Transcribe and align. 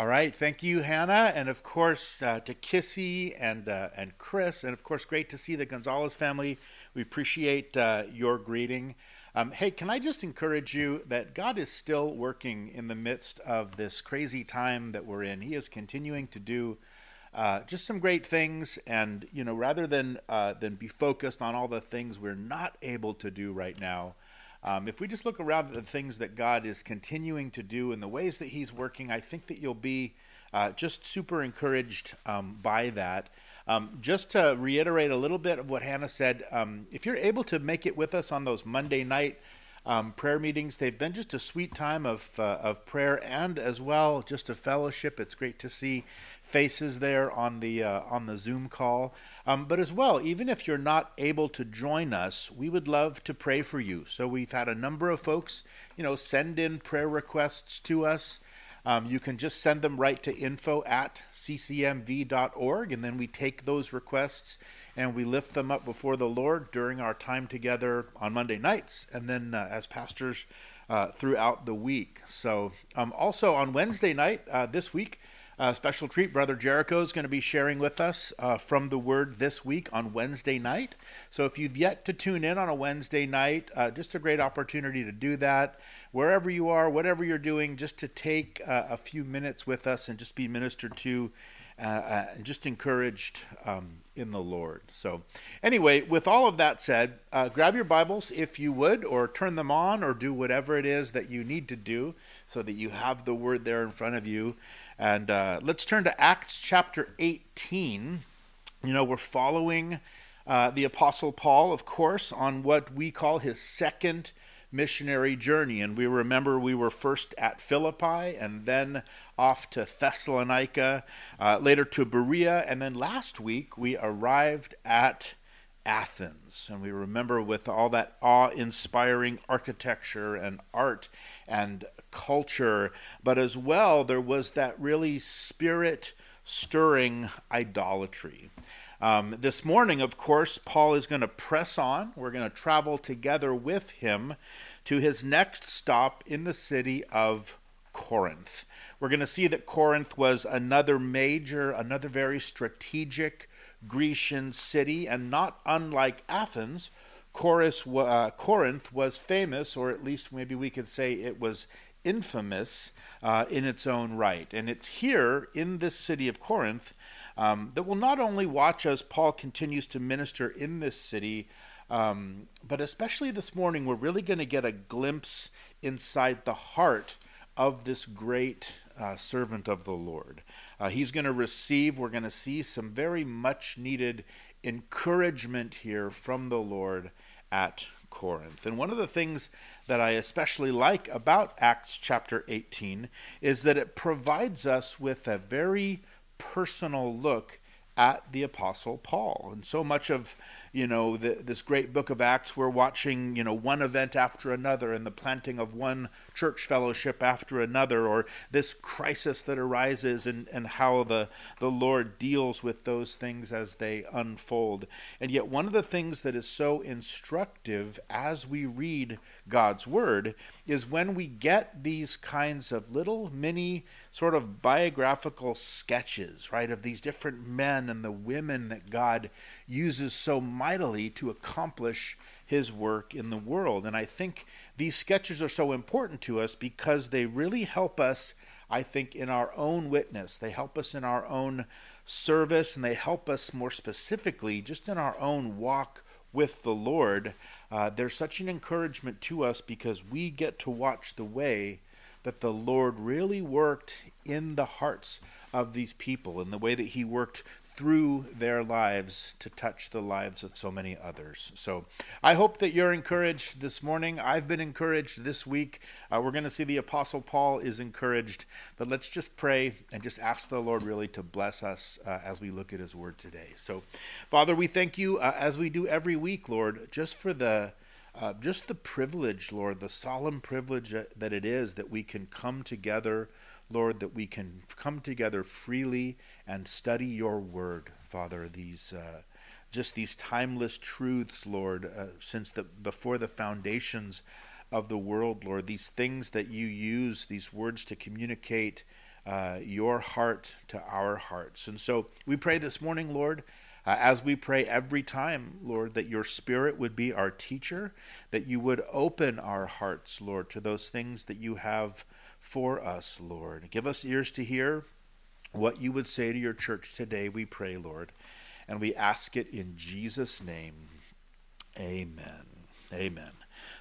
All 0.00 0.06
right, 0.06 0.34
thank 0.34 0.62
you, 0.62 0.80
Hannah, 0.80 1.30
and 1.34 1.50
of 1.50 1.62
course 1.62 2.22
uh, 2.22 2.40
to 2.46 2.54
Kissy 2.54 3.36
and 3.38 3.68
uh, 3.68 3.90
and 3.94 4.16
Chris, 4.16 4.64
and 4.64 4.72
of 4.72 4.82
course, 4.82 5.04
great 5.04 5.28
to 5.28 5.36
see 5.36 5.56
the 5.56 5.66
Gonzalez 5.66 6.14
family. 6.14 6.56
We 6.94 7.02
appreciate 7.02 7.76
uh, 7.76 8.04
your 8.10 8.38
greeting. 8.38 8.94
Um, 9.34 9.50
hey, 9.50 9.70
can 9.70 9.90
I 9.90 9.98
just 9.98 10.24
encourage 10.24 10.74
you 10.74 11.02
that 11.06 11.34
God 11.34 11.58
is 11.58 11.70
still 11.70 12.14
working 12.14 12.68
in 12.68 12.88
the 12.88 12.94
midst 12.94 13.40
of 13.40 13.76
this 13.76 14.00
crazy 14.00 14.42
time 14.42 14.92
that 14.92 15.04
we're 15.04 15.22
in. 15.22 15.42
He 15.42 15.54
is 15.54 15.68
continuing 15.68 16.28
to 16.28 16.38
do 16.38 16.78
uh, 17.34 17.60
just 17.64 17.84
some 17.84 17.98
great 17.98 18.24
things, 18.24 18.78
and 18.86 19.26
you 19.30 19.44
know, 19.44 19.54
rather 19.54 19.86
than 19.86 20.18
uh, 20.30 20.54
than 20.54 20.76
be 20.76 20.88
focused 20.88 21.42
on 21.42 21.54
all 21.54 21.68
the 21.68 21.82
things 21.82 22.18
we're 22.18 22.34
not 22.34 22.78
able 22.80 23.12
to 23.12 23.30
do 23.30 23.52
right 23.52 23.78
now. 23.78 24.14
Um, 24.62 24.88
if 24.88 25.00
we 25.00 25.08
just 25.08 25.24
look 25.24 25.40
around 25.40 25.68
at 25.68 25.74
the 25.74 25.82
things 25.82 26.18
that 26.18 26.34
God 26.34 26.66
is 26.66 26.82
continuing 26.82 27.50
to 27.52 27.62
do 27.62 27.92
and 27.92 28.02
the 28.02 28.08
ways 28.08 28.38
that 28.38 28.48
He's 28.48 28.72
working, 28.72 29.10
I 29.10 29.20
think 29.20 29.46
that 29.46 29.58
you'll 29.58 29.74
be 29.74 30.14
uh, 30.52 30.70
just 30.72 31.04
super 31.04 31.42
encouraged 31.42 32.14
um, 32.26 32.58
by 32.62 32.90
that. 32.90 33.28
Um, 33.66 33.98
just 34.00 34.30
to 34.30 34.56
reiterate 34.58 35.10
a 35.10 35.16
little 35.16 35.38
bit 35.38 35.58
of 35.58 35.70
what 35.70 35.82
Hannah 35.82 36.08
said, 36.08 36.44
um, 36.50 36.86
if 36.90 37.06
you're 37.06 37.16
able 37.16 37.44
to 37.44 37.58
make 37.58 37.86
it 37.86 37.96
with 37.96 38.14
us 38.14 38.32
on 38.32 38.44
those 38.44 38.66
Monday 38.66 39.04
night 39.04 39.38
um, 39.86 40.12
prayer 40.12 40.38
meetings, 40.38 40.76
they've 40.76 40.96
been 40.96 41.14
just 41.14 41.32
a 41.32 41.38
sweet 41.38 41.74
time 41.74 42.04
of, 42.04 42.38
uh, 42.38 42.58
of 42.62 42.84
prayer 42.84 43.22
and 43.24 43.58
as 43.58 43.80
well 43.80 44.20
just 44.22 44.50
a 44.50 44.54
fellowship. 44.54 45.18
It's 45.18 45.34
great 45.34 45.58
to 45.60 45.70
see 45.70 46.04
faces 46.42 46.98
there 46.98 47.30
on 47.30 47.60
the 47.60 47.82
uh, 47.82 48.00
on 48.10 48.26
the 48.26 48.36
Zoom 48.36 48.68
call. 48.68 49.14
Um, 49.46 49.64
but 49.64 49.80
as 49.80 49.92
well, 49.92 50.20
even 50.20 50.48
if 50.48 50.66
you're 50.66 50.78
not 50.78 51.12
able 51.16 51.48
to 51.50 51.64
join 51.64 52.12
us, 52.12 52.50
we 52.50 52.68
would 52.68 52.88
love 52.88 53.24
to 53.24 53.32
pray 53.32 53.62
for 53.62 53.80
you. 53.80 54.04
So 54.06 54.28
we've 54.28 54.52
had 54.52 54.68
a 54.68 54.74
number 54.74 55.08
of 55.10 55.20
folks, 55.20 55.64
you 55.96 56.04
know, 56.04 56.16
send 56.16 56.58
in 56.58 56.78
prayer 56.78 57.08
requests 57.08 57.78
to 57.80 58.04
us. 58.04 58.38
Um, 58.84 59.06
you 59.06 59.20
can 59.20 59.36
just 59.36 59.60
send 59.60 59.82
them 59.82 59.98
right 59.98 60.22
to 60.22 60.34
info 60.34 60.82
at 60.84 61.22
ccmv.org, 61.32 62.92
and 62.92 63.04
then 63.04 63.16
we 63.16 63.26
take 63.26 63.64
those 63.64 63.92
requests 63.92 64.58
and 64.96 65.14
we 65.14 65.24
lift 65.24 65.54
them 65.54 65.70
up 65.70 65.84
before 65.84 66.16
the 66.16 66.28
Lord 66.28 66.70
during 66.70 67.00
our 67.00 67.14
time 67.14 67.46
together 67.46 68.06
on 68.16 68.32
Monday 68.32 68.58
nights, 68.58 69.06
and 69.12 69.28
then 69.28 69.54
uh, 69.54 69.68
as 69.70 69.86
pastors 69.86 70.44
uh, 70.90 71.08
throughout 71.12 71.66
the 71.66 71.74
week. 71.74 72.20
So, 72.26 72.72
um, 72.96 73.12
also 73.16 73.54
on 73.54 73.72
Wednesday 73.72 74.12
night 74.12 74.42
uh, 74.50 74.66
this 74.66 74.92
week, 74.92 75.20
uh, 75.56 75.74
special 75.74 76.08
treat, 76.08 76.32
Brother 76.32 76.56
Jericho 76.56 77.02
is 77.02 77.12
going 77.12 77.24
to 77.24 77.28
be 77.28 77.40
sharing 77.40 77.78
with 77.78 78.00
us 78.00 78.32
uh, 78.38 78.56
from 78.56 78.88
the 78.88 78.98
Word 78.98 79.38
this 79.38 79.62
week 79.62 79.88
on 79.92 80.14
Wednesday 80.14 80.58
night. 80.58 80.94
So 81.28 81.44
if 81.44 81.58
you've 81.58 81.76
yet 81.76 82.04
to 82.06 82.14
tune 82.14 82.44
in 82.44 82.56
on 82.56 82.70
a 82.70 82.74
Wednesday 82.74 83.26
night, 83.26 83.70
uh, 83.76 83.90
just 83.90 84.14
a 84.14 84.18
great 84.18 84.40
opportunity 84.40 85.04
to 85.04 85.12
do 85.12 85.36
that. 85.36 85.78
Wherever 86.12 86.48
you 86.48 86.70
are, 86.70 86.88
whatever 86.88 87.22
you're 87.24 87.36
doing, 87.36 87.76
just 87.76 87.98
to 87.98 88.08
take 88.08 88.60
a 88.66 88.96
few 88.96 89.22
minutes 89.22 89.66
with 89.66 89.86
us 89.86 90.08
and 90.08 90.18
just 90.18 90.34
be 90.34 90.48
ministered 90.48 90.96
to 90.96 91.30
and 91.78 92.42
just 92.44 92.64
encouraged 92.64 93.42
um, 93.66 93.99
in 94.16 94.30
the 94.30 94.40
Lord. 94.40 94.82
So, 94.90 95.22
anyway, 95.62 96.02
with 96.02 96.26
all 96.26 96.46
of 96.46 96.56
that 96.56 96.82
said, 96.82 97.18
grab 97.52 97.74
your 97.74 97.84
Bibles 97.84 98.30
if 98.30 98.58
you 98.58 98.72
would, 98.72 99.04
or 99.04 99.28
turn 99.28 99.54
them 99.54 99.70
on, 99.70 100.02
or 100.02 100.14
do 100.14 100.32
whatever 100.32 100.76
it 100.76 100.86
is 100.86 101.12
that 101.12 101.30
you 101.30 101.44
need 101.44 101.68
to 101.68 101.76
do 101.76 102.14
so 102.46 102.62
that 102.62 102.72
you 102.72 102.90
have 102.90 103.24
the 103.24 103.34
Word 103.34 103.64
there 103.64 103.82
in 103.82 103.90
front 103.90 104.16
of 104.16 104.26
you. 104.26 104.56
And 104.98 105.30
uh, 105.30 105.60
let's 105.62 105.86
turn 105.86 106.04
to 106.04 106.20
Acts 106.20 106.58
chapter 106.58 107.14
18. 107.18 108.20
You 108.84 108.92
know, 108.92 109.04
we're 109.04 109.16
following 109.16 110.00
uh, 110.46 110.70
the 110.70 110.84
Apostle 110.84 111.32
Paul, 111.32 111.72
of 111.72 111.84
course, 111.84 112.32
on 112.32 112.62
what 112.62 112.92
we 112.92 113.10
call 113.10 113.38
his 113.38 113.60
second 113.60 114.32
missionary 114.72 115.36
journey. 115.36 115.80
And 115.80 115.96
we 115.96 116.06
remember 116.06 116.58
we 116.58 116.74
were 116.74 116.90
first 116.90 117.34
at 117.38 117.60
Philippi 117.60 118.36
and 118.36 118.66
then 118.66 119.02
off 119.38 119.70
to 119.70 119.86
Thessalonica, 119.86 121.04
uh, 121.38 121.58
later 121.60 121.84
to 121.84 122.04
Berea, 122.04 122.64
and 122.66 122.80
then 122.80 122.94
last 122.94 123.40
week 123.40 123.78
we 123.78 123.96
arrived 123.96 124.74
at 124.84 125.34
Athens. 125.86 126.68
And 126.70 126.82
we 126.82 126.90
remember 126.90 127.42
with 127.42 127.68
all 127.68 127.88
that 127.90 128.16
awe 128.20 128.48
inspiring 128.48 129.38
architecture 129.48 130.34
and 130.34 130.60
art 130.74 131.08
and 131.48 131.84
culture, 132.10 132.92
but 133.22 133.38
as 133.38 133.56
well, 133.56 134.04
there 134.04 134.20
was 134.20 134.50
that 134.50 134.78
really 134.78 135.18
spirit 135.18 136.12
stirring 136.44 137.30
idolatry. 137.50 138.50
Um, 139.02 139.36
this 139.40 139.64
morning, 139.64 140.02
of 140.02 140.18
course, 140.18 140.58
Paul 140.58 140.92
is 140.92 141.06
going 141.06 141.22
to 141.22 141.28
press 141.28 141.78
on. 141.78 142.12
We're 142.16 142.30
going 142.30 142.48
to 142.48 142.54
travel 142.54 142.98
together 142.98 143.54
with 143.54 143.92
him 143.92 144.34
to 144.84 144.98
his 144.98 145.24
next 145.24 145.70
stop 145.70 146.22
in 146.26 146.44
the 146.44 146.52
city 146.52 147.04
of 147.04 147.58
Corinth. 147.94 148.66
We're 148.98 149.08
going 149.08 149.20
to 149.20 149.26
see 149.26 149.46
that 149.46 149.64
Corinth 149.64 150.18
was 150.18 150.44
another 150.44 150.98
major, 150.98 151.70
another 151.70 152.10
very 152.10 152.38
strategic 152.38 153.48
Grecian 153.88 154.52
city, 154.52 155.08
and 155.08 155.30
not 155.30 155.60
unlike 155.64 156.22
Athens, 156.28 156.90
uh, 157.34 158.30
Corinth 158.36 158.92
was 158.92 159.16
famous, 159.16 159.78
or 159.78 159.90
at 159.90 160.04
least 160.04 160.30
maybe 160.30 160.54
we 160.54 160.68
could 160.68 160.86
say 160.86 161.14
it 161.14 161.40
was 161.40 161.66
infamous 162.04 162.90
uh, 163.22 163.46
in 163.48 163.64
its 163.64 163.86
own 163.86 164.14
right. 164.16 164.52
And 164.52 164.68
it's 164.68 164.86
here 164.88 165.48
in 165.54 165.78
this 165.78 165.94
city 165.94 166.28
of 166.28 166.38
Corinth 166.38 166.92
um, 167.40 167.72
that 167.74 167.84
will 167.84 167.96
not 167.96 168.20
only 168.20 168.44
watch 168.44 168.84
as 168.84 169.00
Paul 169.00 169.32
continues 169.32 169.86
to 169.88 169.98
minister 169.98 170.50
in 170.50 170.80
this 170.80 171.00
city, 171.00 171.48
um, 171.88 172.48
but 172.66 172.82
especially 172.82 173.30
this 173.30 173.56
morning, 173.56 173.86
we're 173.86 173.94
really 173.94 174.20
going 174.20 174.38
to 174.38 174.44
get 174.44 174.66
a 174.66 174.72
glimpse 174.72 175.48
inside 175.80 176.44
the 176.44 176.52
heart 176.52 177.16
of 177.56 177.84
this 177.84 178.04
great 178.04 178.74
uh, 179.00 179.16
servant 179.16 179.68
of 179.68 179.84
the 179.84 179.92
Lord. 179.92 180.42
Uh, 180.78 180.90
he's 180.90 181.10
going 181.10 181.24
to 181.24 181.32
receive, 181.32 181.98
we're 181.98 182.10
going 182.10 182.24
to 182.24 182.30
see 182.30 182.62
some 182.62 182.90
very 182.90 183.24
much 183.24 183.78
needed 183.78 184.22
encouragement 184.62 185.76
here 185.76 186.10
from 186.10 186.48
the 186.48 186.60
Lord 186.60 187.10
at 187.50 187.86
Corinth. 188.10 188.66
And 188.66 188.76
one 188.76 188.90
of 188.90 188.98
the 188.98 189.08
things 189.08 189.48
that 189.86 189.98
I 189.98 190.10
especially 190.10 190.70
like 190.70 191.08
about 191.08 191.54
Acts 191.58 191.96
chapter 191.96 192.44
18 192.48 193.08
is 193.40 193.62
that 193.62 193.78
it 193.78 193.96
provides 193.96 194.66
us 194.66 195.00
with 195.00 195.26
a 195.26 195.38
very 195.38 196.02
personal 196.40 197.16
look 197.16 197.60
at 197.96 198.32
the 198.32 198.42
Apostle 198.42 198.98
Paul. 198.98 199.50
And 199.52 199.64
so 199.64 199.84
much 199.84 200.10
of 200.10 200.34
you 200.72 200.86
know, 200.86 201.16
the, 201.16 201.38
this 201.42 201.62
great 201.62 201.92
book 201.92 202.10
of 202.10 202.20
Acts, 202.20 202.56
we're 202.56 202.68
watching, 202.68 203.34
you 203.34 203.42
know, 203.42 203.52
one 203.54 203.82
event 203.82 204.14
after 204.14 204.52
another 204.52 204.92
and 204.92 205.04
the 205.04 205.10
planting 205.10 205.58
of 205.58 205.74
one 205.74 206.08
church 206.32 206.64
fellowship 206.64 207.22
after 207.24 207.60
another, 207.60 208.06
or 208.06 208.24
this 208.52 208.72
crisis 208.72 209.42
that 209.42 209.58
arises 209.58 210.26
and, 210.26 210.46
and 210.52 210.68
how 210.68 211.02
the, 211.02 211.28
the 211.58 211.70
Lord 211.70 212.18
deals 212.20 212.62
with 212.62 212.84
those 212.84 213.16
things 213.16 213.52
as 213.52 213.76
they 213.76 214.04
unfold. 214.12 214.86
And 215.20 215.32
yet, 215.32 215.48
one 215.48 215.66
of 215.66 215.72
the 215.72 215.82
things 215.82 216.20
that 216.20 216.36
is 216.36 216.48
so 216.48 216.82
instructive 216.82 217.98
as 218.08 218.46
we 218.46 218.64
read 218.64 219.18
God's 219.48 219.88
Word 219.88 220.36
is 220.68 220.88
when 220.88 221.16
we 221.16 221.26
get 221.26 221.82
these 221.82 222.16
kinds 222.16 222.70
of 222.70 222.94
little 222.94 223.28
mini 223.34 223.86
sort 224.12 224.34
of 224.36 224.62
biographical 224.62 225.54
sketches, 225.54 226.52
right, 226.52 226.70
of 226.70 226.82
these 226.82 227.00
different 227.00 227.46
men 227.46 227.88
and 227.88 228.04
the 228.04 228.12
women 228.12 228.68
that 228.68 228.90
God 228.90 229.30
uses 229.66 230.12
so 230.12 230.40
mightily 230.60 231.08
to 231.08 231.30
accomplish 231.30 232.18
his 232.44 232.70
work 232.70 233.14
in 233.14 233.30
the 233.30 233.38
world. 233.38 233.86
And 233.86 233.96
I 233.96 234.04
think 234.04 234.44
these 234.76 234.94
sketches 234.94 235.40
are 235.40 235.48
so 235.48 235.72
important 235.72 236.20
to 236.22 236.38
us 236.38 236.54
because 236.54 237.08
they 237.08 237.24
really 237.24 237.64
help 237.64 237.98
us, 237.98 238.34
I 238.68 238.82
think, 238.82 239.14
in 239.14 239.30
our 239.30 239.56
own 239.56 239.88
witness. 239.88 240.36
They 240.36 240.50
help 240.50 240.76
us 240.76 240.94
in 240.94 241.02
our 241.02 241.26
own 241.26 241.64
service, 242.04 242.76
and 242.76 242.84
they 242.84 242.92
help 242.92 243.30
us 243.30 243.54
more 243.54 243.70
specifically 243.70 244.60
just 244.60 244.86
in 244.86 244.98
our 244.98 245.18
own 245.18 245.56
walk 245.56 246.04
with 246.30 246.62
the 246.62 246.74
Lord. 246.74 247.32
Uh, 247.70 247.88
they're 247.88 248.10
such 248.10 248.38
an 248.40 248.48
encouragement 248.50 249.22
to 249.22 249.42
us 249.42 249.62
because 249.62 250.04
we 250.04 250.28
get 250.28 250.58
to 250.58 250.68
watch 250.70 251.14
the 251.16 251.24
way 251.24 251.80
that 252.22 252.40
the 252.40 252.52
Lord 252.52 252.98
really 252.98 253.40
worked 253.40 254.04
in 254.26 254.56
the 254.56 254.66
hearts 254.66 255.20
of 255.52 255.72
these 255.72 255.94
people 255.94 256.38
and 256.38 256.52
the 256.52 256.58
way 256.58 256.74
that 256.74 256.88
he 256.88 257.02
worked 257.02 257.42
through 257.80 258.26
their 258.36 258.62
lives 258.62 259.32
to 259.38 259.48
touch 259.48 259.88
the 259.88 260.02
lives 260.02 260.44
of 260.44 260.54
so 260.54 260.70
many 260.70 260.98
others. 261.02 261.50
So 261.54 261.86
I 262.22 262.34
hope 262.34 262.58
that 262.58 262.74
you're 262.74 262.92
encouraged 262.92 263.62
this 263.62 263.82
morning. 263.82 264.20
I've 264.20 264.46
been 264.46 264.60
encouraged 264.60 265.24
this 265.24 265.46
week. 265.46 265.80
Uh, 266.12 266.20
we're 266.22 266.30
going 266.30 266.44
to 266.44 266.50
see 266.50 266.64
the 266.64 266.76
Apostle 266.76 267.22
Paul 267.22 267.58
is 267.58 267.80
encouraged, 267.80 268.44
but 268.76 268.86
let's 268.86 269.08
just 269.08 269.34
pray 269.34 269.76
and 269.90 270.02
just 270.02 270.18
ask 270.18 270.50
the 270.50 270.60
Lord 270.60 270.82
really 270.82 271.08
to 271.08 271.22
bless 271.22 271.62
us 271.62 271.98
uh, 272.04 272.18
as 272.22 272.38
we 272.38 272.50
look 272.50 272.74
at 272.74 272.80
his 272.80 272.94
word 272.94 273.16
today. 273.16 273.52
So, 273.56 273.82
Father, 274.30 274.54
we 274.54 274.66
thank 274.66 274.98
you 274.98 275.16
uh, 275.16 275.34
as 275.38 275.56
we 275.56 275.70
do 275.70 275.86
every 275.86 276.16
week, 276.16 276.50
Lord, 276.50 276.88
just 276.90 277.16
for 277.16 277.32
the 277.32 277.72
uh, 278.14 278.34
just 278.34 278.68
the 278.68 278.74
privilege, 278.74 279.52
Lord, 279.52 279.80
the 279.80 279.88
solemn 279.88 280.42
privilege 280.42 280.90
that 280.90 281.32
it 281.32 281.46
is 281.46 281.74
that 281.74 281.88
we 281.88 282.02
can 282.02 282.26
come 282.26 282.62
together 282.62 283.30
Lord, 283.72 284.00
that 284.00 284.14
we 284.14 284.26
can 284.26 284.62
come 284.76 285.00
together 285.00 285.44
freely 285.44 286.16
and 286.46 286.66
study 286.66 287.06
your 287.06 287.38
word, 287.40 287.90
Father, 288.02 288.48
these 288.48 288.92
uh, 288.92 289.22
just 289.70 289.94
these 289.94 290.16
timeless 290.16 290.78
truths, 290.78 291.46
Lord, 291.46 291.84
uh, 291.84 292.06
since 292.18 292.50
the 292.50 292.64
before 292.64 293.18
the 293.18 293.28
foundations 293.28 294.22
of 294.72 294.88
the 294.88 294.98
world, 294.98 295.44
Lord, 295.44 295.66
these 295.66 295.90
things 295.90 296.30
that 296.30 296.50
you 296.50 296.66
use, 296.66 297.26
these 297.26 297.52
words 297.52 297.84
to 297.86 297.96
communicate 297.96 298.84
uh, 299.26 299.58
your 299.62 300.00
heart 300.00 300.54
to 300.68 300.80
our 300.82 301.16
hearts. 301.16 301.68
And 301.68 301.80
so 301.80 302.06
we 302.26 302.36
pray 302.36 302.58
this 302.58 302.80
morning, 302.80 303.12
Lord, 303.12 303.42
uh, 303.86 303.96
as 303.98 304.24
we 304.24 304.36
pray 304.36 304.64
every 304.64 305.02
time, 305.02 305.58
Lord, 305.62 305.94
that 305.94 306.08
your 306.08 306.24
Spirit 306.24 306.78
would 306.78 306.94
be 306.94 307.12
our 307.12 307.30
teacher, 307.30 307.92
that 308.30 308.46
you 308.46 308.60
would 308.60 308.82
open 308.92 309.38
our 309.38 309.66
hearts, 309.66 310.20
Lord, 310.20 310.50
to 310.50 310.60
those 310.60 310.88
things 310.88 311.24
that 311.26 311.38
you 311.38 311.56
have 311.56 312.04
for 312.40 312.82
us, 312.82 313.20
Lord. 313.20 313.68
Give 313.70 313.86
us 313.86 314.04
ears 314.04 314.30
to 314.32 314.44
hear 314.44 314.84
what 315.52 315.80
you 315.80 315.92
would 315.92 316.08
say 316.08 316.32
to 316.32 316.38
your 316.38 316.52
church 316.52 316.94
today, 316.96 317.28
we 317.28 317.44
pray, 317.44 317.76
Lord. 317.76 318.12
And 318.68 318.80
we 318.80 318.94
ask 318.94 319.36
it 319.36 319.48
in 319.48 319.74
Jesus' 319.76 320.42
name. 320.42 320.88
Amen. 321.78 322.46
Amen. 322.92 323.32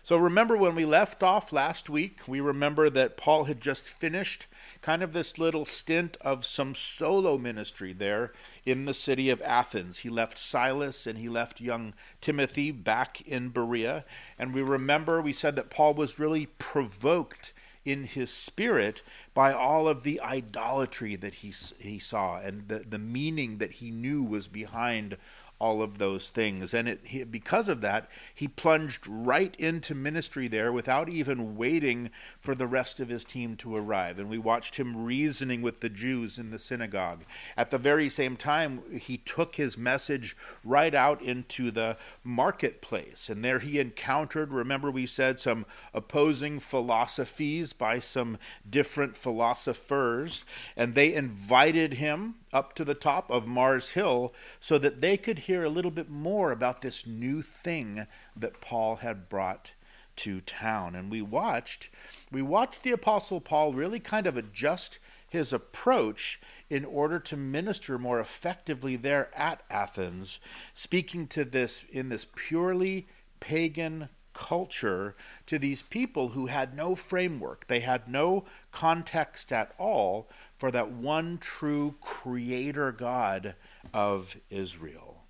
So 0.03 0.17
remember 0.17 0.57
when 0.57 0.75
we 0.75 0.85
left 0.85 1.23
off 1.23 1.53
last 1.53 1.89
week, 1.89 2.21
we 2.27 2.39
remember 2.39 2.89
that 2.89 3.17
Paul 3.17 3.45
had 3.45 3.61
just 3.61 3.83
finished 3.83 4.47
kind 4.81 5.03
of 5.03 5.13
this 5.13 5.37
little 5.37 5.65
stint 5.65 6.17
of 6.21 6.45
some 6.45 6.73
solo 6.73 7.37
ministry 7.37 7.93
there 7.93 8.33
in 8.65 8.85
the 8.85 8.93
city 8.93 9.29
of 9.29 9.41
Athens. 9.41 9.99
He 9.99 10.09
left 10.09 10.37
Silas 10.37 11.05
and 11.05 11.17
he 11.17 11.29
left 11.29 11.61
young 11.61 11.93
Timothy 12.21 12.71
back 12.71 13.21
in 13.21 13.49
Berea. 13.49 14.03
And 14.37 14.53
we 14.53 14.61
remember 14.61 15.21
we 15.21 15.33
said 15.33 15.55
that 15.55 15.69
Paul 15.69 15.93
was 15.93 16.19
really 16.19 16.47
provoked 16.47 17.53
in 17.85 18.03
his 18.03 18.31
spirit 18.31 19.01
by 19.33 19.53
all 19.53 19.87
of 19.87 20.03
the 20.03 20.19
idolatry 20.21 21.15
that 21.15 21.35
he, 21.35 21.53
he 21.79 21.99
saw 21.99 22.39
and 22.39 22.67
the, 22.67 22.79
the 22.79 22.99
meaning 22.99 23.57
that 23.57 23.73
he 23.73 23.91
knew 23.91 24.21
was 24.21 24.47
behind 24.47 25.17
all 25.59 25.81
of 25.81 25.97
those 25.97 26.29
things. 26.29 26.73
And 26.73 26.87
it, 26.87 27.01
he, 27.03 27.23
because 27.23 27.67
of 27.67 27.81
that, 27.81 28.09
he 28.33 28.47
plunged 28.47 29.05
right 29.07 29.53
into 29.59 29.93
ministry 29.93 30.47
there 30.47 30.71
without 30.71 31.09
even 31.09 31.57
waiting 31.57 32.09
for 32.39 32.55
the 32.55 32.67
rest 32.67 32.99
of 32.99 33.09
his 33.09 33.25
team 33.25 33.57
to 33.57 33.75
arrive. 33.75 34.17
And 34.17 34.29
we 34.29 34.37
watched 34.37 34.77
him 34.77 35.03
reasoning 35.03 35.61
with 35.61 35.81
the 35.81 35.89
Jews 35.89 36.37
in 36.37 36.49
the 36.49 36.59
synagogue. 36.59 37.25
At 37.57 37.71
the 37.71 37.77
very 37.77 38.09
same 38.09 38.37
time, 38.37 38.81
he 38.99 39.17
took 39.17 39.55
his 39.55 39.77
message 39.77 40.35
right 40.63 40.95
out 40.95 41.21
into 41.21 41.71
the 41.71 41.97
marketplace. 42.23 43.27
And 43.29 43.43
there 43.43 43.59
he 43.59 43.79
encountered, 43.79 44.53
remember, 44.53 44.89
we 44.89 45.05
said, 45.05 45.39
some 45.39 45.65
opposing 45.93 46.59
philosophies 46.59 47.73
by 47.73 47.99
some 47.99 48.37
different 48.69 49.17
philosophers. 49.17 50.45
And 50.77 50.95
they 50.95 51.13
invited 51.13 51.95
him 51.95 52.35
up 52.51 52.73
to 52.73 52.83
the 52.83 52.95
top 52.95 53.29
of 53.29 53.47
Mars 53.47 53.91
Hill 53.91 54.33
so 54.59 54.77
that 54.77 55.01
they 55.01 55.17
could 55.17 55.39
hear 55.39 55.63
a 55.63 55.69
little 55.69 55.91
bit 55.91 56.09
more 56.09 56.51
about 56.51 56.81
this 56.81 57.05
new 57.05 57.41
thing 57.41 58.07
that 58.35 58.61
Paul 58.61 58.97
had 58.97 59.29
brought 59.29 59.71
to 60.17 60.41
town. 60.41 60.95
And 60.95 61.09
we 61.09 61.21
watched 61.21 61.89
we 62.31 62.41
watched 62.41 62.83
the 62.83 62.91
apostle 62.91 63.39
Paul 63.39 63.73
really 63.73 63.99
kind 63.99 64.27
of 64.27 64.37
adjust 64.37 64.99
his 65.29 65.53
approach 65.53 66.39
in 66.69 66.83
order 66.83 67.19
to 67.19 67.37
minister 67.37 67.97
more 67.97 68.19
effectively 68.19 68.95
there 68.95 69.29
at 69.35 69.61
Athens, 69.69 70.39
speaking 70.73 71.27
to 71.27 71.45
this 71.45 71.83
in 71.91 72.09
this 72.09 72.25
purely 72.35 73.07
pagan 73.39 74.09
culture 74.39 75.15
to 75.45 75.59
these 75.59 75.83
people 75.83 76.29
who 76.29 76.45
had 76.45 76.73
no 76.73 76.95
framework. 76.95 77.67
They 77.67 77.81
had 77.81 78.07
no 78.07 78.45
context 78.71 79.51
at 79.51 79.73
all 79.77 80.29
for 80.57 80.71
that 80.71 80.91
one 80.91 81.37
true 81.39 81.95
creator 81.99 82.93
God 82.93 83.55
of 83.93 84.37
Israel. 84.49 85.23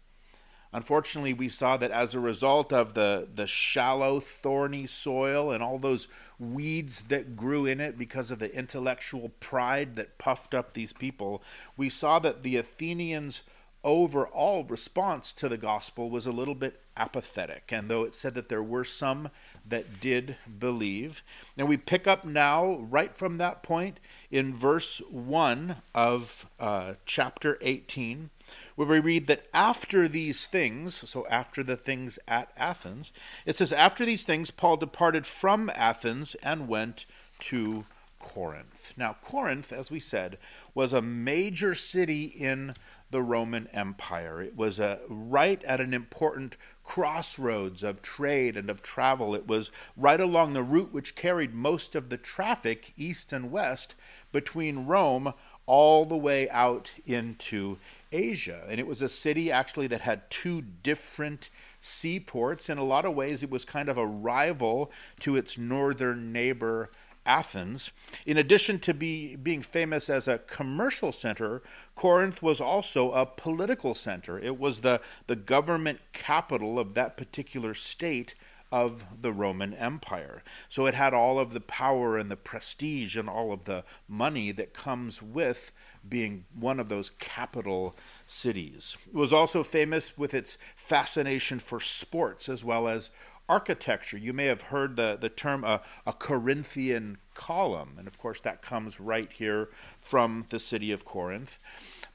Unfortunately, 0.71 1.33
we 1.33 1.49
saw 1.49 1.75
that 1.77 1.89
as 1.89 2.13
a 2.13 2.19
result 2.19 2.71
of 2.71 2.93
the, 2.93 3.27
the 3.33 3.47
shallow, 3.47 4.19
thorny 4.19 4.85
soil 4.85 5.51
and 5.51 5.63
all 5.63 5.79
those 5.79 6.07
weeds 6.37 7.05
that 7.07 7.35
grew 7.35 7.65
in 7.65 7.81
it 7.81 7.97
because 7.97 8.29
of 8.29 8.37
the 8.37 8.55
intellectual 8.55 9.29
pride 9.39 9.95
that 9.95 10.19
puffed 10.19 10.53
up 10.53 10.73
these 10.73 10.93
people, 10.93 11.41
we 11.75 11.89
saw 11.89 12.19
that 12.19 12.43
the 12.43 12.57
Athenians' 12.57 13.41
overall 13.83 14.63
response 14.63 15.31
to 15.33 15.47
the 15.47 15.57
gospel 15.57 16.09
was 16.09 16.25
a 16.25 16.31
little 16.31 16.55
bit 16.55 16.81
apathetic. 16.97 17.69
And 17.69 17.89
though 17.89 18.03
it 18.03 18.13
said 18.13 18.35
that 18.35 18.49
there 18.49 18.63
were 18.63 18.83
some 18.83 19.29
that 19.67 20.01
did 20.01 20.35
believe, 20.59 21.23
and 21.57 21.67
we 21.67 21.77
pick 21.77 22.07
up 22.07 22.25
now, 22.25 22.77
right 22.89 23.15
from 23.15 23.37
that 23.37 23.63
point, 23.63 23.99
in 24.29 24.53
verse 24.53 25.01
1 25.09 25.77
of 25.95 26.45
uh, 26.59 26.93
chapter 27.05 27.57
18, 27.61 28.29
where 28.75 28.87
we 28.87 28.99
read 28.99 29.27
that 29.27 29.45
after 29.53 30.07
these 30.07 30.45
things, 30.45 31.09
so 31.09 31.25
after 31.27 31.63
the 31.63 31.77
things 31.77 32.19
at 32.27 32.51
Athens, 32.57 33.11
it 33.45 33.55
says, 33.55 33.71
After 33.71 34.05
these 34.05 34.23
things, 34.23 34.51
Paul 34.51 34.77
departed 34.77 35.25
from 35.25 35.69
Athens 35.73 36.35
and 36.43 36.67
went 36.67 37.05
to 37.39 37.85
Corinth. 38.19 38.93
Now, 38.97 39.15
Corinth, 39.21 39.71
as 39.71 39.89
we 39.89 39.99
said, 39.99 40.37
was 40.73 40.93
a 40.93 41.01
major 41.01 41.73
city 41.73 42.25
in 42.25 42.73
the 43.11 43.21
Roman 43.21 43.67
Empire. 43.67 44.41
It 44.41 44.55
was 44.55 44.79
a, 44.79 44.99
right 45.07 45.63
at 45.63 45.81
an 45.81 45.93
important 45.93 46.57
crossroads 46.83 47.83
of 47.83 48.01
trade 48.01 48.57
and 48.57 48.69
of 48.69 48.81
travel. 48.81 49.35
It 49.35 49.47
was 49.47 49.71
right 49.95 50.19
along 50.19 50.53
the 50.53 50.63
route 50.63 50.91
which 50.91 51.15
carried 51.15 51.53
most 51.53 51.95
of 51.95 52.09
the 52.09 52.17
traffic 52.17 52.93
east 52.97 53.31
and 53.33 53.51
west 53.51 53.95
between 54.31 54.85
Rome 54.85 55.33
all 55.65 56.05
the 56.05 56.17
way 56.17 56.49
out 56.49 56.89
into 57.05 57.77
Asia. 58.11 58.65
And 58.67 58.79
it 58.79 58.87
was 58.87 59.01
a 59.01 59.09
city 59.09 59.51
actually 59.51 59.87
that 59.87 60.01
had 60.01 60.29
two 60.31 60.61
different 60.61 61.49
seaports. 61.79 62.69
In 62.69 62.79
a 62.79 62.83
lot 62.83 63.05
of 63.05 63.13
ways, 63.13 63.43
it 63.43 63.51
was 63.51 63.65
kind 63.65 63.87
of 63.87 63.97
a 63.97 64.07
rival 64.07 64.91
to 65.21 65.35
its 65.35 65.57
northern 65.57 66.31
neighbor 66.31 66.89
Athens. 67.29 67.91
In 68.25 68.37
addition 68.37 68.79
to 68.79 68.93
be, 68.93 69.35
being 69.35 69.61
famous 69.61 70.09
as 70.09 70.27
a 70.27 70.39
commercial 70.39 71.11
center, 71.11 71.61
Corinth 71.95 72.41
was 72.41 72.59
also 72.59 73.11
a 73.11 73.27
political 73.27 73.93
center. 73.93 74.39
It 74.39 74.59
was 74.59 74.81
the, 74.81 74.99
the 75.27 75.35
government 75.35 75.99
capital 76.11 76.79
of 76.79 76.95
that 76.95 77.17
particular 77.17 77.75
state 77.75 78.33
of 78.71 79.03
the 79.21 79.31
Roman 79.31 79.73
Empire. 79.73 80.43
So 80.69 80.85
it 80.85 80.93
had 80.95 81.13
all 81.13 81.39
of 81.39 81.53
the 81.53 81.59
power 81.61 82.17
and 82.17 82.29
the 82.29 82.35
prestige 82.35 83.15
and 83.15 83.29
all 83.29 83.51
of 83.51 83.65
the 83.65 83.83
money 84.07 84.51
that 84.51 84.73
comes 84.73 85.21
with 85.21 85.71
being 86.07 86.45
one 86.53 86.79
of 86.79 86.89
those 86.89 87.09
capital 87.09 87.95
cities. 88.27 88.95
It 89.07 89.15
was 89.15 89.33
also 89.33 89.63
famous 89.63 90.17
with 90.17 90.33
its 90.33 90.57
fascination 90.75 91.59
for 91.59 91.79
sports 91.79 92.49
as 92.49 92.63
well 92.63 92.87
as 92.87 93.09
architecture. 93.49 94.17
You 94.17 94.31
may 94.31 94.45
have 94.45 94.61
heard 94.63 94.95
the, 94.95 95.17
the 95.19 95.27
term 95.27 95.63
a, 95.63 95.81
a 96.05 96.13
Corinthian 96.13 97.17
column, 97.33 97.95
and 97.97 98.07
of 98.07 98.17
course, 98.19 98.39
that 98.41 98.61
comes 98.61 98.99
right 98.99 99.29
here 99.31 99.69
from 99.99 100.45
the 100.49 100.59
city 100.59 100.91
of 100.91 101.03
Corinth. 101.03 101.57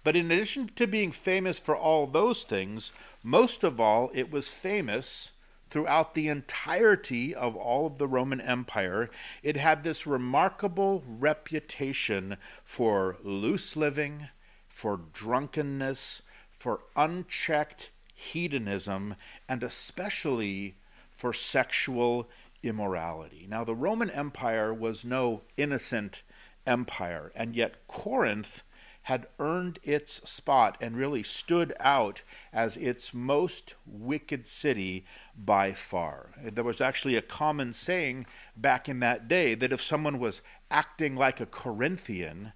But 0.04 0.16
in 0.16 0.30
addition 0.30 0.70
to 0.76 0.86
being 0.86 1.10
famous 1.10 1.58
for 1.58 1.76
all 1.76 2.06
those 2.06 2.44
things, 2.44 2.92
most 3.22 3.64
of 3.64 3.80
all, 3.80 4.10
it 4.14 4.30
was 4.30 4.48
famous 4.48 5.32
throughout 5.70 6.14
the 6.14 6.28
entirety 6.28 7.34
of 7.34 7.56
all 7.56 7.86
of 7.86 7.98
the 7.98 8.06
Roman 8.06 8.40
Empire. 8.40 9.10
It 9.42 9.56
had 9.56 9.82
this 9.82 10.06
remarkable 10.06 11.02
reputation 11.06 12.36
for 12.62 13.16
loose 13.24 13.74
living, 13.74 14.28
for 14.68 15.00
drunkenness, 15.12 16.22
for 16.52 16.82
unchecked 16.94 17.90
hedonism, 18.14 19.16
and 19.48 19.62
especially 19.62 20.76
for 21.14 21.32
sexual 21.32 22.28
immorality. 22.62 23.46
Now, 23.48 23.64
the 23.64 23.74
Roman 23.74 24.10
Empire 24.10 24.72
was 24.72 25.04
no 25.04 25.42
innocent 25.56 26.22
empire, 26.66 27.30
and 27.34 27.54
yet 27.54 27.86
Corinth 27.86 28.62
had 29.04 29.26
earned 29.38 29.78
its 29.82 30.26
spot 30.28 30.78
and 30.80 30.96
really 30.96 31.22
stood 31.22 31.74
out 31.78 32.22
as 32.54 32.78
its 32.78 33.12
most 33.12 33.74
wicked 33.86 34.46
city 34.46 35.04
by 35.36 35.72
far. 35.72 36.30
There 36.42 36.64
was 36.64 36.80
actually 36.80 37.14
a 37.14 37.22
common 37.22 37.74
saying 37.74 38.24
back 38.56 38.88
in 38.88 39.00
that 39.00 39.28
day 39.28 39.54
that 39.54 39.72
if 39.72 39.82
someone 39.82 40.18
was 40.18 40.40
acting 40.70 41.16
like 41.16 41.38
a 41.38 41.46
Corinthian, 41.46 42.54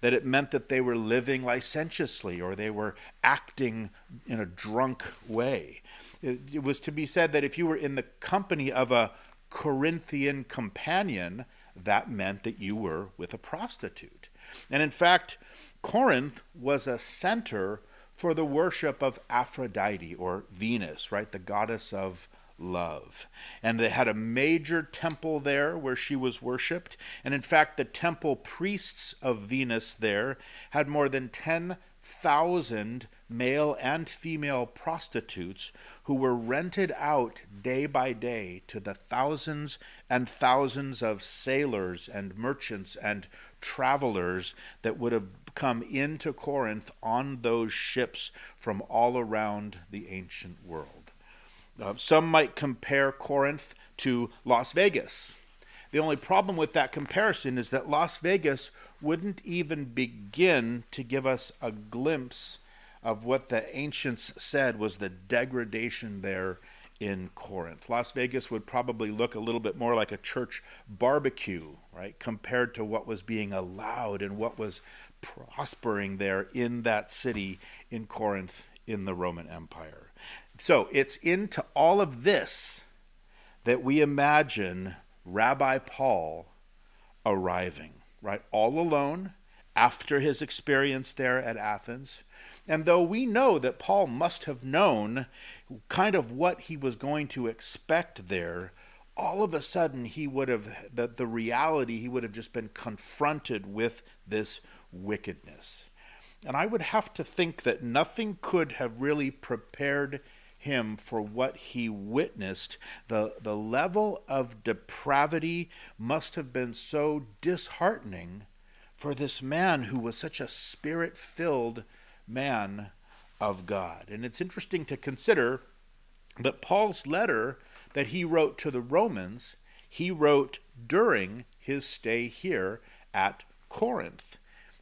that 0.00 0.12
it 0.12 0.24
meant 0.24 0.52
that 0.52 0.68
they 0.68 0.80
were 0.80 0.96
living 0.96 1.42
licentiously 1.42 2.40
or 2.40 2.54
they 2.54 2.70
were 2.70 2.94
acting 3.24 3.90
in 4.24 4.38
a 4.38 4.46
drunk 4.46 5.02
way. 5.26 5.82
It, 6.22 6.62
was 6.62 6.80
to 6.80 6.92
be 6.92 7.06
said 7.06 7.32
that 7.32 7.44
if 7.44 7.56
you 7.56 7.66
were 7.66 7.76
in 7.76 7.94
the 7.94 8.02
company 8.02 8.72
of 8.72 8.90
a 8.90 9.12
Corinthian 9.50 10.44
companion, 10.44 11.44
that 11.76 12.10
meant 12.10 12.42
that 12.42 12.58
you 12.58 12.76
were 12.76 13.08
with 13.16 13.32
a 13.32 13.38
prostitute. 13.38 14.28
And 14.70 14.82
in 14.82 14.90
fact, 14.90 15.38
Corinth 15.82 16.42
was 16.54 16.86
a 16.86 16.98
center 16.98 17.80
for 18.14 18.34
the 18.34 18.44
worship 18.44 19.02
of 19.02 19.20
Aphrodite 19.30 20.14
or 20.16 20.44
Venus, 20.50 21.12
right? 21.12 21.30
The 21.30 21.38
goddess 21.38 21.92
of 21.92 22.28
love. 22.58 23.28
And 23.62 23.78
they 23.78 23.88
had 23.88 24.08
a 24.08 24.14
major 24.14 24.82
temple 24.82 25.38
there 25.40 25.78
where 25.78 25.94
she 25.94 26.16
was 26.16 26.42
worshiped. 26.42 26.96
And 27.24 27.32
in 27.32 27.42
fact, 27.42 27.76
the 27.76 27.84
temple 27.84 28.34
priests 28.36 29.14
of 29.22 29.38
Venus 29.38 29.94
there 29.94 30.36
had 30.70 30.88
more 30.88 31.08
than 31.08 31.28
10 31.28 31.76
1,000 32.08 33.06
male 33.28 33.76
and 33.82 34.08
female 34.08 34.64
prostitutes 34.64 35.72
who 36.04 36.14
were 36.14 36.34
rented 36.34 36.90
out 36.96 37.42
day 37.62 37.84
by 37.84 38.14
day 38.14 38.62
to 38.66 38.80
the 38.80 38.94
thousands 38.94 39.78
and 40.08 40.26
thousands 40.26 41.02
of 41.02 41.22
sailors 41.22 42.08
and 42.08 42.36
merchants 42.36 42.96
and 42.96 43.28
travelers 43.60 44.54
that 44.80 44.98
would 44.98 45.12
have 45.12 45.28
come 45.54 45.82
into 45.82 46.32
Corinth 46.32 46.90
on 47.02 47.42
those 47.42 47.72
ships 47.72 48.30
from 48.56 48.82
all 48.88 49.18
around 49.18 49.80
the 49.90 50.08
ancient 50.08 50.64
world. 50.66 51.12
Uh, 51.80 51.94
some 51.96 52.26
might 52.26 52.56
compare 52.56 53.12
Corinth 53.12 53.74
to 53.98 54.30
Las 54.44 54.72
Vegas. 54.72 55.36
The 55.90 55.98
only 55.98 56.16
problem 56.16 56.56
with 56.56 56.74
that 56.74 56.92
comparison 56.92 57.56
is 57.56 57.70
that 57.70 57.88
Las 57.88 58.18
Vegas 58.18 58.70
wouldn't 59.00 59.40
even 59.44 59.86
begin 59.86 60.84
to 60.90 61.02
give 61.02 61.26
us 61.26 61.50
a 61.62 61.72
glimpse 61.72 62.58
of 63.02 63.24
what 63.24 63.48
the 63.48 63.74
ancients 63.76 64.34
said 64.36 64.78
was 64.78 64.96
the 64.96 65.08
degradation 65.08 66.20
there 66.20 66.58
in 67.00 67.30
Corinth. 67.34 67.88
Las 67.88 68.12
Vegas 68.12 68.50
would 68.50 68.66
probably 68.66 69.10
look 69.10 69.34
a 69.34 69.40
little 69.40 69.60
bit 69.60 69.78
more 69.78 69.94
like 69.94 70.12
a 70.12 70.16
church 70.16 70.62
barbecue, 70.88 71.76
right, 71.92 72.18
compared 72.18 72.74
to 72.74 72.84
what 72.84 73.06
was 73.06 73.22
being 73.22 73.52
allowed 73.52 74.20
and 74.20 74.36
what 74.36 74.58
was 74.58 74.80
prospering 75.20 76.16
there 76.16 76.48
in 76.52 76.82
that 76.82 77.12
city 77.12 77.58
in 77.90 78.06
Corinth 78.06 78.68
in 78.86 79.04
the 79.04 79.14
Roman 79.14 79.48
Empire. 79.48 80.10
So 80.58 80.88
it's 80.90 81.16
into 81.18 81.64
all 81.74 82.00
of 82.00 82.24
this 82.24 82.82
that 83.64 83.82
we 83.82 84.00
imagine 84.00 84.96
Rabbi 85.32 85.78
Paul 85.78 86.46
arriving, 87.26 87.94
right, 88.22 88.42
all 88.50 88.78
alone 88.78 89.34
after 89.76 90.20
his 90.20 90.42
experience 90.42 91.12
there 91.12 91.40
at 91.40 91.56
Athens. 91.56 92.22
And 92.66 92.84
though 92.84 93.02
we 93.02 93.26
know 93.26 93.58
that 93.58 93.78
Paul 93.78 94.06
must 94.06 94.44
have 94.44 94.64
known 94.64 95.26
kind 95.88 96.14
of 96.14 96.32
what 96.32 96.62
he 96.62 96.76
was 96.76 96.96
going 96.96 97.28
to 97.28 97.46
expect 97.46 98.28
there, 98.28 98.72
all 99.16 99.42
of 99.42 99.54
a 99.54 99.62
sudden 99.62 100.04
he 100.04 100.26
would 100.26 100.48
have, 100.48 100.88
the, 100.92 101.06
the 101.08 101.26
reality, 101.26 102.00
he 102.00 102.08
would 102.08 102.22
have 102.22 102.32
just 102.32 102.52
been 102.52 102.70
confronted 102.74 103.72
with 103.72 104.02
this 104.26 104.60
wickedness. 104.92 105.86
And 106.46 106.56
I 106.56 106.66
would 106.66 106.82
have 106.82 107.12
to 107.14 107.24
think 107.24 107.62
that 107.62 107.82
nothing 107.82 108.38
could 108.40 108.72
have 108.72 109.00
really 109.00 109.30
prepared 109.30 110.20
him 110.58 110.96
for 110.96 111.22
what 111.22 111.56
he 111.56 111.88
witnessed. 111.88 112.76
The, 113.06 113.34
the 113.40 113.56
level 113.56 114.22
of 114.28 114.64
depravity 114.64 115.70
must 115.96 116.34
have 116.34 116.52
been 116.52 116.74
so 116.74 117.26
disheartening 117.40 118.44
for 118.96 119.14
this 119.14 119.40
man 119.40 119.84
who 119.84 119.98
was 119.98 120.18
such 120.18 120.40
a 120.40 120.48
spirit 120.48 121.16
filled 121.16 121.84
man 122.26 122.90
of 123.40 123.64
God. 123.64 124.06
And 124.10 124.24
it's 124.24 124.40
interesting 124.40 124.84
to 124.86 124.96
consider 124.96 125.62
that 126.40 126.60
Paul's 126.60 127.06
letter 127.06 127.58
that 127.94 128.08
he 128.08 128.24
wrote 128.24 128.58
to 128.58 128.70
the 128.70 128.80
Romans, 128.80 129.56
he 129.88 130.10
wrote 130.10 130.58
during 130.86 131.44
his 131.58 131.86
stay 131.86 132.28
here 132.28 132.80
at 133.14 133.44
Corinth. 133.68 134.27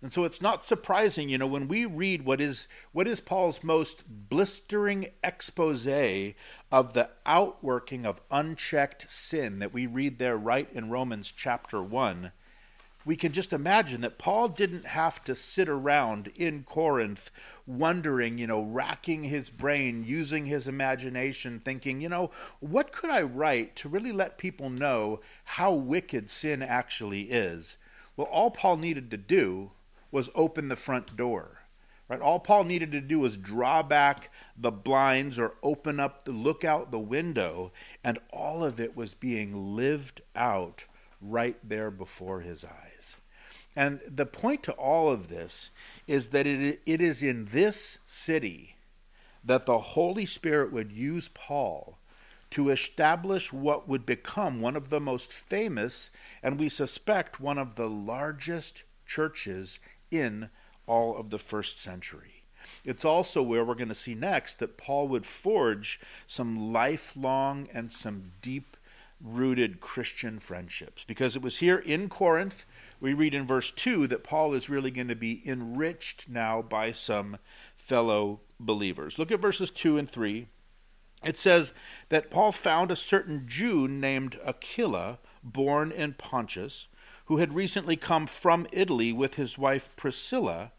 And 0.07 0.15
so 0.15 0.23
it's 0.23 0.41
not 0.41 0.63
surprising, 0.63 1.29
you 1.29 1.37
know, 1.37 1.49
when 1.49 1.67
we 1.67 1.85
read 1.85 2.25
what 2.25 2.41
is 2.41 2.69
what 2.93 3.09
is 3.09 3.19
Paul's 3.19 3.65
most 3.65 4.05
blistering 4.07 5.09
expose 5.25 5.85
of 5.85 6.93
the 6.93 7.11
outworking 7.27 8.07
of 8.07 8.23
unchecked 8.31 9.11
sin 9.11 9.59
that 9.59 9.73
we 9.75 9.89
read 9.89 10.21
there 10.21 10.37
right 10.37 10.71
in 10.71 10.91
Romans 10.91 11.33
chapter 11.35 11.83
1, 11.83 12.31
we 13.05 13.17
can 13.17 13.33
just 13.33 13.53
imagine 13.53 14.01
that 14.03 14.17
Paul 14.17 14.47
didn't 14.47 14.87
have 14.87 15.25
to 15.25 15.35
sit 15.35 15.69
around 15.69 16.29
in 16.37 16.63
Corinth 16.63 17.33
wondering, 17.67 18.39
you 18.39 18.47
know, 18.47 18.63
racking 18.63 19.25
his 19.25 19.51
brain, 19.51 20.05
using 20.07 20.45
his 20.45 20.69
imagination, 20.69 21.59
thinking, 21.65 22.01
you 22.01 22.09
know, 22.09 22.31
what 22.61 22.93
could 22.93 23.11
I 23.11 23.23
write 23.23 23.75
to 23.75 23.89
really 23.89 24.13
let 24.13 24.39
people 24.39 24.71
know 24.71 25.19
how 25.47 25.73
wicked 25.73 26.31
sin 26.31 26.63
actually 26.63 27.23
is? 27.23 27.77
Well, 28.17 28.29
all 28.29 28.53
Paul 28.53 28.77
needed 28.77 29.11
to 29.11 29.17
do 29.17 29.73
was 30.17 30.31
open 30.35 30.69
the 30.69 30.77
front 30.77 31.15
door. 31.15 31.59
Right? 32.09 32.23
All 32.23 32.41
Paul 32.41 32.65
needed 32.65 32.91
to 32.93 33.03
do 33.03 33.19
was 33.19 33.37
draw 33.37 33.83
back 33.83 34.33
the 34.57 34.71
blinds 34.71 35.39
or 35.39 35.57
open 35.63 36.01
up 36.01 36.25
the 36.25 36.33
look 36.33 36.65
out 36.65 36.91
the 36.91 36.99
window, 36.99 37.71
and 38.03 38.19
all 38.33 38.65
of 38.65 38.81
it 38.81 38.97
was 38.97 39.13
being 39.13 39.77
lived 39.77 40.23
out 40.35 40.85
right 41.21 41.59
there 41.63 41.91
before 41.91 42.41
his 42.41 42.65
eyes. 42.65 43.19
And 43.77 44.01
the 44.09 44.25
point 44.25 44.63
to 44.63 44.73
all 44.73 45.11
of 45.11 45.29
this 45.29 45.69
is 46.07 46.31
that 46.31 46.47
it, 46.47 46.81
it 46.87 47.03
is 47.03 47.23
in 47.23 47.51
this 47.53 47.99
city 48.07 48.77
that 49.45 49.67
the 49.67 49.79
Holy 49.79 50.25
Spirit 50.25 50.73
would 50.73 50.93
use 50.93 51.29
Paul 51.29 51.99
to 52.53 52.71
establish 52.71 53.53
what 53.53 53.87
would 53.87 54.07
become 54.07 54.63
one 54.63 54.77
of 54.77 54.89
the 54.89 55.01
most 55.01 55.31
famous, 55.31 56.09
and 56.43 56.59
we 56.59 56.71
suspect 56.71 57.39
one 57.39 57.59
of 57.59 57.75
the 57.75 57.91
largest 57.91 58.85
churches 59.07 59.79
in 60.19 60.51
all 60.87 61.17
of 61.17 61.31
the 61.31 61.39
first 61.39 61.81
century. 61.81 62.45
It's 62.85 63.05
also 63.05 63.43
where 63.43 63.65
we're 63.65 63.75
going 63.75 63.89
to 63.89 63.95
see 63.95 64.15
next 64.15 64.59
that 64.59 64.77
Paul 64.77 65.09
would 65.09 65.27
forge 65.27 66.01
some 66.27 66.73
lifelong 66.73 67.69
and 67.73 67.93
some 67.93 68.33
deep 68.43 68.77
rooted 69.21 69.81
Christian 69.81 70.39
friendships. 70.39 71.05
Because 71.07 71.37
it 71.37 71.43
was 71.43 71.59
here 71.59 71.79
in 71.79 72.09
Corinth, 72.09 72.67
we 73.01 73.15
read 73.15 73.35
in 73.35 73.47
verse 73.47 73.71
2 73.71 74.07
that 74.09 74.25
Paul 74.25 74.55
is 74.55 74.69
really 74.69 74.91
going 74.91 75.09
to 75.09 75.17
be 75.17 75.43
enriched 75.49 76.29
now 76.29 76.63
by 76.63 76.93
some 76.93 77.39
fellow 77.75 78.41
believers. 78.61 79.19
Look 79.19 79.31
at 79.31 79.41
verses 79.41 79.71
2 79.71 79.99
and 79.99 80.09
3. 80.09 80.49
It 81.25 81.39
says 81.39 81.73
that 82.09 82.31
Paul 82.31 82.53
found 82.53 82.91
a 82.91 82.97
certain 82.97 83.45
Jew 83.47 83.89
named 83.89 84.39
Aquila, 84.47 85.19
born 85.43 85.91
in 85.91 86.13
Pontus 86.15 86.87
who 87.27 87.39
had 87.39 87.55
recently 87.55 87.97
come 87.97 88.27
from 88.27 88.67
Italy 88.73 89.13
with 89.13 89.35
his 89.35 89.59
wife 89.59 89.91
Priscilla, 89.97 90.73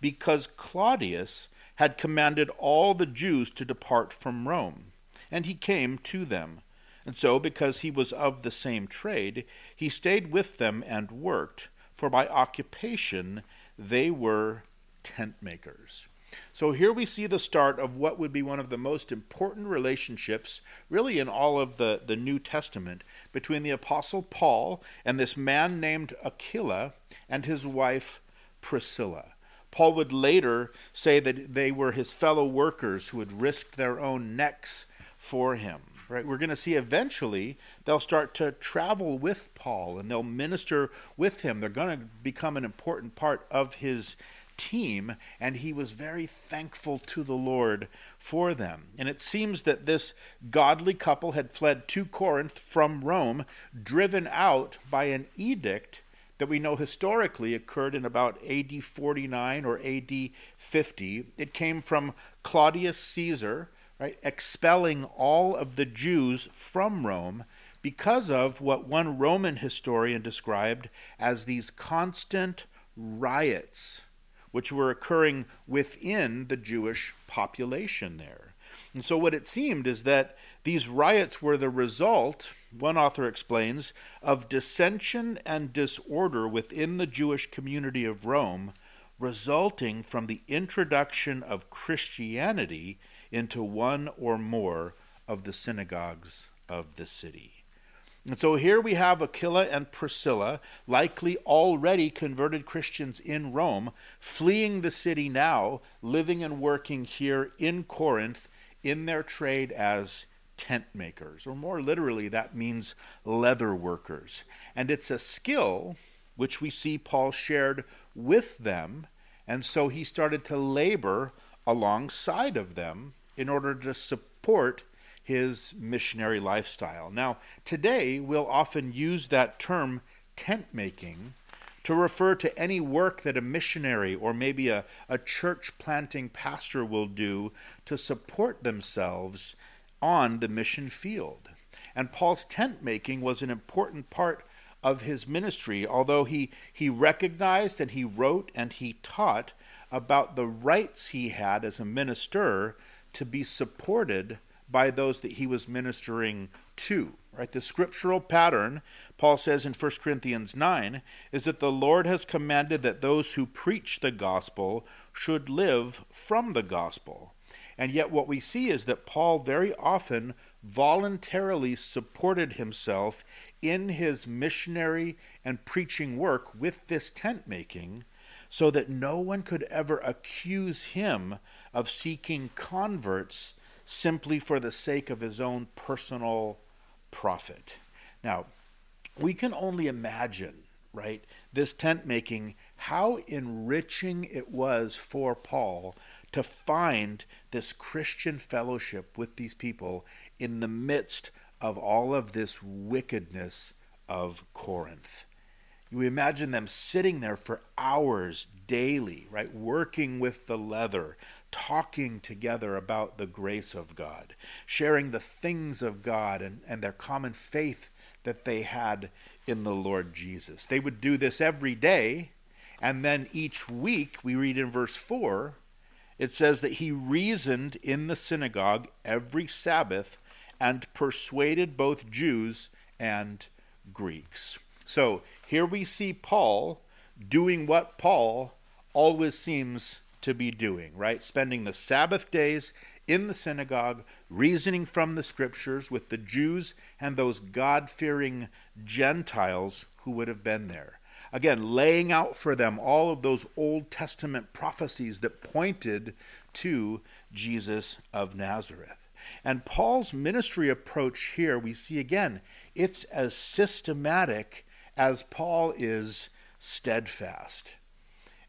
because 0.00 0.48
Claudius 0.56 1.48
had 1.76 1.98
commanded 1.98 2.50
all 2.58 2.94
the 2.94 3.06
Jews 3.06 3.50
to 3.50 3.64
depart 3.64 4.12
from 4.12 4.46
Rome. 4.46 4.92
And 5.30 5.46
he 5.46 5.54
came 5.54 5.98
to 5.98 6.24
them. 6.24 6.60
And 7.06 7.16
so, 7.16 7.38
because 7.38 7.80
he 7.80 7.90
was 7.90 8.12
of 8.12 8.42
the 8.42 8.50
same 8.50 8.86
trade, 8.86 9.44
he 9.74 9.88
stayed 9.88 10.30
with 10.30 10.58
them 10.58 10.84
and 10.86 11.10
worked, 11.10 11.68
for 11.96 12.10
by 12.10 12.28
occupation 12.28 13.42
they 13.78 14.10
were 14.10 14.64
tent 15.02 15.36
makers. 15.40 16.08
So 16.52 16.72
here 16.72 16.92
we 16.92 17.06
see 17.06 17.26
the 17.26 17.38
start 17.38 17.78
of 17.78 17.96
what 17.96 18.18
would 18.18 18.32
be 18.32 18.42
one 18.42 18.60
of 18.60 18.68
the 18.68 18.78
most 18.78 19.12
important 19.12 19.66
relationships, 19.66 20.60
really, 20.90 21.18
in 21.18 21.28
all 21.28 21.58
of 21.58 21.76
the, 21.76 22.00
the 22.06 22.16
New 22.16 22.38
Testament, 22.38 23.04
between 23.32 23.62
the 23.62 23.70
Apostle 23.70 24.22
Paul 24.22 24.82
and 25.04 25.18
this 25.18 25.36
man 25.36 25.80
named 25.80 26.14
Aquila 26.24 26.94
and 27.28 27.46
his 27.46 27.66
wife 27.66 28.20
Priscilla. 28.60 29.34
Paul 29.70 29.94
would 29.94 30.12
later 30.12 30.70
say 30.92 31.18
that 31.20 31.54
they 31.54 31.72
were 31.72 31.92
his 31.92 32.12
fellow 32.12 32.44
workers 32.44 33.08
who 33.08 33.20
had 33.20 33.40
risked 33.40 33.76
their 33.76 33.98
own 33.98 34.36
necks 34.36 34.86
for 35.16 35.56
him. 35.56 35.80
Right? 36.08 36.26
We're 36.26 36.36
going 36.36 36.50
to 36.50 36.56
see 36.56 36.74
eventually 36.74 37.56
they'll 37.86 37.98
start 37.98 38.34
to 38.34 38.52
travel 38.52 39.16
with 39.16 39.48
Paul 39.54 39.98
and 39.98 40.10
they'll 40.10 40.22
minister 40.22 40.90
with 41.16 41.40
him. 41.40 41.60
They're 41.60 41.70
going 41.70 41.98
to 41.98 42.04
become 42.22 42.58
an 42.58 42.66
important 42.66 43.14
part 43.14 43.46
of 43.50 43.76
his 43.76 44.14
team, 44.70 45.16
and 45.40 45.56
he 45.56 45.72
was 45.72 45.92
very 45.92 46.26
thankful 46.26 46.98
to 46.98 47.24
the 47.24 47.34
Lord 47.34 47.88
for 48.16 48.54
them. 48.54 48.84
And 48.96 49.08
it 49.08 49.20
seems 49.20 49.62
that 49.62 49.86
this 49.86 50.14
godly 50.50 50.94
couple 50.94 51.32
had 51.32 51.52
fled 51.52 51.88
to 51.88 52.04
Corinth 52.04 52.58
from 52.58 53.02
Rome, 53.02 53.44
driven 53.82 54.28
out 54.28 54.78
by 54.88 55.04
an 55.04 55.26
edict 55.36 56.02
that 56.38 56.48
we 56.48 56.60
know 56.60 56.76
historically 56.76 57.54
occurred 57.54 57.94
in 57.94 58.04
about 58.04 58.38
AD 58.48 58.84
49 58.84 59.64
or 59.64 59.80
AD 59.80 60.30
50. 60.56 61.26
It 61.36 61.52
came 61.52 61.80
from 61.80 62.14
Claudius 62.44 62.98
Caesar, 62.98 63.68
right, 63.98 64.18
expelling 64.22 65.04
all 65.04 65.56
of 65.56 65.74
the 65.74 65.86
Jews 65.86 66.48
from 66.52 67.06
Rome 67.06 67.44
because 67.82 68.30
of 68.30 68.60
what 68.60 68.86
one 68.86 69.18
Roman 69.18 69.56
historian 69.56 70.22
described 70.22 70.88
as 71.18 71.44
these 71.44 71.70
constant 71.70 72.66
riots 72.96 74.04
which 74.52 74.70
were 74.70 74.90
occurring 74.90 75.46
within 75.66 76.46
the 76.46 76.56
Jewish 76.56 77.14
population 77.26 78.18
there. 78.18 78.54
And 78.94 79.04
so, 79.04 79.18
what 79.18 79.34
it 79.34 79.46
seemed 79.46 79.86
is 79.86 80.04
that 80.04 80.36
these 80.64 80.86
riots 80.86 81.42
were 81.42 81.56
the 81.56 81.70
result, 81.70 82.54
one 82.78 82.96
author 82.96 83.26
explains, 83.26 83.92
of 84.22 84.48
dissension 84.48 85.38
and 85.44 85.72
disorder 85.72 86.46
within 86.46 86.98
the 86.98 87.06
Jewish 87.06 87.50
community 87.50 88.04
of 88.04 88.26
Rome, 88.26 88.72
resulting 89.18 90.02
from 90.02 90.26
the 90.26 90.42
introduction 90.46 91.42
of 91.42 91.70
Christianity 91.70 92.98
into 93.30 93.62
one 93.62 94.08
or 94.18 94.38
more 94.38 94.94
of 95.26 95.44
the 95.44 95.52
synagogues 95.52 96.48
of 96.68 96.96
the 96.96 97.06
city. 97.06 97.51
And 98.26 98.38
so 98.38 98.54
here 98.54 98.80
we 98.80 98.94
have 98.94 99.20
Aquila 99.20 99.64
and 99.64 99.90
Priscilla, 99.90 100.60
likely 100.86 101.36
already 101.38 102.08
converted 102.08 102.66
Christians 102.66 103.18
in 103.18 103.52
Rome, 103.52 103.90
fleeing 104.20 104.80
the 104.80 104.92
city 104.92 105.28
now, 105.28 105.80
living 106.02 106.42
and 106.42 106.60
working 106.60 107.04
here 107.04 107.50
in 107.58 107.82
Corinth 107.82 108.48
in 108.84 109.06
their 109.06 109.24
trade 109.24 109.72
as 109.72 110.26
tent 110.56 110.84
makers, 110.94 111.46
or 111.46 111.56
more 111.56 111.82
literally, 111.82 112.28
that 112.28 112.54
means 112.54 112.94
leather 113.24 113.74
workers. 113.74 114.44
And 114.76 114.90
it's 114.90 115.10
a 115.10 115.18
skill 115.18 115.96
which 116.36 116.60
we 116.60 116.70
see 116.70 116.98
Paul 116.98 117.32
shared 117.32 117.84
with 118.14 118.58
them, 118.58 119.08
and 119.48 119.64
so 119.64 119.88
he 119.88 120.04
started 120.04 120.44
to 120.44 120.56
labor 120.56 121.32
alongside 121.66 122.56
of 122.56 122.76
them 122.76 123.14
in 123.36 123.48
order 123.48 123.74
to 123.74 123.94
support 123.94 124.84
his 125.22 125.74
missionary 125.78 126.40
lifestyle. 126.40 127.10
Now, 127.10 127.38
today 127.64 128.18
we'll 128.18 128.46
often 128.46 128.92
use 128.92 129.28
that 129.28 129.58
term 129.58 130.00
tent 130.36 130.66
making 130.72 131.34
to 131.84 131.94
refer 131.94 132.34
to 132.36 132.58
any 132.58 132.80
work 132.80 133.22
that 133.22 133.36
a 133.36 133.40
missionary 133.40 134.14
or 134.14 134.32
maybe 134.32 134.68
a, 134.68 134.84
a 135.08 135.18
church 135.18 135.76
planting 135.78 136.28
pastor 136.28 136.84
will 136.84 137.06
do 137.06 137.52
to 137.86 137.98
support 137.98 138.62
themselves 138.62 139.56
on 140.00 140.40
the 140.40 140.48
mission 140.48 140.88
field. 140.88 141.48
And 141.94 142.12
Paul's 142.12 142.44
tent 142.44 142.82
making 142.82 143.20
was 143.20 143.42
an 143.42 143.50
important 143.50 144.10
part 144.10 144.44
of 144.82 145.02
his 145.02 145.28
ministry, 145.28 145.86
although 145.86 146.24
he, 146.24 146.50
he 146.72 146.88
recognized 146.88 147.80
and 147.80 147.90
he 147.92 148.04
wrote 148.04 148.50
and 148.54 148.72
he 148.72 148.94
taught 149.02 149.52
about 149.90 150.34
the 150.34 150.46
rights 150.46 151.08
he 151.08 151.28
had 151.28 151.64
as 151.64 151.78
a 151.78 151.84
minister 151.84 152.76
to 153.12 153.24
be 153.24 153.44
supported 153.44 154.38
by 154.72 154.90
those 154.90 155.20
that 155.20 155.32
he 155.32 155.46
was 155.46 155.68
ministering 155.68 156.48
to. 156.76 157.12
Right? 157.36 157.50
The 157.50 157.60
scriptural 157.60 158.20
pattern, 158.20 158.82
Paul 159.16 159.36
says 159.38 159.64
in 159.64 159.74
1 159.74 159.90
Corinthians 160.02 160.56
9, 160.56 161.02
is 161.30 161.44
that 161.44 161.60
the 161.60 161.72
Lord 161.72 162.06
has 162.06 162.24
commanded 162.24 162.82
that 162.82 163.00
those 163.00 163.34
who 163.34 163.46
preach 163.46 164.00
the 164.00 164.10
gospel 164.10 164.84
should 165.12 165.48
live 165.48 166.04
from 166.10 166.52
the 166.52 166.62
gospel. 166.62 167.34
And 167.78 167.90
yet, 167.92 168.10
what 168.10 168.28
we 168.28 168.38
see 168.38 168.68
is 168.68 168.84
that 168.84 169.06
Paul 169.06 169.38
very 169.38 169.74
often 169.76 170.34
voluntarily 170.62 171.74
supported 171.74 172.54
himself 172.54 173.24
in 173.62 173.88
his 173.88 174.26
missionary 174.26 175.16
and 175.44 175.64
preaching 175.64 176.16
work 176.16 176.54
with 176.54 176.86
this 176.86 177.10
tent 177.10 177.46
making 177.46 178.04
so 178.48 178.70
that 178.70 178.90
no 178.90 179.18
one 179.18 179.42
could 179.42 179.62
ever 179.64 179.96
accuse 179.98 180.84
him 180.84 181.38
of 181.72 181.88
seeking 181.88 182.50
converts 182.54 183.54
simply 183.92 184.38
for 184.38 184.58
the 184.58 184.72
sake 184.72 185.10
of 185.10 185.20
his 185.20 185.40
own 185.40 185.68
personal 185.76 186.58
profit. 187.10 187.74
Now, 188.24 188.46
we 189.18 189.34
can 189.34 189.52
only 189.52 189.86
imagine, 189.86 190.64
right, 190.92 191.24
this 191.52 191.72
tent 191.72 192.06
making, 192.06 192.54
how 192.76 193.16
enriching 193.26 194.24
it 194.24 194.50
was 194.50 194.96
for 194.96 195.34
Paul 195.34 195.94
to 196.32 196.42
find 196.42 197.24
this 197.50 197.72
Christian 197.72 198.38
fellowship 198.38 199.18
with 199.18 199.36
these 199.36 199.54
people 199.54 200.06
in 200.38 200.60
the 200.60 200.68
midst 200.68 201.30
of 201.60 201.76
all 201.76 202.14
of 202.14 202.32
this 202.32 202.62
wickedness 202.62 203.74
of 204.08 204.44
Corinth. 204.54 205.26
You 205.90 206.00
imagine 206.00 206.52
them 206.52 206.66
sitting 206.66 207.20
there 207.20 207.36
for 207.36 207.60
hours 207.76 208.46
daily, 208.66 209.28
right, 209.30 209.54
working 209.54 210.18
with 210.18 210.46
the 210.46 210.56
leather, 210.56 211.18
talking 211.52 212.18
together 212.18 212.74
about 212.74 213.18
the 213.18 213.26
grace 213.26 213.74
of 213.74 213.94
God, 213.94 214.34
sharing 214.66 215.10
the 215.10 215.20
things 215.20 215.82
of 215.82 216.02
God 216.02 216.42
and, 216.42 216.60
and 216.66 216.82
their 216.82 216.92
common 216.92 217.32
faith 217.32 217.90
that 218.24 218.44
they 218.44 218.62
had 218.62 219.10
in 219.46 219.62
the 219.62 219.74
Lord 219.74 220.14
Jesus. 220.14 220.66
They 220.66 220.80
would 220.80 221.00
do 221.00 221.16
this 221.16 221.40
every 221.40 221.74
day, 221.74 222.30
and 222.80 223.04
then 223.04 223.28
each 223.32 223.68
week, 223.68 224.16
we 224.24 224.34
read 224.34 224.58
in 224.58 224.70
verse 224.70 224.96
4, 224.96 225.54
it 226.18 226.32
says 226.32 226.60
that 226.60 226.74
he 226.74 226.90
reasoned 226.90 227.76
in 227.82 228.06
the 228.06 228.16
synagogue 228.16 228.88
every 229.04 229.46
Sabbath 229.46 230.18
and 230.60 230.92
persuaded 230.94 231.76
both 231.76 232.10
Jews 232.10 232.68
and 233.00 233.46
Greeks. 233.92 234.58
So 234.84 235.22
here 235.46 235.66
we 235.66 235.84
see 235.84 236.12
Paul 236.12 236.80
doing 237.28 237.66
what 237.66 237.98
Paul 237.98 238.54
always 238.94 239.36
seems 239.36 240.01
to 240.22 240.34
be 240.34 240.50
doing, 240.50 240.92
right? 240.96 241.22
Spending 241.22 241.64
the 241.64 241.72
Sabbath 241.72 242.30
days 242.30 242.72
in 243.06 243.26
the 243.26 243.34
synagogue, 243.34 244.04
reasoning 244.30 244.84
from 244.84 245.14
the 245.14 245.22
scriptures 245.22 245.90
with 245.90 246.08
the 246.08 246.18
Jews 246.18 246.74
and 247.00 247.16
those 247.16 247.40
God 247.40 247.90
fearing 247.90 248.48
Gentiles 248.84 249.86
who 250.04 250.12
would 250.12 250.28
have 250.28 250.44
been 250.44 250.68
there. 250.68 251.00
Again, 251.32 251.72
laying 251.72 252.12
out 252.12 252.36
for 252.36 252.54
them 252.54 252.78
all 252.78 253.10
of 253.10 253.22
those 253.22 253.46
Old 253.56 253.90
Testament 253.90 254.52
prophecies 254.52 255.20
that 255.20 255.42
pointed 255.42 256.14
to 256.54 257.00
Jesus 257.32 257.96
of 258.12 258.34
Nazareth. 258.34 258.98
And 259.44 259.64
Paul's 259.64 260.12
ministry 260.12 260.68
approach 260.68 261.32
here, 261.36 261.58
we 261.58 261.74
see 261.74 261.98
again, 261.98 262.40
it's 262.74 263.04
as 263.04 263.34
systematic 263.34 264.66
as 264.96 265.22
Paul 265.22 265.72
is 265.76 266.28
steadfast. 266.58 267.74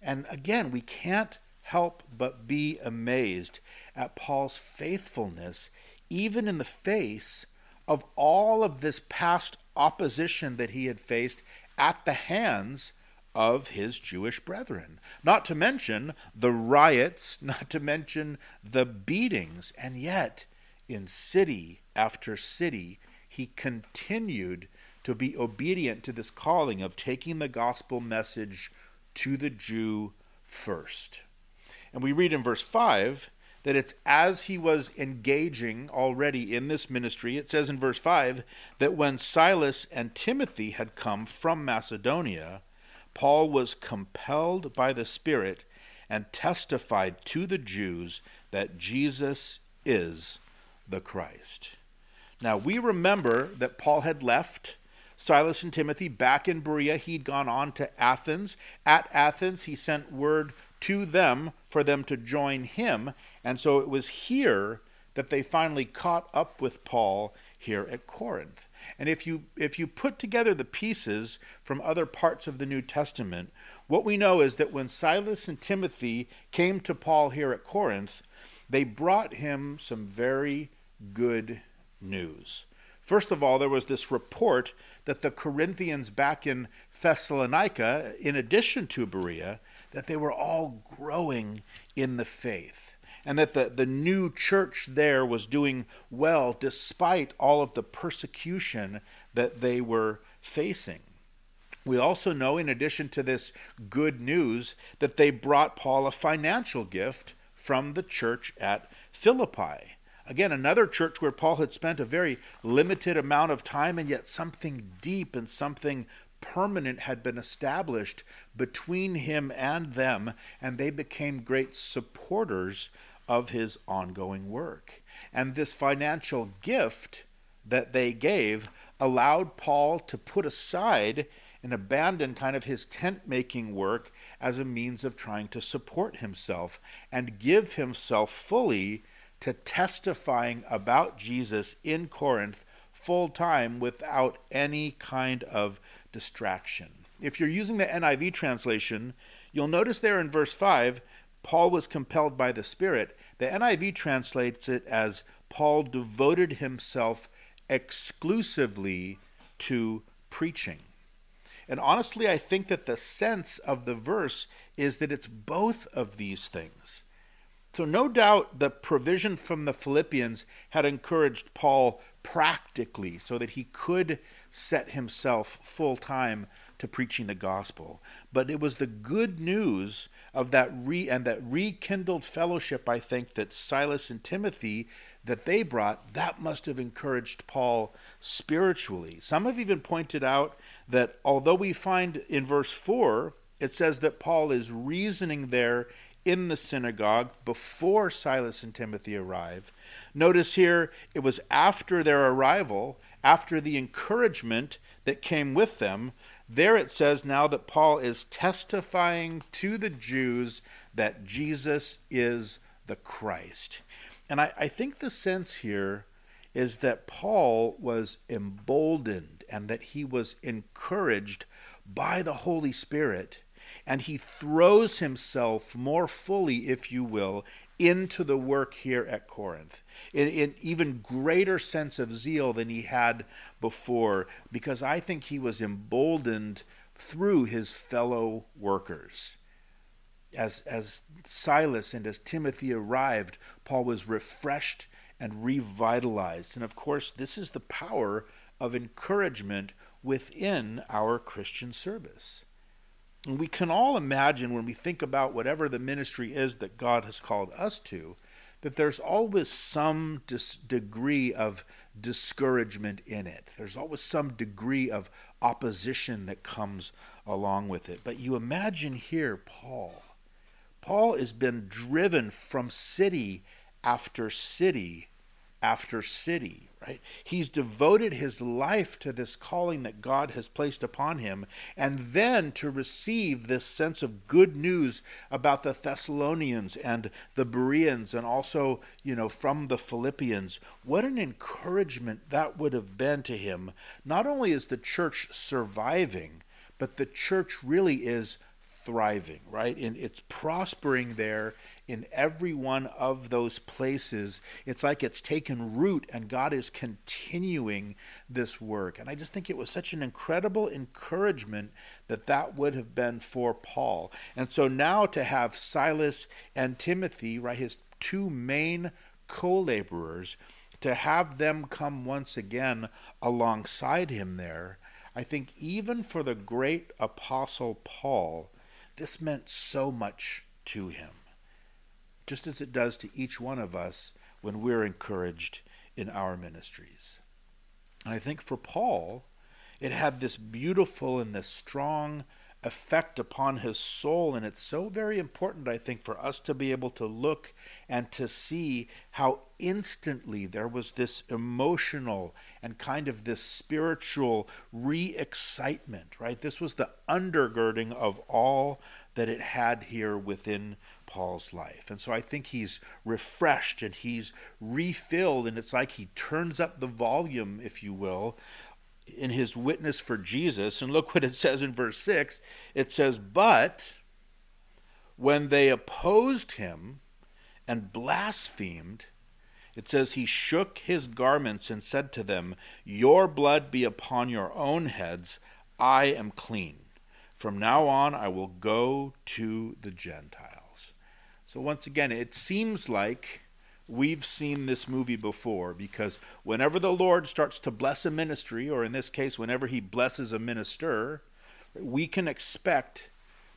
And 0.01 0.25
again, 0.29 0.71
we 0.71 0.81
can't 0.81 1.37
help 1.73 2.03
but 2.15 2.45
be 2.45 2.77
amazed 2.83 3.59
at 3.95 4.15
Paul's 4.15 4.59
faithfulness, 4.59 5.71
even 6.07 6.47
in 6.47 6.59
the 6.59 6.63
face 6.63 7.47
of 7.87 8.05
all 8.15 8.63
of 8.63 8.81
this 8.81 9.01
past 9.09 9.57
opposition 9.75 10.57
that 10.57 10.69
he 10.69 10.85
had 10.85 10.99
faced 10.99 11.41
at 11.75 12.05
the 12.05 12.13
hands 12.13 12.93
of 13.33 13.69
his 13.69 13.97
Jewish 13.97 14.39
brethren. 14.39 14.99
Not 15.23 15.45
to 15.45 15.55
mention 15.55 16.13
the 16.35 16.51
riots, 16.51 17.39
not 17.41 17.71
to 17.71 17.79
mention 17.79 18.37
the 18.63 18.85
beatings. 18.85 19.73
And 19.75 19.97
yet, 19.97 20.45
in 20.87 21.07
city 21.07 21.81
after 21.95 22.37
city, 22.37 22.99
he 23.27 23.49
continued 23.55 24.67
to 25.05 25.15
be 25.15 25.35
obedient 25.35 26.03
to 26.03 26.11
this 26.11 26.29
calling 26.29 26.83
of 26.83 26.95
taking 26.95 27.39
the 27.39 27.47
gospel 27.47 27.99
message 27.99 28.71
to 29.15 29.37
the 29.37 29.49
Jew 29.49 30.13
first. 30.43 31.21
And 31.93 32.03
we 32.03 32.11
read 32.11 32.33
in 32.33 32.43
verse 32.43 32.61
5 32.61 33.29
that 33.63 33.75
it's 33.75 33.93
as 34.05 34.43
he 34.43 34.57
was 34.57 34.91
engaging 34.97 35.89
already 35.89 36.53
in 36.53 36.67
this 36.67 36.89
ministry, 36.89 37.37
it 37.37 37.49
says 37.49 37.69
in 37.69 37.79
verse 37.79 37.97
5 37.97 38.43
that 38.79 38.93
when 38.93 39.17
Silas 39.17 39.87
and 39.91 40.13
Timothy 40.13 40.71
had 40.71 40.95
come 40.95 41.25
from 41.25 41.63
Macedonia, 41.63 42.61
Paul 43.13 43.49
was 43.49 43.73
compelled 43.75 44.73
by 44.73 44.91
the 44.91 45.05
Spirit 45.05 45.63
and 46.09 46.25
testified 46.33 47.23
to 47.25 47.45
the 47.45 47.57
Jews 47.57 48.21
that 48.51 48.77
Jesus 48.77 49.59
is 49.85 50.39
the 50.87 50.99
Christ. 50.99 51.69
Now, 52.41 52.57
we 52.57 52.77
remember 52.77 53.49
that 53.57 53.77
Paul 53.77 54.01
had 54.01 54.21
left 54.21 54.75
Silas 55.15 55.63
and 55.63 55.71
Timothy 55.71 56.09
back 56.09 56.49
in 56.49 56.59
Berea. 56.59 56.97
He'd 56.97 57.23
gone 57.23 57.47
on 57.47 57.71
to 57.73 58.01
Athens. 58.01 58.57
At 58.85 59.09
Athens, 59.13 59.63
he 59.63 59.75
sent 59.75 60.11
word 60.11 60.51
to 60.83 61.05
them 61.05 61.51
for 61.65 61.81
them 61.81 62.03
to 62.03 62.17
join 62.17 62.65
him. 62.65 63.13
And 63.41 63.57
so 63.57 63.79
it 63.79 63.87
was 63.87 64.07
here 64.07 64.81
that 65.13 65.29
they 65.29 65.41
finally 65.41 65.85
caught 65.85 66.29
up 66.33 66.59
with 66.59 66.83
Paul 66.83 67.33
here 67.57 67.87
at 67.89 68.05
Corinth. 68.05 68.67
And 68.99 69.07
if 69.07 69.25
you 69.25 69.43
if 69.55 69.79
you 69.79 69.87
put 69.87 70.19
together 70.19 70.53
the 70.53 70.65
pieces 70.65 71.39
from 71.63 71.79
other 71.81 72.05
parts 72.05 72.47
of 72.47 72.57
the 72.57 72.65
New 72.65 72.81
Testament, 72.81 73.53
what 73.87 74.03
we 74.03 74.17
know 74.17 74.41
is 74.41 74.57
that 74.57 74.73
when 74.73 74.89
Silas 74.89 75.47
and 75.47 75.61
Timothy 75.61 76.27
came 76.51 76.81
to 76.81 76.93
Paul 76.93 77.29
here 77.29 77.53
at 77.53 77.63
Corinth, 77.63 78.21
they 78.69 78.83
brought 78.83 79.35
him 79.35 79.77
some 79.79 80.05
very 80.05 80.69
good 81.13 81.61
news. 82.01 82.65
First 83.01 83.31
of 83.31 83.41
all, 83.41 83.57
there 83.57 83.69
was 83.69 83.85
this 83.85 84.11
report 84.11 84.73
that 85.05 85.21
the 85.21 85.31
Corinthians 85.31 86.09
back 86.09 86.45
in 86.45 86.67
Thessalonica, 87.01 88.15
in 88.19 88.35
addition 88.35 88.87
to 88.87 89.05
Berea, 89.05 89.59
that 89.93 90.07
they 90.07 90.15
were 90.15 90.31
all 90.31 90.83
growing 90.97 91.63
in 91.95 92.17
the 92.17 92.25
faith 92.25 92.97
and 93.25 93.39
that 93.39 93.53
the, 93.53 93.71
the 93.73 93.85
new 93.85 94.31
church 94.31 94.89
there 94.91 95.25
was 95.25 95.45
doing 95.45 95.85
well 96.11 96.55
despite 96.59 97.33
all 97.39 97.61
of 97.61 97.73
the 97.73 97.83
persecution 97.83 99.01
that 99.33 99.61
they 99.61 99.79
were 99.79 100.19
facing. 100.41 100.99
We 101.85 101.97
also 101.97 102.31
know, 102.33 102.57
in 102.57 102.69
addition 102.69 103.09
to 103.09 103.23
this 103.23 103.51
good 103.89 104.21
news, 104.21 104.75
that 104.99 105.17
they 105.17 105.31
brought 105.31 105.75
Paul 105.75 106.07
a 106.07 106.11
financial 106.11 106.85
gift 106.85 107.33
from 107.53 107.93
the 107.93 108.03
church 108.03 108.53
at 108.59 108.89
Philippi. 109.11 109.97
Again, 110.25 110.53
another 110.53 110.87
church 110.87 111.21
where 111.21 111.33
Paul 111.33 111.57
had 111.57 111.73
spent 111.73 111.99
a 111.99 112.05
very 112.05 112.37
limited 112.63 113.17
amount 113.17 113.51
of 113.51 113.63
time, 113.63 113.99
and 113.99 114.09
yet 114.09 114.27
something 114.27 114.93
deep 115.01 115.35
and 115.35 115.49
something 115.49 116.05
permanent 116.43 117.01
had 117.01 117.23
been 117.23 117.37
established 117.37 118.23
between 118.55 119.15
him 119.15 119.51
and 119.55 119.93
them, 119.93 120.33
and 120.61 120.77
they 120.77 120.89
became 120.89 121.41
great 121.41 121.73
supporters 121.73 122.89
of 123.27 123.49
his 123.49 123.77
ongoing 123.87 124.49
work. 124.49 125.01
And 125.33 125.55
this 125.55 125.73
financial 125.73 126.49
gift 126.61 127.23
that 127.65 127.93
they 127.93 128.11
gave 128.11 128.67
allowed 128.99 129.55
Paul 129.55 129.99
to 129.99 130.17
put 130.17 130.45
aside 130.45 131.27
and 131.63 131.73
abandon 131.73 132.35
kind 132.35 132.57
of 132.57 132.65
his 132.65 132.85
tent 132.85 133.21
making 133.25 133.73
work 133.73 134.11
as 134.41 134.59
a 134.59 134.65
means 134.65 135.05
of 135.05 135.15
trying 135.15 135.47
to 135.47 135.61
support 135.61 136.17
himself 136.17 136.79
and 137.09 137.39
give 137.39 137.73
himself 137.73 138.29
fully 138.29 139.03
to 139.39 139.53
testifying 139.53 140.65
about 140.69 141.17
Jesus 141.17 141.77
in 141.83 142.07
Corinth 142.07 142.65
full 142.91 143.27
time 143.27 143.79
without 143.79 144.37
any 144.51 144.91
kind 144.91 145.43
of 145.43 145.79
distraction. 146.13 146.89
If 147.19 147.39
you're 147.39 147.49
using 147.49 147.77
the 147.77 147.85
NIV 147.85 148.33
translation, 148.33 149.13
you'll 149.51 149.67
notice 149.67 149.99
there 149.99 150.21
in 150.21 150.31
verse 150.31 150.53
5, 150.53 151.01
Paul 151.43 151.69
was 151.69 151.87
compelled 151.87 152.37
by 152.37 152.53
the 152.53 152.63
Spirit. 152.63 153.17
The 153.39 153.47
NIV 153.47 153.95
translates 153.95 154.69
it 154.69 154.87
as 154.87 155.23
Paul 155.49 155.83
devoted 155.83 156.53
himself 156.53 157.29
exclusively 157.69 159.19
to 159.59 160.03
preaching. 160.29 160.79
And 161.67 161.79
honestly, 161.79 162.29
I 162.29 162.37
think 162.37 162.67
that 162.67 162.85
the 162.85 162.97
sense 162.97 163.57
of 163.59 163.85
the 163.85 163.95
verse 163.95 164.47
is 164.77 164.97
that 164.97 165.11
it's 165.11 165.27
both 165.27 165.87
of 165.87 166.17
these 166.17 166.47
things. 166.47 167.03
So, 167.73 167.85
no 167.85 168.07
doubt 168.07 168.59
the 168.59 168.69
provision 168.69 169.35
from 169.35 169.65
the 169.65 169.73
Philippians 169.73 170.45
had 170.71 170.85
encouraged 170.85 171.53
Paul 171.53 172.01
practically 172.21 173.17
so 173.17 173.37
that 173.37 173.51
he 173.51 173.65
could 173.65 174.19
set 174.53 174.91
himself 174.91 175.59
full 175.61 175.97
time 175.97 176.45
to 176.77 176.87
preaching 176.87 177.27
the 177.27 177.35
gospel. 177.35 178.01
But 178.31 178.49
it 178.49 178.59
was 178.59 178.75
the 178.75 178.87
good 178.87 179.39
news 179.39 180.07
of 180.33 180.51
that 180.51 180.71
re 180.73 181.09
and 181.09 181.25
that 181.25 181.39
rekindled 181.43 182.23
fellowship, 182.23 182.87
I 182.87 182.99
think, 182.99 183.33
that 183.33 183.51
Silas 183.51 184.09
and 184.09 184.23
Timothy 184.23 184.87
that 185.25 185.45
they 185.45 185.63
brought, 185.63 186.13
that 186.13 186.41
must 186.41 186.65
have 186.67 186.79
encouraged 186.79 187.47
Paul 187.47 187.95
spiritually. 188.19 189.19
Some 189.21 189.45
have 189.45 189.59
even 189.59 189.79
pointed 189.79 190.23
out 190.23 190.59
that 190.87 191.19
although 191.25 191.55
we 191.55 191.73
find 191.73 192.17
in 192.29 192.45
verse 192.45 192.71
4, 192.71 193.33
it 193.59 193.73
says 193.73 193.99
that 193.99 194.19
Paul 194.19 194.51
is 194.51 194.71
reasoning 194.71 195.47
there 195.47 195.87
in 196.25 196.47
the 196.47 196.55
synagogue 196.55 197.31
before 197.43 198.09
Silas 198.09 198.63
and 198.63 198.73
Timothy 198.73 199.15
arrive. 199.15 199.71
Notice 200.13 200.55
here, 200.55 200.91
it 201.13 201.19
was 201.19 201.39
after 201.49 202.03
their 202.03 202.29
arrival, 202.29 202.99
after 203.23 203.61
the 203.61 203.77
encouragement 203.77 204.77
that 205.05 205.21
came 205.21 205.53
with 205.53 205.79
them. 205.79 206.11
There 206.49 206.75
it 206.75 206.91
says 206.91 207.23
now 207.23 207.47
that 207.47 207.67
Paul 207.67 207.97
is 207.99 208.25
testifying 208.25 209.43
to 209.53 209.77
the 209.77 209.89
Jews 209.89 210.61
that 210.93 211.23
Jesus 211.23 211.97
is 212.11 212.59
the 212.87 212.95
Christ. 212.95 213.79
And 214.29 214.41
I, 214.41 214.51
I 214.57 214.67
think 214.67 214.99
the 214.99 215.09
sense 215.09 215.55
here 215.55 216.05
is 216.53 216.77
that 216.77 217.07
Paul 217.07 217.75
was 217.79 218.17
emboldened 218.29 219.43
and 219.49 219.67
that 219.67 219.83
he 219.83 220.05
was 220.05 220.35
encouraged 220.43 221.45
by 221.91 222.21
the 222.21 222.33
Holy 222.33 222.71
Spirit. 222.71 223.39
And 223.85 224.01
he 224.01 224.17
throws 224.17 224.99
himself 224.99 225.75
more 225.75 226.07
fully, 226.07 226.67
if 226.69 226.91
you 226.91 227.03
will, 227.03 227.43
into 227.79 228.23
the 228.23 228.37
work 228.37 228.73
here 228.75 229.05
at 229.09 229.27
Corinth 229.27 229.83
in, 230.13 230.27
in 230.27 230.55
even 230.61 230.99
greater 231.01 231.57
sense 231.57 231.99
of 231.99 232.13
zeal 232.13 232.53
than 232.53 232.69
he 232.69 232.83
had 232.83 233.25
before, 233.59 234.27
because 234.51 234.83
I 234.83 234.99
think 234.99 235.25
he 235.25 235.39
was 235.39 235.61
emboldened 235.61 236.63
through 236.95 237.45
his 237.45 237.71
fellow 237.71 238.45
workers 238.55 239.37
as, 240.35 240.61
as 240.61 241.01
Silas 241.25 241.93
and 241.93 242.05
as 242.07 242.19
Timothy 242.19 242.73
arrived, 242.73 243.37
Paul 243.65 243.83
was 243.83 244.07
refreshed 244.07 244.87
and 245.19 245.43
revitalized. 245.45 246.55
And 246.55 246.63
of 246.63 246.75
course, 246.75 247.11
this 247.11 247.37
is 247.37 247.51
the 247.51 247.59
power 247.59 248.25
of 248.59 248.75
encouragement 248.75 249.73
within 250.01 250.83
our 250.89 251.19
Christian 251.19 251.73
service. 251.73 252.45
And 253.25 253.39
we 253.39 253.47
can 253.47 253.71
all 253.71 253.95
imagine 253.95 254.53
when 254.53 254.65
we 254.65 254.73
think 254.73 255.01
about 255.01 255.33
whatever 255.33 255.69
the 255.69 255.79
ministry 255.79 256.33
is 256.33 256.57
that 256.57 256.77
God 256.77 257.05
has 257.05 257.19
called 257.19 257.51
us 257.57 257.79
to, 257.79 258.17
that 258.61 258.75
there's 258.75 258.99
always 258.99 259.49
some 259.49 260.21
dis- 260.27 260.55
degree 260.55 261.33
of 261.33 261.63
discouragement 261.99 263.01
in 263.05 263.27
it. 263.27 263.49
There's 263.57 263.77
always 263.77 264.01
some 264.01 264.33
degree 264.33 264.89
of 264.89 265.09
opposition 265.41 266.25
that 266.25 266.43
comes 266.43 266.91
along 267.25 267.69
with 267.69 267.89
it. 267.89 268.01
But 268.03 268.19
you 268.19 268.35
imagine 268.35 268.93
here 268.93 269.37
Paul 269.37 270.03
Paul 270.83 271.17
has 271.17 271.31
been 271.31 271.67
driven 271.69 272.29
from 272.29 272.69
city 272.69 273.43
after 273.85 274.29
city 274.29 275.07
after 275.63 276.01
city, 276.01 276.67
right? 276.85 276.99
He's 277.23 277.47
devoted 277.47 278.13
his 278.13 278.41
life 278.41 278.99
to 278.99 279.13
this 279.13 279.37
calling 279.37 279.83
that 279.83 280.01
God 280.01 280.31
has 280.31 280.49
placed 280.49 280.83
upon 280.83 281.19
him, 281.19 281.45
and 281.77 281.99
then 281.99 282.51
to 282.51 282.69
receive 282.69 283.47
this 283.47 283.63
sense 283.63 284.03
of 284.03 284.27
good 284.27 284.57
news 284.57 285.01
about 285.31 285.63
the 285.63 285.71
Thessalonians 285.71 286.75
and 286.75 287.09
the 287.35 287.45
Bereans, 287.45 288.13
and 288.13 288.25
also, 288.25 288.81
you 289.01 289.15
know, 289.15 289.29
from 289.29 289.67
the 289.67 289.77
Philippians. 289.77 290.59
What 290.83 291.05
an 291.05 291.17
encouragement 291.17 292.29
that 292.29 292.59
would 292.59 292.73
have 292.73 292.97
been 292.97 293.23
to 293.23 293.37
him. 293.37 293.71
Not 294.03 294.27
only 294.27 294.51
is 294.51 294.67
the 294.67 294.77
church 294.77 295.29
surviving, 295.31 296.43
but 296.77 296.97
the 296.97 297.05
church 297.05 297.63
really 297.63 298.05
is 298.05 298.37
thriving, 298.85 299.41
right? 299.49 299.75
And 299.77 299.95
it's 299.97 300.21
prospering 300.29 301.13
there 301.13 301.55
in 301.87 302.05
every 302.11 302.53
one 302.53 302.87
of 302.87 303.29
those 303.29 303.59
places. 303.59 304.41
It's 304.65 304.83
like 304.83 305.03
it's 305.03 305.21
taken 305.21 305.75
root 305.75 306.05
and 306.11 306.29
God 306.29 306.53
is 306.53 306.69
continuing 306.69 307.95
this 308.29 308.61
work. 308.61 308.99
And 308.99 309.09
I 309.09 309.15
just 309.15 309.33
think 309.33 309.49
it 309.49 309.57
was 309.57 309.69
such 309.69 309.93
an 309.93 310.01
incredible 310.01 310.69
encouragement 310.69 311.71
that 312.07 312.27
that 312.27 312.55
would 312.55 312.75
have 312.75 312.95
been 312.95 313.19
for 313.19 313.53
Paul. 313.53 314.11
And 314.35 314.51
so 314.51 314.67
now 314.67 315.05
to 315.07 315.23
have 315.23 315.55
Silas 315.55 316.27
and 316.55 316.79
Timothy, 316.79 317.37
right, 317.39 317.57
his 317.57 317.77
two 317.99 318.29
main 318.29 318.91
co 319.27 319.59
laborers, 319.59 320.37
to 320.81 320.95
have 320.95 321.37
them 321.37 321.65
come 321.69 322.03
once 322.03 322.35
again 322.35 322.89
alongside 323.21 324.09
him 324.09 324.37
there. 324.37 324.77
I 325.15 325.23
think 325.23 325.53
even 325.57 326.03
for 326.03 326.23
the 326.23 326.35
great 326.35 326.91
apostle 326.99 327.79
Paul, 327.83 328.49
this 328.95 329.21
meant 329.21 329.49
so 329.49 329.91
much 329.91 330.45
to 330.65 330.89
him, 330.89 331.11
just 332.27 332.47
as 332.47 332.61
it 332.61 332.71
does 332.71 332.97
to 332.97 333.09
each 333.15 333.39
one 333.39 333.59
of 333.59 333.75
us 333.75 334.11
when 334.41 334.61
we're 334.61 334.85
encouraged 334.85 335.59
in 335.95 336.09
our 336.09 336.37
ministries. 336.37 337.19
And 338.05 338.13
I 338.13 338.19
think 338.19 338.41
for 338.41 338.57
Paul, 338.57 339.25
it 339.79 339.91
had 339.91 340.19
this 340.19 340.37
beautiful 340.37 341.19
and 341.19 341.33
this 341.33 341.47
strong 341.47 342.23
effect 342.63 343.19
upon 343.19 343.57
his 343.57 343.77
soul. 343.77 344.35
And 344.35 344.45
it's 344.45 344.61
so 344.61 344.89
very 344.89 345.19
important, 345.19 345.67
I 345.67 345.77
think, 345.77 346.03
for 346.03 346.19
us 346.19 346.39
to 346.41 346.53
be 346.53 346.71
able 346.71 346.89
to 346.91 347.05
look 347.05 347.53
and 347.87 348.11
to 348.13 348.27
see 348.27 348.87
how 349.11 349.41
instantly 349.59 350.45
there 350.45 350.67
was 350.67 350.93
this 350.93 351.23
emotional 351.29 352.35
and 352.61 352.77
kind 352.77 353.07
of 353.07 353.23
this 353.23 353.41
spiritual 353.41 354.47
re 354.71 355.15
excitement, 355.17 356.19
right? 356.19 356.39
This 356.39 356.59
was 356.59 356.75
the 356.75 356.89
undergirding 357.07 357.93
of 357.93 358.19
all 358.27 358.81
that 359.15 359.29
it 359.29 359.41
had 359.41 359.85
here 359.85 360.17
within 360.17 360.75
Paul's 361.05 361.53
life. 361.53 361.91
And 361.91 362.01
so 362.01 362.11
I 362.11 362.21
think 362.21 362.47
he's 362.47 362.79
refreshed 363.05 363.83
and 363.83 363.93
he's 363.93 364.33
refilled, 364.59 365.47
and 365.47 365.57
it's 365.57 365.73
like 365.73 365.91
he 365.91 366.07
turns 366.15 366.59
up 366.59 366.79
the 366.79 366.87
volume, 366.87 367.59
if 367.63 367.83
you 367.83 367.93
will, 367.93 368.35
in 369.05 369.31
his 369.31 369.55
witness 369.55 369.99
for 369.99 370.17
Jesus. 370.17 370.81
And 370.81 370.91
look 370.91 371.13
what 371.13 371.23
it 371.23 371.35
says 371.35 371.61
in 371.61 371.73
verse 371.73 371.97
6 371.97 372.41
it 372.73 372.91
says, 372.91 373.17
But 373.17 373.95
when 375.15 375.49
they 375.49 375.69
opposed 375.69 376.53
him 376.53 376.99
and 377.67 377.93
blasphemed, 377.93 379.05
it 379.75 379.89
says, 379.89 380.13
He 380.13 380.25
shook 380.25 380.79
his 380.79 381.07
garments 381.07 381.69
and 381.69 381.83
said 381.83 382.11
to 382.13 382.23
them, 382.23 382.55
Your 382.83 383.27
blood 383.27 383.71
be 383.71 383.83
upon 383.83 384.29
your 384.29 384.53
own 384.53 384.87
heads. 384.87 385.39
I 385.79 386.05
am 386.05 386.31
clean. 386.31 386.77
From 387.35 387.57
now 387.57 387.87
on, 387.87 388.13
I 388.15 388.27
will 388.29 388.47
go 388.47 389.13
to 389.25 389.75
the 389.81 389.91
Gentiles. 389.91 390.93
So, 391.45 391.59
once 391.59 391.85
again, 391.85 392.11
it 392.11 392.33
seems 392.33 392.87
like 392.87 393.41
we've 393.93 394.25
seen 394.25 394.65
this 394.65 394.87
movie 394.87 395.15
before 395.15 395.73
because 395.73 396.19
whenever 396.43 396.79
the 396.79 396.91
Lord 396.91 397.27
starts 397.27 397.59
to 397.59 397.71
bless 397.71 398.05
a 398.05 398.11
ministry, 398.11 398.69
or 398.69 398.83
in 398.83 398.91
this 398.91 399.09
case, 399.09 399.37
whenever 399.37 399.67
he 399.67 399.79
blesses 399.79 400.33
a 400.33 400.39
minister, 400.39 401.21
we 401.79 402.07
can 402.07 402.27
expect 402.27 403.09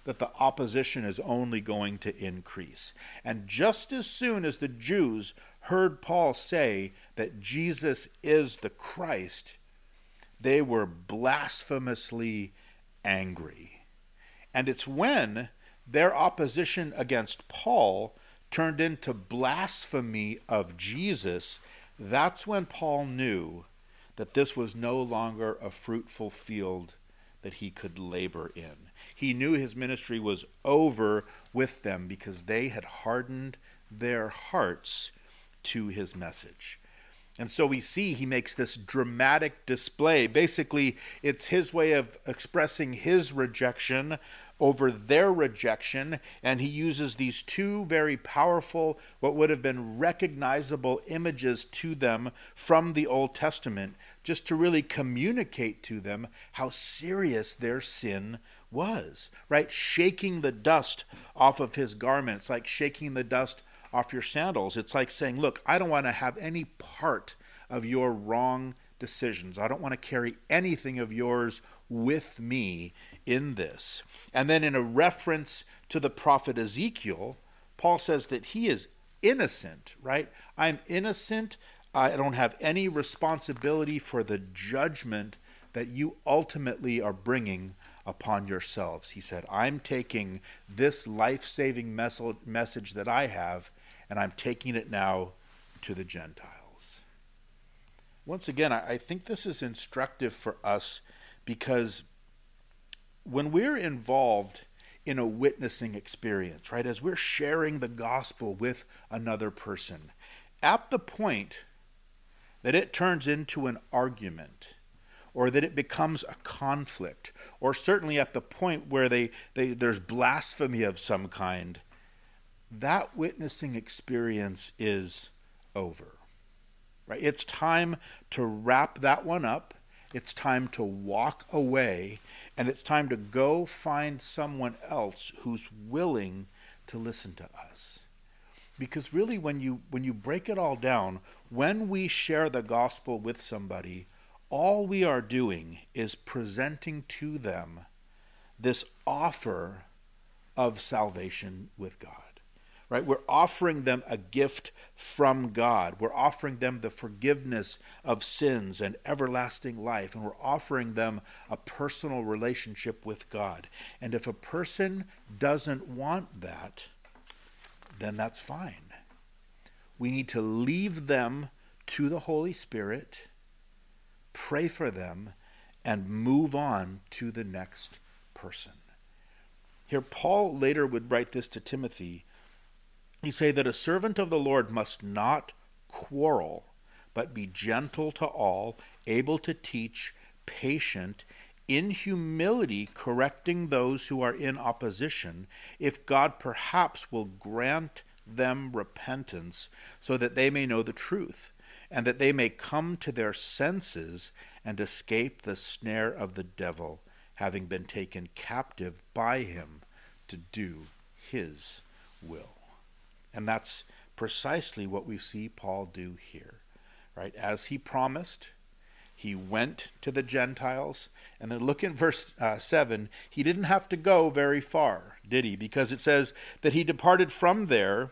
that 0.04 0.18
the 0.18 0.30
opposition 0.38 1.04
is 1.04 1.18
only 1.20 1.60
going 1.60 1.98
to 1.98 2.16
increase. 2.16 2.94
And 3.24 3.48
just 3.48 3.92
as 3.92 4.06
soon 4.06 4.44
as 4.44 4.58
the 4.58 4.68
Jews 4.68 5.34
heard 5.62 6.00
Paul 6.00 6.32
say 6.32 6.92
that 7.16 7.40
Jesus 7.40 8.08
is 8.22 8.58
the 8.58 8.70
Christ, 8.70 9.56
they 10.40 10.62
were 10.62 10.86
blasphemously 10.86 12.54
angry. 13.04 13.86
And 14.54 14.68
it's 14.68 14.86
when 14.86 15.48
their 15.86 16.14
opposition 16.14 16.92
against 16.96 17.48
Paul 17.48 18.16
turned 18.50 18.80
into 18.80 19.12
blasphemy 19.12 20.38
of 20.48 20.76
Jesus, 20.76 21.58
that's 21.98 22.46
when 22.46 22.66
Paul 22.66 23.06
knew 23.06 23.64
that 24.16 24.34
this 24.34 24.56
was 24.56 24.74
no 24.74 25.00
longer 25.00 25.58
a 25.62 25.70
fruitful 25.70 26.30
field 26.30 26.94
that 27.42 27.54
he 27.54 27.70
could 27.70 27.98
labor 27.98 28.50
in. 28.54 28.90
He 29.14 29.32
knew 29.32 29.52
his 29.52 29.76
ministry 29.76 30.18
was 30.18 30.44
over 30.64 31.24
with 31.52 31.82
them 31.82 32.08
because 32.08 32.42
they 32.42 32.68
had 32.68 32.84
hardened 32.84 33.56
their 33.90 34.28
hearts 34.28 35.10
to 35.64 35.88
his 35.88 36.16
message. 36.16 36.80
And 37.38 37.50
so 37.50 37.66
we 37.66 37.80
see 37.80 38.14
he 38.14 38.26
makes 38.26 38.54
this 38.54 38.76
dramatic 38.76 39.66
display. 39.66 40.26
Basically, 40.26 40.96
it's 41.22 41.46
his 41.46 41.72
way 41.72 41.92
of 41.92 42.16
expressing 42.26 42.94
his 42.94 43.32
rejection 43.32 44.18
over 44.58 44.90
their 44.90 45.32
rejection, 45.32 46.18
and 46.42 46.60
he 46.60 46.66
uses 46.66 47.16
these 47.16 47.42
two 47.42 47.84
very 47.86 48.16
powerful, 48.16 48.98
what 49.20 49.34
would 49.34 49.50
have 49.50 49.62
been 49.62 49.98
recognizable 49.98 51.00
images 51.08 51.64
to 51.64 51.94
them 51.94 52.30
from 52.54 52.94
the 52.94 53.06
Old 53.06 53.34
Testament, 53.34 53.96
just 54.22 54.46
to 54.46 54.54
really 54.54 54.82
communicate 54.82 55.82
to 55.84 56.00
them 56.00 56.28
how 56.52 56.70
serious 56.70 57.54
their 57.54 57.80
sin 57.80 58.38
was, 58.70 59.30
right? 59.48 59.70
Shaking 59.70 60.40
the 60.40 60.52
dust 60.52 61.04
off 61.34 61.60
of 61.60 61.74
his 61.74 61.94
garments, 61.94 62.48
like 62.48 62.66
shaking 62.66 63.14
the 63.14 63.24
dust 63.24 63.62
off 63.92 64.12
your 64.12 64.22
sandals. 64.22 64.76
It's 64.76 64.94
like 64.94 65.10
saying, 65.10 65.40
Look, 65.40 65.62
I 65.66 65.78
don't 65.78 65.90
want 65.90 66.06
to 66.06 66.12
have 66.12 66.36
any 66.38 66.64
part 66.64 67.34
of 67.68 67.84
your 67.84 68.12
wrong 68.12 68.74
decisions. 68.98 69.58
I 69.58 69.68
don't 69.68 69.80
want 69.80 69.92
to 69.92 69.96
carry 69.96 70.36
anything 70.48 70.98
of 70.98 71.12
yours 71.12 71.60
with 71.88 72.40
me 72.40 72.92
in 73.26 73.56
this. 73.56 74.02
And 74.32 74.48
then, 74.48 74.64
in 74.64 74.74
a 74.74 74.82
reference 74.82 75.64
to 75.88 76.00
the 76.00 76.10
prophet 76.10 76.56
Ezekiel, 76.56 77.36
Paul 77.76 77.98
says 77.98 78.28
that 78.28 78.46
he 78.46 78.68
is 78.68 78.88
innocent, 79.22 79.94
right? 80.00 80.30
I'm 80.56 80.78
innocent. 80.86 81.56
I 81.94 82.16
don't 82.16 82.34
have 82.34 82.56
any 82.60 82.88
responsibility 82.88 83.98
for 83.98 84.22
the 84.22 84.38
judgment 84.38 85.36
that 85.72 85.88
you 85.88 86.16
ultimately 86.26 87.00
are 87.00 87.12
bringing 87.12 87.74
upon 88.06 88.48
yourselves. 88.48 89.10
He 89.10 89.20
said, 89.20 89.44
I'm 89.50 89.80
taking 89.80 90.40
this 90.68 91.06
life 91.06 91.42
saving 91.42 91.94
message 91.94 92.94
that 92.94 93.08
I 93.08 93.26
have 93.26 93.70
and 94.08 94.18
I'm 94.18 94.32
taking 94.36 94.76
it 94.76 94.90
now 94.90 95.32
to 95.82 95.94
the 95.94 96.04
Gentiles. 96.04 97.00
Once 98.24 98.48
again, 98.48 98.72
I 98.72 98.96
think 98.96 99.24
this 99.24 99.44
is 99.46 99.62
instructive 99.62 100.32
for 100.32 100.56
us 100.64 101.00
because 101.44 102.04
when 103.30 103.50
we're 103.50 103.76
involved 103.76 104.62
in 105.04 105.18
a 105.18 105.26
witnessing 105.26 105.94
experience, 105.94 106.72
right, 106.72 106.86
as 106.86 107.00
we're 107.00 107.16
sharing 107.16 107.78
the 107.78 107.88
gospel 107.88 108.54
with 108.54 108.84
another 109.10 109.50
person, 109.50 110.10
at 110.62 110.90
the 110.90 110.98
point 110.98 111.60
that 112.62 112.74
it 112.74 112.92
turns 112.92 113.26
into 113.26 113.66
an 113.66 113.78
argument, 113.92 114.74
or 115.32 115.50
that 115.50 115.62
it 115.62 115.74
becomes 115.74 116.24
a 116.24 116.34
conflict, 116.42 117.32
or 117.60 117.74
certainly 117.74 118.18
at 118.18 118.32
the 118.32 118.40
point 118.40 118.88
where 118.88 119.08
they, 119.08 119.30
they, 119.54 119.68
there's 119.68 119.98
blasphemy 119.98 120.82
of 120.82 120.98
some 120.98 121.28
kind, 121.28 121.80
that 122.70 123.16
witnessing 123.16 123.76
experience 123.76 124.72
is 124.78 125.28
over. 125.74 126.18
Right? 127.06 127.22
It's 127.22 127.44
time 127.44 127.96
to 128.30 128.44
wrap 128.44 129.00
that 129.00 129.24
one 129.24 129.44
up. 129.44 129.74
It's 130.12 130.32
time 130.32 130.68
to 130.68 130.82
walk 130.82 131.44
away 131.52 132.18
and 132.56 132.68
it's 132.68 132.82
time 132.82 133.08
to 133.08 133.16
go 133.16 133.66
find 133.66 134.20
someone 134.20 134.76
else 134.88 135.32
who's 135.40 135.68
willing 135.88 136.46
to 136.86 136.98
listen 136.98 137.34
to 137.34 137.48
us. 137.70 138.00
Because 138.78 139.12
really 139.12 139.38
when 139.38 139.60
you 139.60 139.80
when 139.90 140.04
you 140.04 140.12
break 140.12 140.48
it 140.48 140.58
all 140.58 140.76
down, 140.76 141.20
when 141.48 141.88
we 141.88 142.08
share 142.08 142.48
the 142.50 142.62
gospel 142.62 143.18
with 143.18 143.40
somebody, 143.40 144.06
all 144.50 144.86
we 144.86 145.02
are 145.02 145.22
doing 145.22 145.78
is 145.94 146.14
presenting 146.14 147.04
to 147.08 147.38
them 147.38 147.80
this 148.58 148.84
offer 149.06 149.84
of 150.56 150.80
salvation 150.80 151.70
with 151.76 151.98
God 151.98 152.25
right? 152.88 153.04
We're 153.04 153.18
offering 153.28 153.82
them 153.82 154.02
a 154.06 154.16
gift 154.16 154.70
from 154.94 155.52
God. 155.52 155.96
We're 155.98 156.14
offering 156.14 156.58
them 156.58 156.78
the 156.78 156.90
forgiveness 156.90 157.78
of 158.04 158.22
sins 158.22 158.80
and 158.80 158.96
everlasting 159.04 159.82
life, 159.82 160.14
and 160.14 160.24
we're 160.24 160.40
offering 160.40 160.94
them 160.94 161.20
a 161.50 161.56
personal 161.56 162.22
relationship 162.22 163.04
with 163.04 163.28
God. 163.28 163.68
And 164.00 164.14
if 164.14 164.26
a 164.26 164.32
person 164.32 165.04
doesn't 165.38 165.88
want 165.88 166.40
that, 166.40 166.82
then 167.98 168.16
that's 168.16 168.40
fine. 168.40 168.92
We 169.98 170.10
need 170.10 170.28
to 170.28 170.40
leave 170.40 171.06
them 171.06 171.48
to 171.86 172.08
the 172.08 172.20
Holy 172.20 172.52
Spirit, 172.52 173.28
pray 174.32 174.68
for 174.68 174.90
them, 174.90 175.32
and 175.84 176.08
move 176.08 176.54
on 176.54 177.00
to 177.10 177.30
the 177.30 177.44
next 177.44 177.98
person. 178.34 178.72
Here, 179.86 180.00
Paul 180.00 180.56
later 180.56 180.86
would 180.86 181.10
write 181.10 181.32
this 181.32 181.48
to 181.48 181.60
Timothy 181.60 182.25
he 183.22 183.30
say 183.30 183.50
that 183.50 183.66
a 183.66 183.72
servant 183.72 184.18
of 184.18 184.30
the 184.30 184.38
Lord 184.38 184.70
must 184.70 185.02
not 185.02 185.52
quarrel, 185.88 186.64
but 187.14 187.34
be 187.34 187.46
gentle 187.46 188.12
to 188.12 188.26
all, 188.26 188.78
able 189.06 189.38
to 189.38 189.54
teach, 189.54 190.14
patient, 190.44 191.24
in 191.68 191.90
humility 191.90 192.88
correcting 192.92 193.68
those 193.68 194.06
who 194.06 194.22
are 194.22 194.34
in 194.34 194.56
opposition, 194.56 195.46
if 195.78 196.06
God 196.06 196.38
perhaps 196.38 197.10
will 197.10 197.24
grant 197.24 198.02
them 198.26 198.72
repentance, 198.72 199.68
so 200.00 200.16
that 200.16 200.34
they 200.34 200.50
may 200.50 200.66
know 200.66 200.82
the 200.82 200.92
truth, 200.92 201.52
and 201.90 202.06
that 202.06 202.18
they 202.18 202.32
may 202.32 202.48
come 202.48 202.96
to 202.98 203.12
their 203.12 203.32
senses 203.32 204.30
and 204.64 204.80
escape 204.80 205.42
the 205.42 205.56
snare 205.56 206.10
of 206.10 206.34
the 206.34 206.44
devil, 206.44 207.00
having 207.36 207.66
been 207.66 207.84
taken 207.84 208.28
captive 208.34 209.02
by 209.14 209.42
him 209.42 209.82
to 210.28 210.36
do 210.36 210.86
his 211.14 211.80
will. 212.22 212.55
And 213.36 213.46
that's 213.46 213.84
precisely 214.16 214.86
what 214.86 215.06
we 215.06 215.18
see 215.18 215.48
Paul 215.48 215.86
do 215.86 216.16
here. 216.18 216.60
Right? 217.14 217.34
As 217.36 217.66
he 217.66 217.78
promised, 217.78 218.50
he 219.14 219.34
went 219.34 219.88
to 220.00 220.10
the 220.10 220.22
Gentiles. 220.22 221.10
And 221.38 221.52
then 221.52 221.60
look 221.60 221.84
in 221.84 221.94
verse 221.94 222.32
uh, 222.40 222.58
7. 222.58 223.08
He 223.28 223.42
didn't 223.42 223.64
have 223.64 223.88
to 223.90 223.96
go 223.96 224.30
very 224.30 224.60
far, 224.60 225.18
did 225.28 225.44
he? 225.44 225.54
Because 225.54 225.92
it 225.92 226.00
says 226.00 226.32
that 226.62 226.72
he 226.72 226.82
departed 226.82 227.30
from 227.30 227.66
there 227.66 228.10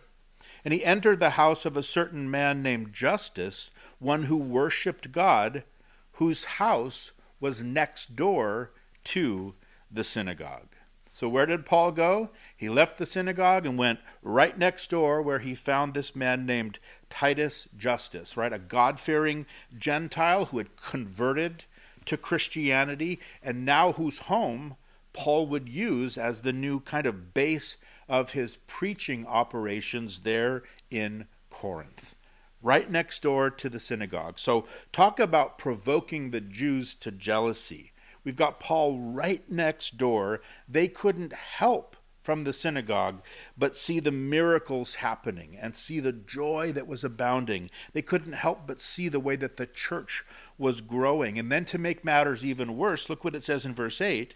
and 0.65 0.73
he 0.73 0.85
entered 0.85 1.21
the 1.21 1.31
house 1.31 1.65
of 1.65 1.77
a 1.77 1.83
certain 1.83 2.31
man 2.31 2.63
named 2.63 2.93
Justus, 2.93 3.71
one 3.99 4.25
who 4.25 4.37
worshipped 4.37 5.13
God, 5.13 5.65
whose 6.13 6.45
house 6.45 7.13
was 7.39 7.63
next 7.63 8.17
door 8.17 8.73
to 9.05 9.55
the 9.91 10.05
synagogue. 10.05 10.74
So, 11.15 11.29
where 11.29 11.47
did 11.47 11.65
Paul 11.65 11.93
go? 11.93 12.31
He 12.57 12.69
left 12.69 12.99
the 12.99 13.07
synagogue 13.07 13.65
and 13.65 13.79
went 13.79 14.01
right 14.21 14.59
next 14.59 14.91
door 14.91 15.23
where 15.23 15.39
he 15.39 15.55
found 15.55 15.95
this 15.95 16.17
man 16.17 16.45
named 16.45 16.81
Titus 17.09 17.69
Justus, 17.77 18.37
right? 18.37 18.53
A 18.53 18.59
God 18.59 18.99
fearing 18.99 19.47
Gentile 19.79 20.47
who 20.47 20.59
had 20.59 20.75
converted 20.75 21.67
to 22.07 22.17
Christianity 22.17 23.21
and 23.45 23.65
now 23.65 23.93
whose 23.93 24.19
home 24.27 24.75
Paul 25.13 25.47
would 25.47 25.69
use 25.69 26.19
as 26.19 26.43
the 26.43 26.53
new 26.53 26.81
kind 26.81 27.07
of 27.07 27.33
base 27.33 27.77
of 28.09 28.33
his 28.33 28.57
preaching 28.67 29.25
operations 29.25 30.23
there 30.23 30.65
in 30.91 31.27
Corinth, 31.49 32.17
right 32.61 32.91
next 32.91 33.23
door 33.23 33.51
to 33.51 33.69
the 33.69 33.79
synagogue. 33.79 34.41
So, 34.41 34.67
talk 34.93 35.21
about 35.21 35.59
provoking 35.59 36.33
the 36.33 36.41
Jews 36.41 36.93
to 36.97 37.13
jealousy. 37.13 37.93
We've 38.25 38.37
got 38.37 38.61
Paul 38.61 38.99
right 38.99 39.49
next 39.51 39.97
door. 39.99 40.41
They 40.69 40.89
couldn't 40.89 41.33
help 41.33 41.97
from 42.25 42.45
the 42.45 42.55
synagogue, 42.55 43.21
but 43.57 43.77
see 43.77 44.01
the 44.01 44.11
miracles 44.11 44.97
happening 44.97 45.59
and 45.61 45.77
see 45.77 46.01
the 46.01 46.13
joy 46.13 46.73
that 46.73 46.87
was 46.87 47.05
abounding. 47.05 47.71
They 47.93 48.01
couldn't 48.01 48.33
help 48.33 48.67
but 48.67 48.81
see 48.81 49.09
the 49.09 49.21
way 49.21 49.37
that 49.37 49.59
the 49.59 49.67
church 49.67 50.25
was 50.57 50.81
growing. 50.81 51.39
And 51.39 51.53
then 51.53 51.67
to 51.67 51.79
make 51.79 52.03
matters 52.03 52.43
even 52.43 52.79
worse, 52.79 53.11
look 53.11 53.25
what 53.25 53.35
it 53.35 53.45
says 53.45 53.67
in 53.67 53.75
verse 53.75 54.01
8. 54.01 54.35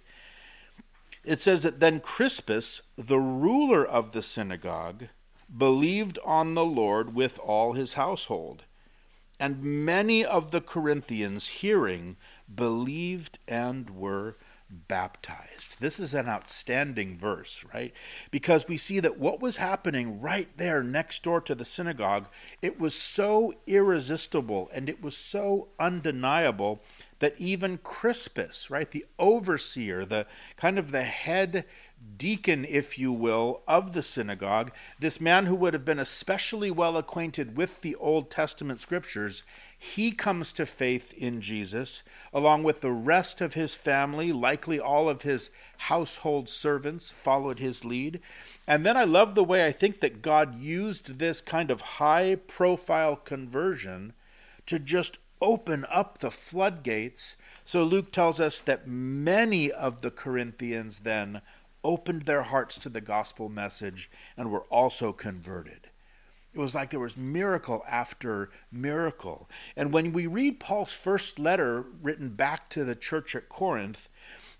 It 1.24 1.40
says 1.40 1.62
that 1.62 1.80
then 1.80 2.00
Crispus, 2.00 2.82
the 2.96 3.18
ruler 3.18 3.84
of 3.84 4.12
the 4.12 4.22
synagogue, 4.22 5.06
believed 5.56 6.18
on 6.24 6.54
the 6.54 6.64
Lord 6.64 7.14
with 7.14 7.38
all 7.38 7.72
his 7.72 7.94
household. 7.94 8.64
And 9.40 9.62
many 9.62 10.24
of 10.24 10.50
the 10.50 10.60
Corinthians, 10.60 11.46
hearing, 11.46 12.16
believed 12.54 13.38
and 13.46 13.90
were 13.90 14.36
baptized. 14.70 15.76
This 15.80 15.98
is 15.98 16.14
an 16.14 16.28
outstanding 16.28 17.16
verse, 17.16 17.64
right? 17.72 17.92
Because 18.30 18.68
we 18.68 18.76
see 18.76 19.00
that 19.00 19.18
what 19.18 19.40
was 19.40 19.56
happening 19.56 20.20
right 20.20 20.48
there 20.56 20.82
next 20.82 21.22
door 21.22 21.40
to 21.42 21.54
the 21.54 21.64
synagogue, 21.64 22.26
it 22.60 22.78
was 22.78 22.94
so 22.94 23.52
irresistible 23.66 24.68
and 24.72 24.88
it 24.88 25.02
was 25.02 25.16
so 25.16 25.68
undeniable 25.78 26.80
that 27.18 27.34
even 27.38 27.78
Crispus, 27.78 28.70
right, 28.70 28.90
the 28.90 29.04
overseer, 29.18 30.04
the 30.04 30.26
kind 30.56 30.78
of 30.78 30.90
the 30.92 31.02
head 31.02 31.64
deacon, 32.16 32.64
if 32.64 32.98
you 32.98 33.12
will, 33.12 33.62
of 33.66 33.92
the 33.92 34.02
synagogue, 34.02 34.72
this 35.00 35.20
man 35.20 35.46
who 35.46 35.54
would 35.54 35.74
have 35.74 35.84
been 35.84 35.98
especially 35.98 36.70
well 36.70 36.96
acquainted 36.96 37.56
with 37.56 37.80
the 37.80 37.96
Old 37.96 38.30
Testament 38.30 38.80
scriptures, 38.80 39.42
he 39.76 40.12
comes 40.12 40.52
to 40.52 40.66
faith 40.66 41.12
in 41.14 41.40
Jesus, 41.40 42.02
along 42.32 42.62
with 42.62 42.80
the 42.80 42.92
rest 42.92 43.40
of 43.40 43.54
his 43.54 43.74
family. 43.74 44.32
Likely 44.32 44.78
all 44.78 45.08
of 45.08 45.22
his 45.22 45.50
household 45.76 46.48
servants 46.48 47.10
followed 47.10 47.58
his 47.58 47.84
lead. 47.84 48.20
And 48.66 48.84
then 48.84 48.96
I 48.96 49.04
love 49.04 49.34
the 49.34 49.44
way 49.44 49.66
I 49.66 49.72
think 49.72 50.00
that 50.00 50.22
God 50.22 50.60
used 50.60 51.18
this 51.18 51.40
kind 51.40 51.70
of 51.70 51.80
high 51.80 52.36
profile 52.36 53.16
conversion 53.16 54.14
to 54.66 54.78
just 54.78 55.18
open 55.40 55.84
up 55.90 56.18
the 56.18 56.30
floodgates. 56.30 57.36
So 57.64 57.84
Luke 57.84 58.12
tells 58.12 58.40
us 58.40 58.60
that 58.60 58.86
many 58.86 59.70
of 59.70 60.00
the 60.00 60.10
Corinthians 60.10 61.00
then 61.00 61.42
opened 61.84 62.22
their 62.22 62.42
hearts 62.42 62.78
to 62.78 62.88
the 62.88 63.00
gospel 63.00 63.48
message 63.48 64.10
and 64.36 64.50
were 64.50 64.64
also 64.64 65.12
converted. 65.12 65.88
It 66.54 66.58
was 66.58 66.74
like 66.74 66.90
there 66.90 67.00
was 67.00 67.16
miracle 67.16 67.84
after 67.88 68.50
miracle. 68.72 69.48
And 69.76 69.92
when 69.92 70.12
we 70.12 70.26
read 70.26 70.60
Paul's 70.60 70.92
first 70.92 71.38
letter 71.38 71.84
written 72.02 72.30
back 72.30 72.68
to 72.70 72.84
the 72.84 72.96
church 72.96 73.36
at 73.36 73.48
Corinth, 73.48 74.08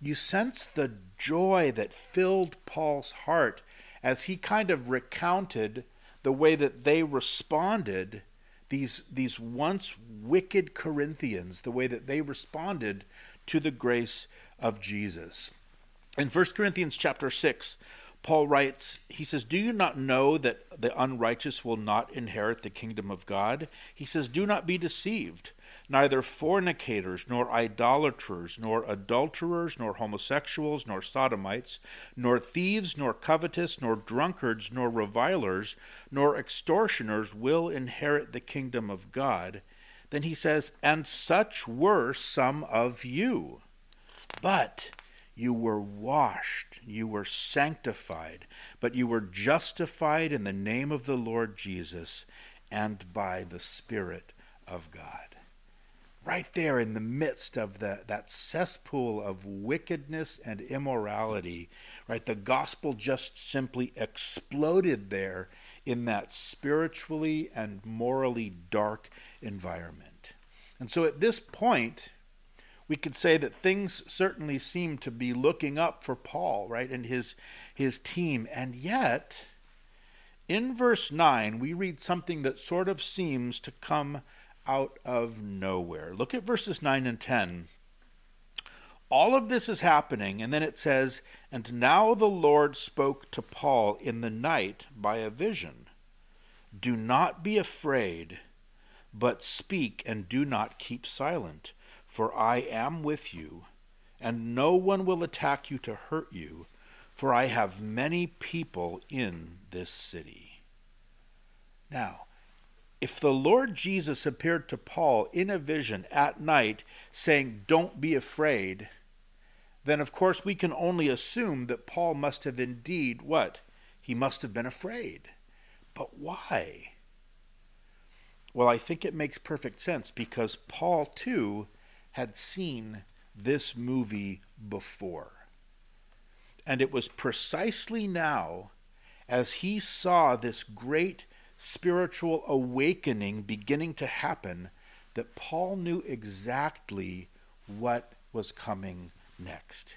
you 0.01 0.15
sense 0.15 0.67
the 0.67 0.93
joy 1.17 1.73
that 1.75 1.93
filled 1.93 2.57
Paul's 2.67 3.13
heart 3.27 3.63
as 4.03 4.25
he 4.25 4.37
kind 4.37 4.71
of 4.71 4.91
recounted 4.91 5.85
the 6.23 6.33
way 6.33 6.55
that 6.55 6.85
they 6.85 7.03
responded, 7.03 8.23
these, 8.69 9.03
these 9.13 9.41
once 9.41 9.95
wicked 10.23 10.75
Corinthians, 10.75 11.63
the 11.63 11.71
way 11.71 11.87
that 11.87 12.07
they 12.07 12.21
responded 12.21 13.05
to 13.47 13.61
the 13.61 13.71
grace 13.71 14.27
of 14.59 14.81
Jesus. 14.81 15.51
In 16.17 16.29
1 16.29 16.45
Corinthians 16.55 16.97
chapter 16.97 17.31
6, 17.31 17.77
Paul 18.23 18.49
writes, 18.49 18.99
he 19.09 19.25
says, 19.25 19.45
Do 19.45 19.57
you 19.57 19.73
not 19.73 19.99
know 19.99 20.37
that 20.39 20.81
the 20.81 21.01
unrighteous 21.01 21.65
will 21.65 21.77
not 21.77 22.13
inherit 22.13 22.63
the 22.63 22.71
kingdom 22.71 23.11
of 23.11 23.27
God? 23.27 23.69
He 23.95 24.05
says, 24.05 24.29
Do 24.29 24.45
not 24.45 24.67
be 24.67 24.77
deceived. 24.77 25.53
Neither 25.91 26.21
fornicators, 26.21 27.25
nor 27.29 27.51
idolaters, 27.51 28.59
nor 28.61 28.85
adulterers, 28.85 29.79
nor 29.79 29.95
homosexuals, 29.95 30.87
nor 30.87 31.01
sodomites, 31.01 31.79
nor 32.15 32.39
thieves, 32.39 32.99
nor 32.99 33.15
covetous, 33.15 33.81
nor 33.81 33.97
drunkards, 33.97 34.71
nor 34.71 34.91
revilers, 34.91 35.77
nor 36.11 36.37
extortioners 36.37 37.35
will 37.35 37.71
inherit 37.71 38.33
the 38.33 38.41
kingdom 38.41 38.91
of 38.91 39.13
God. 39.13 39.63
Then 40.11 40.25
he 40.25 40.35
says, 40.35 40.73
And 40.83 41.07
such 41.07 41.67
were 41.67 42.13
some 42.13 42.65
of 42.65 43.05
you. 43.05 43.63
But 44.43 44.91
you 45.35 45.55
were 45.55 45.81
washed, 45.81 46.81
you 46.85 47.07
were 47.07 47.25
sanctified, 47.25 48.47
but 48.81 48.95
you 48.95 49.07
were 49.07 49.21
justified 49.21 50.33
in 50.33 50.45
the 50.45 50.53
name 50.53 50.91
of 50.91 51.07
the 51.07 51.17
Lord 51.17 51.57
Jesus 51.57 52.25
and 52.71 53.11
by 53.13 53.45
the 53.45 53.61
Spirit 53.61 54.33
of 54.67 54.91
God. 54.91 55.28
Right 56.29 56.53
there 56.53 56.79
in 56.79 56.93
the 56.93 57.01
midst 57.01 57.57
of 57.57 57.79
the, 57.79 58.03
that 58.07 58.31
cesspool 58.31 59.23
of 59.23 59.47
wickedness 59.47 60.39
and 60.45 60.61
immorality, 60.61 61.71
right, 62.07 62.25
the 62.27 62.35
gospel 62.35 62.93
just 62.93 63.51
simply 63.51 63.95
exploded 63.97 65.09
there 65.09 65.49
in 65.87 66.05
that 66.05 66.31
spiritually 66.31 67.49
and 67.55 67.81
morally 67.83 68.53
dark 68.71 69.09
environment. 69.41 70.33
And 70.79 70.91
so 70.91 71.07
at 71.07 71.21
this 71.21 71.41
point, 71.41 72.11
we 72.89 72.97
could 72.97 73.17
say 73.17 73.39
that 73.39 73.55
things 73.55 74.03
certainly 74.07 74.59
seem 74.59 74.99
to 74.99 75.11
be 75.11 75.33
looking 75.33 75.79
up 75.79 76.05
for 76.05 76.15
Paul, 76.15 76.69
right, 76.69 76.91
and 76.91 77.07
his 77.07 77.37
his 77.75 77.99
team. 77.99 78.47
And 78.53 78.75
yet, 78.75 79.47
in 80.47 80.77
verse 80.77 81.11
9, 81.11 81.59
we 81.59 81.73
read 81.73 82.03
something 82.03 82.43
that 82.43 82.59
sort 82.59 82.91
of 82.91 83.03
seems 83.03 83.59
to 83.61 83.73
come 83.81 84.21
out 84.69 84.99
of 85.05 85.43
nowhere. 85.43 86.15
Look 86.15 86.35
at 86.35 86.45
verses 86.45 86.83
9 86.83 87.07
and 87.07 87.19
10. 87.19 87.69
All 89.11 89.35
of 89.35 89.49
this 89.49 89.69
is 89.69 89.81
happening, 89.81 90.43
and 90.43 90.53
then 90.53 90.63
it 90.63 90.79
says, 90.79 91.23
And 91.51 91.73
now 91.73 92.15
the 92.15 92.27
Lord 92.27 92.77
spoke 92.77 93.31
to 93.31 93.41
Paul 93.41 93.97
in 94.01 94.21
the 94.21 94.31
night 94.31 94.87
by 94.95 95.17
a 95.17 95.31
vision. 95.31 95.89
Do 96.79 96.95
not 96.95 97.43
be 97.43 97.57
afraid, 97.57 98.39
but 99.15 99.43
speak 99.43 100.03
and 100.05 100.29
do 100.29 100.45
not 100.45 100.79
keep 100.79 101.07
silent 101.07 101.73
for 102.09 102.37
I 102.37 102.57
am 102.57 103.05
with 103.05 103.33
you, 103.33 103.67
and 104.21 104.55
no 104.55 104.75
one 104.75 105.05
will 105.05 105.23
attack 105.23 105.71
you 105.71 105.79
to 105.79 105.95
hurt 105.95 106.27
you, 106.33 106.67
for 107.15 107.33
I 107.33 107.45
have 107.45 107.81
many 107.81 108.27
people 108.27 109.01
in 109.09 109.59
this 109.71 109.91
city. 109.91 110.63
Now, 111.93 112.23
if 113.01 113.21
the 113.21 113.33
Lord 113.33 113.75
Jesus 113.75 114.27
appeared 114.27 114.69
to 114.69 114.77
Paul 114.77 115.29
in 115.33 115.51
a 115.51 115.59
vision 115.59 116.07
at 116.11 116.41
night 116.41 116.83
saying, 117.13 117.65
Don't 117.67 118.01
be 118.01 118.15
afraid, 118.15 118.89
then 119.85 120.01
of 120.01 120.13
course 120.13 120.45
we 120.45 120.55
can 120.55 120.73
only 120.73 121.09
assume 121.09 121.67
that 121.67 121.87
Paul 121.87 122.15
must 122.15 122.45
have 122.45 122.59
indeed 122.59 123.23
what? 123.23 123.61
He 124.01 124.15
must 124.15 124.43
have 124.43 124.53
been 124.53 124.67
afraid. 124.67 125.29
But 125.95 126.19
why? 126.19 126.93
Well, 128.53 128.69
I 128.69 128.79
think 128.79 129.05
it 129.05 129.15
makes 129.15 129.39
perfect 129.39 129.81
sense 129.81 130.11
because 130.11 130.57
Paul, 130.57 131.07
too, 131.07 131.69
had 132.13 132.37
seen 132.37 133.05
this 133.35 133.77
movie 133.77 134.41
before. 134.69 135.33
And 136.67 136.83
it 136.83 136.93
was 136.93 137.09
precisely 137.09 138.07
now, 138.07 138.71
as 139.29 139.55
he 139.55 139.79
saw 139.79 140.35
this 140.35 140.65
great 140.65 141.25
spiritual 141.59 142.45
awakening 142.47 143.43
beginning 143.43 143.93
to 143.93 144.07
happen, 144.07 144.71
that 145.15 145.35
Paul 145.35 145.77
knew 145.77 146.03
exactly 146.07 147.29
what 147.67 148.13
was 148.33 148.53
coming 148.53 149.11
next. 149.39 149.97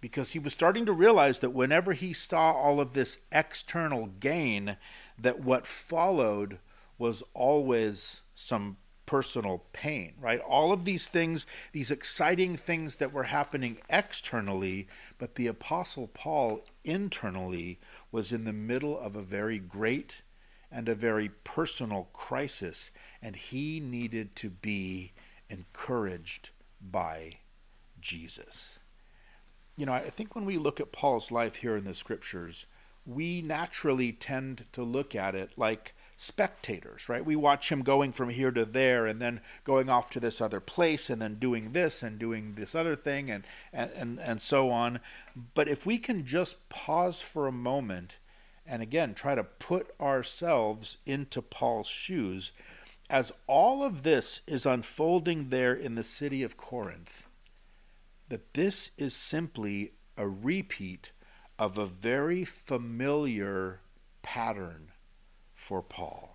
Because 0.00 0.32
he 0.32 0.38
was 0.38 0.52
starting 0.52 0.84
to 0.84 0.92
realize 0.92 1.40
that 1.40 1.54
whenever 1.54 1.94
he 1.94 2.12
saw 2.12 2.52
all 2.52 2.80
of 2.80 2.92
this 2.92 3.18
external 3.32 4.06
gain, 4.06 4.76
that 5.18 5.40
what 5.40 5.66
followed 5.66 6.58
was 6.98 7.22
always 7.32 8.20
some 8.34 8.76
personal 9.06 9.62
pain, 9.72 10.14
right? 10.20 10.40
All 10.40 10.72
of 10.72 10.84
these 10.84 11.08
things, 11.08 11.46
these 11.72 11.90
exciting 11.90 12.56
things 12.56 12.96
that 12.96 13.12
were 13.12 13.24
happening 13.24 13.78
externally, 13.88 14.88
but 15.18 15.36
the 15.36 15.46
Apostle 15.46 16.08
Paul 16.08 16.62
internally 16.84 17.78
was 18.10 18.32
in 18.32 18.44
the 18.44 18.52
middle 18.52 18.98
of 18.98 19.14
a 19.14 19.22
very 19.22 19.58
great 19.58 20.22
and 20.74 20.88
a 20.88 20.94
very 20.94 21.30
personal 21.44 22.08
crisis, 22.12 22.90
and 23.22 23.36
he 23.36 23.78
needed 23.78 24.34
to 24.36 24.50
be 24.50 25.12
encouraged 25.48 26.50
by 26.80 27.38
Jesus. 28.00 28.78
You 29.76 29.86
know, 29.86 29.92
I 29.92 30.10
think 30.10 30.34
when 30.34 30.44
we 30.44 30.58
look 30.58 30.80
at 30.80 30.92
Paul's 30.92 31.30
life 31.30 31.56
here 31.56 31.76
in 31.76 31.84
the 31.84 31.94
scriptures, 31.94 32.66
we 33.06 33.40
naturally 33.40 34.12
tend 34.12 34.64
to 34.72 34.82
look 34.82 35.14
at 35.14 35.34
it 35.34 35.52
like 35.56 35.94
spectators, 36.16 37.08
right? 37.08 37.24
We 37.24 37.36
watch 37.36 37.70
him 37.70 37.82
going 37.82 38.12
from 38.12 38.30
here 38.30 38.50
to 38.50 38.64
there 38.64 39.06
and 39.06 39.20
then 39.20 39.40
going 39.64 39.88
off 39.88 40.10
to 40.10 40.20
this 40.20 40.40
other 40.40 40.60
place 40.60 41.10
and 41.10 41.20
then 41.20 41.36
doing 41.36 41.72
this 41.72 42.02
and 42.02 42.18
doing 42.18 42.54
this 42.54 42.74
other 42.74 42.96
thing 42.96 43.30
and, 43.30 43.44
and, 43.72 43.90
and, 43.94 44.20
and 44.20 44.42
so 44.42 44.70
on. 44.70 45.00
But 45.54 45.68
if 45.68 45.84
we 45.86 45.98
can 45.98 46.24
just 46.24 46.68
pause 46.68 47.20
for 47.20 47.46
a 47.46 47.52
moment 47.52 48.16
and 48.66 48.82
again 48.82 49.14
try 49.14 49.34
to 49.34 49.44
put 49.44 49.90
ourselves 50.00 50.96
into 51.06 51.42
Paul's 51.42 51.88
shoes, 51.88 52.52
as 53.10 53.32
all 53.46 53.82
of 53.82 54.02
this 54.02 54.40
is 54.46 54.64
unfolding 54.64 55.50
there 55.50 55.74
in 55.74 55.94
the 55.94 56.04
city 56.04 56.42
of 56.42 56.56
Corinth, 56.56 57.26
that 58.28 58.54
this 58.54 58.90
is 58.96 59.14
simply 59.14 59.92
a 60.16 60.26
repeat 60.26 61.12
of 61.58 61.76
a 61.76 61.86
very 61.86 62.44
familiar 62.44 63.80
pattern 64.22 64.92
for 65.54 65.82
Paul. 65.82 66.30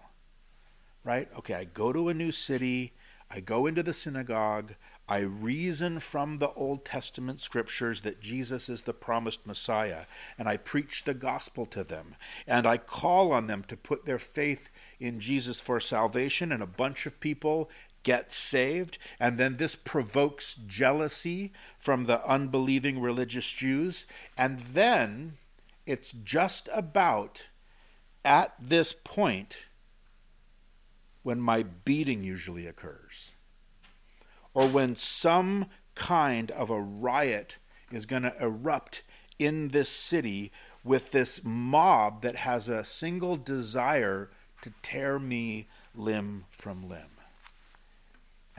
Right? 1.03 1.29
Okay, 1.37 1.55
I 1.55 1.63
go 1.63 1.91
to 1.91 2.09
a 2.09 2.13
new 2.13 2.31
city, 2.31 2.93
I 3.31 3.39
go 3.39 3.65
into 3.65 3.83
the 3.83 3.93
synagogue, 3.93 4.73
I 5.09 5.21
reason 5.21 5.99
from 5.99 6.37
the 6.37 6.51
Old 6.51 6.85
Testament 6.85 7.41
scriptures 7.41 8.01
that 8.01 8.21
Jesus 8.21 8.69
is 8.69 8.83
the 8.83 8.93
promised 8.93 9.47
Messiah, 9.47 10.05
and 10.37 10.47
I 10.47 10.57
preach 10.57 11.03
the 11.03 11.15
gospel 11.15 11.65
to 11.65 11.83
them, 11.83 12.15
and 12.45 12.67
I 12.67 12.77
call 12.77 13.31
on 13.31 13.47
them 13.47 13.63
to 13.69 13.75
put 13.75 14.05
their 14.05 14.19
faith 14.19 14.69
in 14.99 15.19
Jesus 15.19 15.59
for 15.59 15.79
salvation, 15.79 16.51
and 16.51 16.61
a 16.61 16.67
bunch 16.67 17.07
of 17.07 17.19
people 17.19 17.71
get 18.03 18.31
saved, 18.31 18.99
and 19.19 19.39
then 19.39 19.57
this 19.57 19.75
provokes 19.75 20.55
jealousy 20.67 21.51
from 21.79 22.05
the 22.05 22.23
unbelieving 22.27 23.01
religious 23.01 23.51
Jews, 23.51 24.05
and 24.37 24.59
then 24.59 25.37
it's 25.87 26.11
just 26.11 26.69
about 26.71 27.47
at 28.23 28.53
this 28.59 28.93
point 28.93 29.65
when 31.23 31.41
my 31.41 31.63
beating 31.63 32.23
usually 32.23 32.67
occurs, 32.67 33.33
or 34.53 34.67
when 34.67 34.95
some 34.95 35.67
kind 35.95 36.51
of 36.51 36.69
a 36.69 36.81
riot 36.81 37.57
is 37.91 38.05
going 38.05 38.23
to 38.23 38.35
erupt 38.41 39.03
in 39.37 39.69
this 39.69 39.89
city 39.89 40.51
with 40.83 41.11
this 41.11 41.41
mob 41.43 42.21
that 42.21 42.37
has 42.37 42.69
a 42.69 42.85
single 42.85 43.35
desire 43.37 44.29
to 44.61 44.71
tear 44.81 45.19
me 45.19 45.67
limb 45.95 46.45
from 46.49 46.87
limb. 46.87 47.19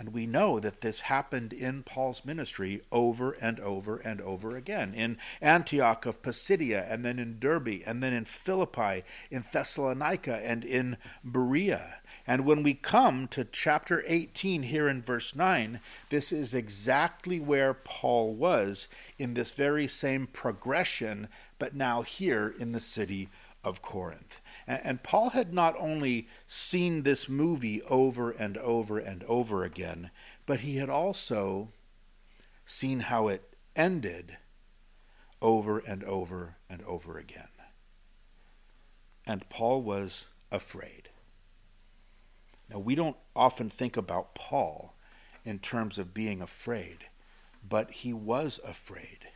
And 0.00 0.14
we 0.14 0.26
know 0.26 0.58
that 0.60 0.80
this 0.80 1.00
happened 1.00 1.52
in 1.52 1.82
Paul's 1.82 2.24
ministry 2.24 2.80
over 2.90 3.32
and 3.32 3.60
over 3.60 3.98
and 3.98 4.18
over 4.22 4.56
again 4.56 4.94
in 4.94 5.18
Antioch 5.42 6.06
of 6.06 6.22
Pisidia, 6.22 6.86
and 6.90 7.04
then 7.04 7.18
in 7.18 7.38
Derbe, 7.38 7.82
and 7.84 8.02
then 8.02 8.14
in 8.14 8.24
Philippi, 8.24 9.04
in 9.30 9.44
Thessalonica, 9.52 10.36
and 10.42 10.64
in 10.64 10.96
Berea. 11.22 11.98
And 12.30 12.46
when 12.46 12.62
we 12.62 12.74
come 12.74 13.26
to 13.32 13.44
chapter 13.44 14.04
18 14.06 14.62
here 14.62 14.88
in 14.88 15.02
verse 15.02 15.34
9, 15.34 15.80
this 16.10 16.30
is 16.30 16.54
exactly 16.54 17.40
where 17.40 17.74
Paul 17.74 18.34
was 18.34 18.86
in 19.18 19.34
this 19.34 19.50
very 19.50 19.88
same 19.88 20.28
progression, 20.28 21.26
but 21.58 21.74
now 21.74 22.02
here 22.02 22.54
in 22.56 22.70
the 22.70 22.80
city 22.80 23.30
of 23.64 23.82
Corinth. 23.82 24.40
And, 24.64 25.02
Paul 25.02 25.30
had 25.30 25.52
not 25.52 25.74
only 25.76 26.28
seen 26.46 27.02
this 27.02 27.28
movie 27.28 27.82
over 27.82 28.30
and 28.30 28.56
over 28.58 29.00
and 29.00 29.24
over 29.24 29.64
again, 29.64 30.12
but 30.46 30.60
he 30.60 30.76
had 30.76 30.88
also 30.88 31.72
seen 32.64 33.00
how 33.00 33.26
it 33.26 33.56
ended 33.74 34.36
over 35.42 35.80
and 35.80 36.04
over 36.04 36.58
and 36.68 36.80
over 36.84 37.18
again. 37.18 37.48
And 39.26 39.48
Paul 39.48 39.82
was 39.82 40.26
afraid. 40.52 40.99
Now, 42.70 42.78
we 42.78 42.94
don't 42.94 43.16
often 43.34 43.68
think 43.68 43.96
about 43.96 44.34
Paul 44.34 44.94
in 45.44 45.58
terms 45.58 45.98
of 45.98 46.14
being 46.14 46.40
afraid, 46.40 47.06
but 47.68 47.90
he 47.90 48.12
was 48.12 48.60
afraid. 48.64 49.28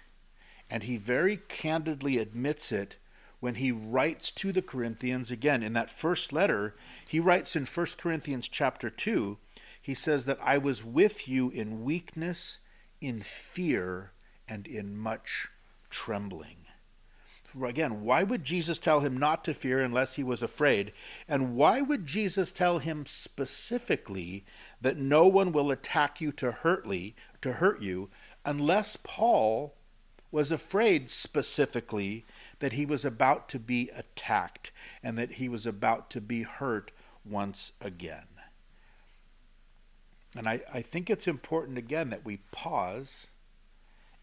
And 0.70 0.84
he 0.84 0.96
very 0.96 1.38
candidly 1.48 2.18
admits 2.18 2.70
it 2.70 2.96
when 3.40 3.56
he 3.56 3.72
writes 3.72 4.30
to 4.30 4.52
the 4.52 4.62
Corinthians 4.62 5.30
again 5.30 5.62
in 5.62 5.72
that 5.74 5.90
first 5.90 6.32
letter 6.32 6.74
he 7.06 7.20
writes 7.20 7.54
in 7.54 7.66
1 7.66 7.86
Corinthians 7.98 8.48
chapter 8.48 8.88
2 8.88 9.36
he 9.82 9.92
says 9.92 10.24
that 10.24 10.38
I 10.42 10.56
was 10.56 10.82
with 10.82 11.28
you 11.28 11.50
in 11.50 11.84
weakness 11.84 12.60
in 13.02 13.20
fear 13.20 14.12
and 14.48 14.66
in 14.66 14.96
much 14.96 15.48
trembling 15.90 16.63
again 17.62 18.02
why 18.02 18.22
would 18.22 18.44
Jesus 18.44 18.78
tell 18.78 19.00
him 19.00 19.16
not 19.16 19.44
to 19.44 19.54
fear 19.54 19.80
unless 19.80 20.14
he 20.14 20.24
was 20.24 20.42
afraid 20.42 20.92
and 21.28 21.54
why 21.54 21.80
would 21.80 22.06
Jesus 22.06 22.50
tell 22.50 22.78
him 22.78 23.06
specifically 23.06 24.44
that 24.80 24.96
no 24.96 25.26
one 25.26 25.52
will 25.52 25.70
attack 25.70 26.20
you 26.20 26.32
to 26.32 26.50
hurtly 26.50 27.14
to 27.40 27.54
hurt 27.54 27.80
you 27.80 28.10
unless 28.44 28.96
Paul 29.02 29.74
was 30.34 30.50
afraid 30.50 31.10
specifically 31.10 32.24
that 32.58 32.72
he 32.72 32.84
was 32.84 33.04
about 33.04 33.48
to 33.48 33.58
be 33.58 33.88
attacked 33.94 34.72
and 35.02 35.16
that 35.16 35.34
he 35.34 35.48
was 35.48 35.64
about 35.64 36.10
to 36.10 36.20
be 36.20 36.42
hurt 36.42 36.90
once 37.24 37.70
again. 37.80 38.26
And 40.36 40.48
I, 40.48 40.62
I 40.72 40.82
think 40.82 41.08
it's 41.08 41.28
important 41.28 41.78
again 41.78 42.10
that 42.10 42.24
we 42.24 42.38
pause 42.50 43.28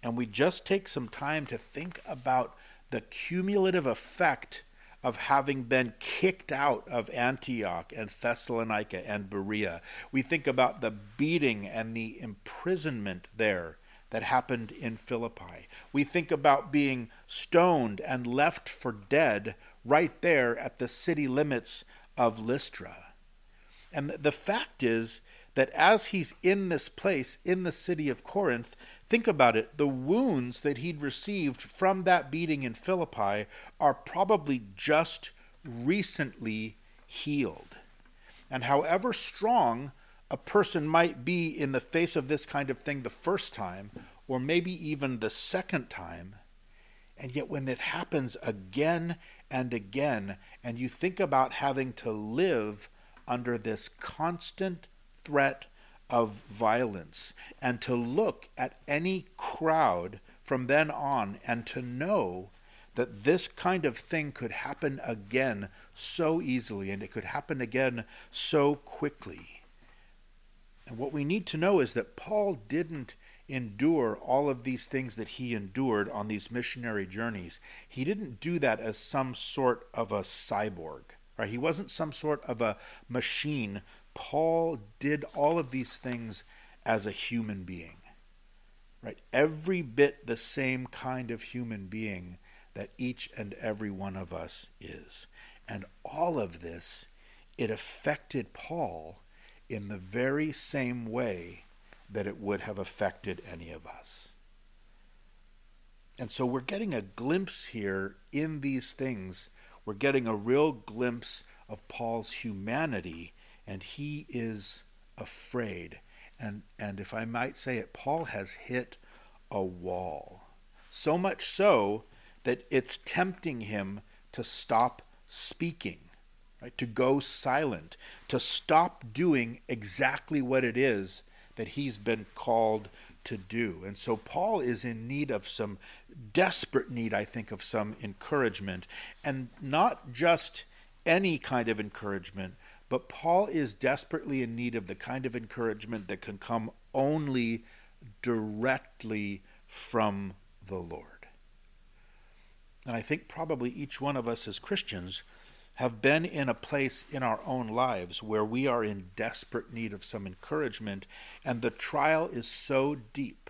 and 0.04 0.18
we 0.18 0.26
just 0.26 0.66
take 0.66 0.88
some 0.88 1.08
time 1.08 1.46
to 1.46 1.58
think 1.58 2.02
about 2.06 2.56
the 2.92 3.02
cumulative 3.02 3.86
effect 3.86 4.64
of 5.04 5.18
having 5.18 5.64
been 5.64 5.94
kicked 6.00 6.52
out 6.52 6.88
of 6.88 7.10
Antioch 7.10 7.92
and 7.96 8.10
Thessalonica 8.10 9.08
and 9.10 9.30
Berea. 9.30 9.82
We 10.12 10.22
think 10.22 10.46
about 10.46 10.82
the 10.82 10.92
beating 10.92 11.66
and 11.66 11.96
the 11.96 12.22
imprisonment 12.22 13.28
there 13.36 13.78
that 14.12 14.24
happened 14.24 14.72
in 14.72 14.98
Philippi. 14.98 15.68
We 15.92 16.04
think 16.04 16.32
about 16.32 16.72
being 16.72 17.10
stoned 17.26 18.00
and 18.02 18.28
left 18.28 18.70
for 18.70 18.92
dead 18.92 19.56
right 19.84 20.22
there 20.22 20.58
at 20.58 20.78
the 20.80 20.88
city 20.88 21.28
limits 21.28 21.84
of 22.18 22.40
Lystra. 22.40 23.14
And 23.92 24.12
the 24.12 24.32
fact 24.32 24.84
is 24.84 25.22
that 25.56 25.70
as 25.72 26.08
he's 26.08 26.34
in 26.44 26.70
this 26.70 26.90
place, 26.90 27.40
in 27.44 27.64
the 27.64 27.72
city 27.72 28.10
of 28.10 28.24
Corinth, 28.24 28.76
think 29.12 29.28
about 29.28 29.58
it 29.58 29.78
the 29.78 29.88
wounds 29.88 30.62
that 30.62 30.78
he'd 30.78 31.02
received 31.02 31.62
from 31.62 32.04
that 32.04 32.32
beating 32.32 32.64
in 32.64 32.74
Philippi 32.74 33.46
are 33.78 33.94
probably 33.94 34.64
just 34.78 35.32
recently 35.66 36.78
healed. 37.06 37.76
And 38.50 38.64
however 38.64 39.12
strong 39.12 39.92
a 40.30 40.38
person 40.38 40.88
might 40.88 41.26
be 41.26 41.50
in 41.50 41.74
the 41.74 41.82
face 41.82 42.16
of 42.16 42.30
this 42.30 42.46
kind 42.46 42.70
of 42.70 42.80
thing 42.80 43.02
the 43.02 43.10
first 43.10 43.54
time, 43.54 43.92
or 44.30 44.40
maybe 44.40 44.72
even 44.90 45.20
the 45.20 45.30
second 45.30 45.90
time. 45.90 46.36
And 47.18 47.36
yet, 47.36 47.50
when 47.50 47.68
it 47.68 47.80
happens 47.80 48.38
again 48.42 49.18
and 49.50 49.74
again, 49.74 50.38
and 50.64 50.80
you 50.80 50.88
think 50.88 51.20
about 51.20 51.56
having 51.56 51.92
to 51.94 52.12
live 52.12 52.88
under 53.28 53.58
this 53.58 53.90
constant 53.90 54.88
threat 55.26 55.66
of 56.12 56.44
violence, 56.50 57.34
and 57.62 57.82
to 57.82 57.96
look 57.96 58.50
at 58.58 58.80
any 58.88 59.26
crowd 59.38 60.20
from 60.44 60.68
then 60.68 60.92
on, 60.92 61.40
and 61.48 61.66
to 61.68 61.82
know 61.82 62.50
that 62.96 63.24
this 63.24 63.48
kind 63.48 63.86
of 63.86 63.98
thing 63.98 64.32
could 64.32 64.52
happen 64.52 65.00
again 65.04 65.70
so 65.94 66.42
easily, 66.42 66.92
and 66.92 67.02
it 67.02 67.12
could 67.12 67.24
happen 67.24 67.62
again 67.62 68.04
so 68.32 68.76
quickly 68.76 69.62
and 70.92 71.00
what 71.00 71.14
we 71.14 71.24
need 71.24 71.46
to 71.48 71.58
know 71.58 71.80
is 71.80 71.94
that 71.94 72.18
Paul 72.18 72.60
didn't 72.68 73.16
endure 73.48 74.18
all 74.18 74.50
of 74.50 74.66
these 74.66 74.88
things 74.88 75.16
that 75.16 75.30
he 75.30 75.56
endured 75.56 76.10
on 76.10 76.28
these 76.28 76.52
missionary 76.52 77.08
journeys. 77.08 77.62
He 77.88 78.04
didn't 78.04 78.42
do 78.42 78.60
that 78.60 78.82
as 78.82 78.98
some 78.98 79.34
sort 79.34 79.88
of 79.94 80.12
a 80.12 80.24
cyborg. 80.24 81.04
Right? 81.38 81.50
He 81.50 81.58
wasn't 81.58 81.92
some 81.92 82.12
sort 82.12 82.44
of 82.44 82.62
a 82.62 82.76
machine. 83.08 83.84
Paul 84.14 84.80
did 85.00 85.26
all 85.36 85.58
of 85.58 85.72
these 85.72 85.98
things 85.98 86.44
as 86.86 87.06
a 87.06 87.12
human 87.12 87.64
being. 87.64 87.98
Right? 89.04 89.20
Every 89.34 89.82
bit 89.82 90.28
the 90.28 90.38
same 90.38 90.86
kind 90.88 91.32
of 91.32 91.42
human 91.42 91.88
being 91.88 92.38
that 92.74 92.92
each 92.98 93.30
and 93.38 93.54
every 93.56 93.90
one 93.90 94.16
of 94.16 94.34
us 94.34 94.68
is. 94.80 95.26
And 95.68 95.86
all 96.04 96.40
of 96.40 96.62
this, 96.62 97.06
it 97.58 97.72
affected 97.72 98.54
Paul 98.54 99.20
in 99.70 99.88
the 99.88 99.98
very 99.98 100.52
same 100.52 101.06
way 101.06 101.66
that 102.10 102.28
it 102.28 102.40
would 102.40 102.62
have 102.62 102.78
affected 102.78 103.42
any 103.50 103.72
of 103.72 103.88
us. 103.88 104.28
And 106.20 106.30
so 106.30 106.46
we're 106.46 106.62
getting 106.62 106.94
a 106.94 107.02
glimpse 107.02 107.68
here 107.68 108.18
in 108.32 108.62
these 108.62 108.94
things. 108.94 109.50
We're 109.86 109.94
getting 109.94 110.28
a 110.28 110.36
real 110.36 110.72
glimpse 110.72 111.44
of 111.68 111.88
Paul's 111.88 112.32
humanity, 112.32 113.34
and 113.72 113.84
he 113.84 114.26
is 114.28 114.84
afraid. 115.18 116.02
And, 116.38 116.64
and 116.78 117.00
if 117.00 117.14
I 117.14 117.24
might 117.24 117.56
say 117.56 117.78
it, 117.78 117.94
Paul 117.94 118.26
has 118.26 118.52
hit 118.52 118.98
a 119.50 119.64
wall. 119.64 120.42
So 120.90 121.18
much 121.18 121.46
so 121.46 122.04
that 122.44 122.66
it's 122.70 123.00
tempting 123.06 123.62
him 123.62 124.02
to 124.34 124.44
stop 124.44 125.02
speaking 125.30 126.00
right? 126.62 126.78
To 126.78 126.86
go 126.86 127.20
silent, 127.20 127.98
to 128.28 128.40
stop 128.40 129.06
doing 129.14 129.62
exactly 129.68 130.42
what 130.42 130.64
it 130.64 130.78
is 130.78 131.24
that 131.56 131.70
he's 131.70 131.98
been 131.98 132.28
called 132.36 132.90
to 133.24 133.38
do. 133.38 133.82
And 133.86 133.98
so 133.98 134.16
Paul 134.16 134.62
is 134.62 134.86
in 134.86 135.08
need 135.08 135.32
of 135.32 135.48
some 135.48 135.80
desperate 136.34 136.92
need, 136.92 137.14
I 137.14 137.26
think, 137.26 137.52
of 137.52 137.64
some 137.64 137.96
encouragement, 138.02 138.86
and 139.24 139.50
not 139.62 140.12
just 140.14 140.66
any 141.06 141.38
kind 141.38 141.68
of 141.68 141.80
encouragement, 141.80 142.56
but 142.92 143.08
Paul 143.08 143.48
is 143.48 143.74
desperately 143.74 144.42
in 144.42 144.54
need 144.54 144.76
of 144.76 144.88
the 144.88 144.96
kind 144.96 145.26
of 145.26 145.34
encouragement 145.34 146.10
that 146.10 146.20
can 146.20 146.38
come 146.38 146.72
only 146.94 147.64
directly 148.22 149.44
from 149.66 150.34
the 150.68 150.76
Lord. 150.76 151.28
And 152.86 152.94
I 152.94 153.02
think 153.02 153.30
probably 153.30 153.70
each 153.70 154.02
one 154.02 154.18
of 154.18 154.28
us 154.28 154.46
as 154.46 154.60
Christians 154.60 155.22
have 155.76 156.02
been 156.02 156.26
in 156.26 156.50
a 156.50 156.54
place 156.54 157.06
in 157.10 157.24
our 157.24 157.40
own 157.46 157.70
lives 157.70 158.22
where 158.22 158.44
we 158.44 158.68
are 158.68 158.84
in 158.84 159.12
desperate 159.16 159.72
need 159.72 159.94
of 159.94 160.04
some 160.04 160.28
encouragement, 160.28 161.06
and 161.46 161.62
the 161.62 161.70
trial 161.70 162.28
is 162.28 162.46
so 162.46 162.98
deep, 163.14 163.50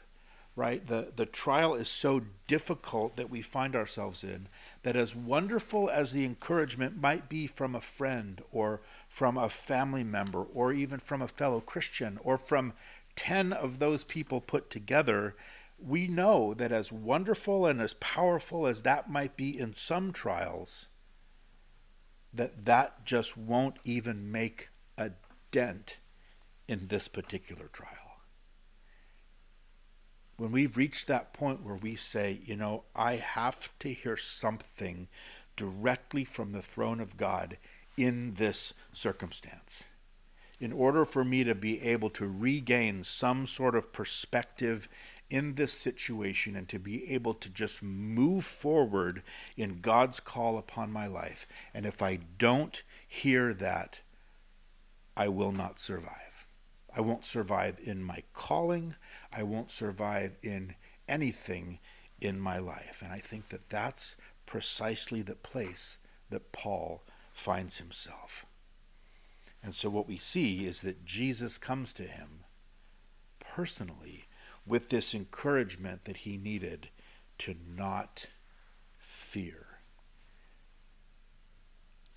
right? 0.56 0.86
The, 0.86 1.14
the 1.16 1.26
trial 1.26 1.74
is 1.74 1.89
so 1.89 2.22
difficult 2.46 3.16
that 3.16 3.32
we 3.32 3.42
find 3.42 3.76
ourselves 3.76 4.24
in 4.24 4.50
that, 4.84 4.96
as 4.96 5.16
wonderful 5.16 5.89
as 5.89 6.12
the 6.12 6.26
encouragement 6.26 7.02
might 7.02 7.28
be 7.28 7.48
from 7.48 7.74
a 7.74 7.82
friend 7.82 8.42
or 8.52 8.82
from 9.12 9.38
a 9.38 9.49
family 9.49 10.05
member 10.05 10.41
or 10.41 10.72
even 10.72 10.97
from 10.97 11.22
a 11.22 11.28
fellow 11.28 11.59
Christian 11.59 12.18
or 12.24 12.38
from 12.38 12.72
10 13.18 13.51
of 13.51 13.80
those 13.80 14.05
people 14.05 14.39
put 14.39 14.70
together, 14.70 15.36
we 15.78 16.07
know 16.07 16.53
that 16.53 16.72
as 16.72 16.93
wonderful 16.93 17.66
and 17.66 17.82
as 17.82 17.93
powerful 17.95 18.66
as 18.66 18.84
that 18.84 19.12
might 19.12 19.36
be 19.36 19.59
in 19.59 19.74
some 19.74 20.14
trials, 20.14 20.88
that 22.34 22.64
that 22.64 23.05
just 23.05 23.36
won't 23.36 23.76
even 23.84 24.32
make 24.32 24.70
a 24.97 25.12
dent 25.51 25.97
in 26.70 26.88
this 26.88 27.09
particular 27.09 27.68
trial. 27.68 27.89
when 30.38 30.53
we've 30.53 30.78
reached 30.78 31.05
that 31.07 31.34
point 31.34 31.62
where 31.64 31.76
we 31.76 31.95
say, 31.95 32.39
you 32.45 32.55
know, 32.55 32.84
I 32.95 33.18
have 33.18 33.70
to 33.80 33.93
hear 33.93 34.18
something 34.18 35.09
directly 35.55 36.24
from 36.24 36.53
the 36.53 36.64
throne 36.64 36.99
of 37.01 37.18
God 37.18 37.57
in 37.98 38.36
this 38.36 38.74
circumstance. 38.94 39.84
In 40.60 40.72
order 40.72 41.06
for 41.06 41.24
me 41.24 41.44
to 41.44 41.56
be 41.56 41.82
able 41.82 42.10
to 42.12 42.28
regain 42.28 43.04
some 43.04 43.48
sort 43.48 43.76
of 43.76 43.92
perspective 43.92 44.88
in 45.32 45.56
this 45.56 45.72
situation 45.72 46.56
and 46.56 46.68
to 46.68 46.78
be 46.78 47.10
able 47.10 47.34
to 47.34 47.50
just 47.50 47.82
move 47.82 48.46
forward 48.46 49.24
in 49.56 49.80
God's 49.80 50.20
call 50.20 50.58
upon 50.58 50.92
my 50.92 51.08
life. 51.08 51.48
And 51.74 51.86
if 51.86 52.02
I 52.02 52.20
don't 52.38 52.84
hear 53.08 53.54
that, 53.54 54.02
I 55.16 55.30
will 55.30 55.54
not 55.54 55.80
survive. 55.80 56.48
I 56.94 57.00
won't 57.00 57.24
survive 57.24 57.80
in 57.82 58.04
my 58.04 58.24
calling. 58.34 58.96
I 59.32 59.44
won't 59.44 59.72
survive 59.72 60.36
in 60.44 60.76
anything 61.08 61.80
in 62.20 62.39
my 62.39 62.60
life. 62.60 63.02
And 63.04 63.14
I 63.14 63.20
think 63.20 63.50
that 63.50 63.70
that's 63.70 64.18
precisely 64.46 65.22
the 65.22 65.36
place 65.36 65.98
that 66.30 66.52
Paul 66.52 67.04
finds 67.34 67.78
himself. 67.78 68.46
And 69.64 69.76
so 69.76 69.90
what 69.90 70.08
we 70.08 70.18
see 70.18 70.66
is 70.66 70.82
that 70.82 71.06
Jesus 71.06 71.58
comes 71.58 71.94
to 71.94 72.04
him 72.04 72.46
personally 73.40 74.26
with 74.66 74.90
this 74.90 75.14
encouragement 75.14 76.06
that 76.06 76.18
he 76.18 76.38
needed 76.38 76.90
to 77.40 77.56
not 77.76 78.28
fear. 78.98 79.68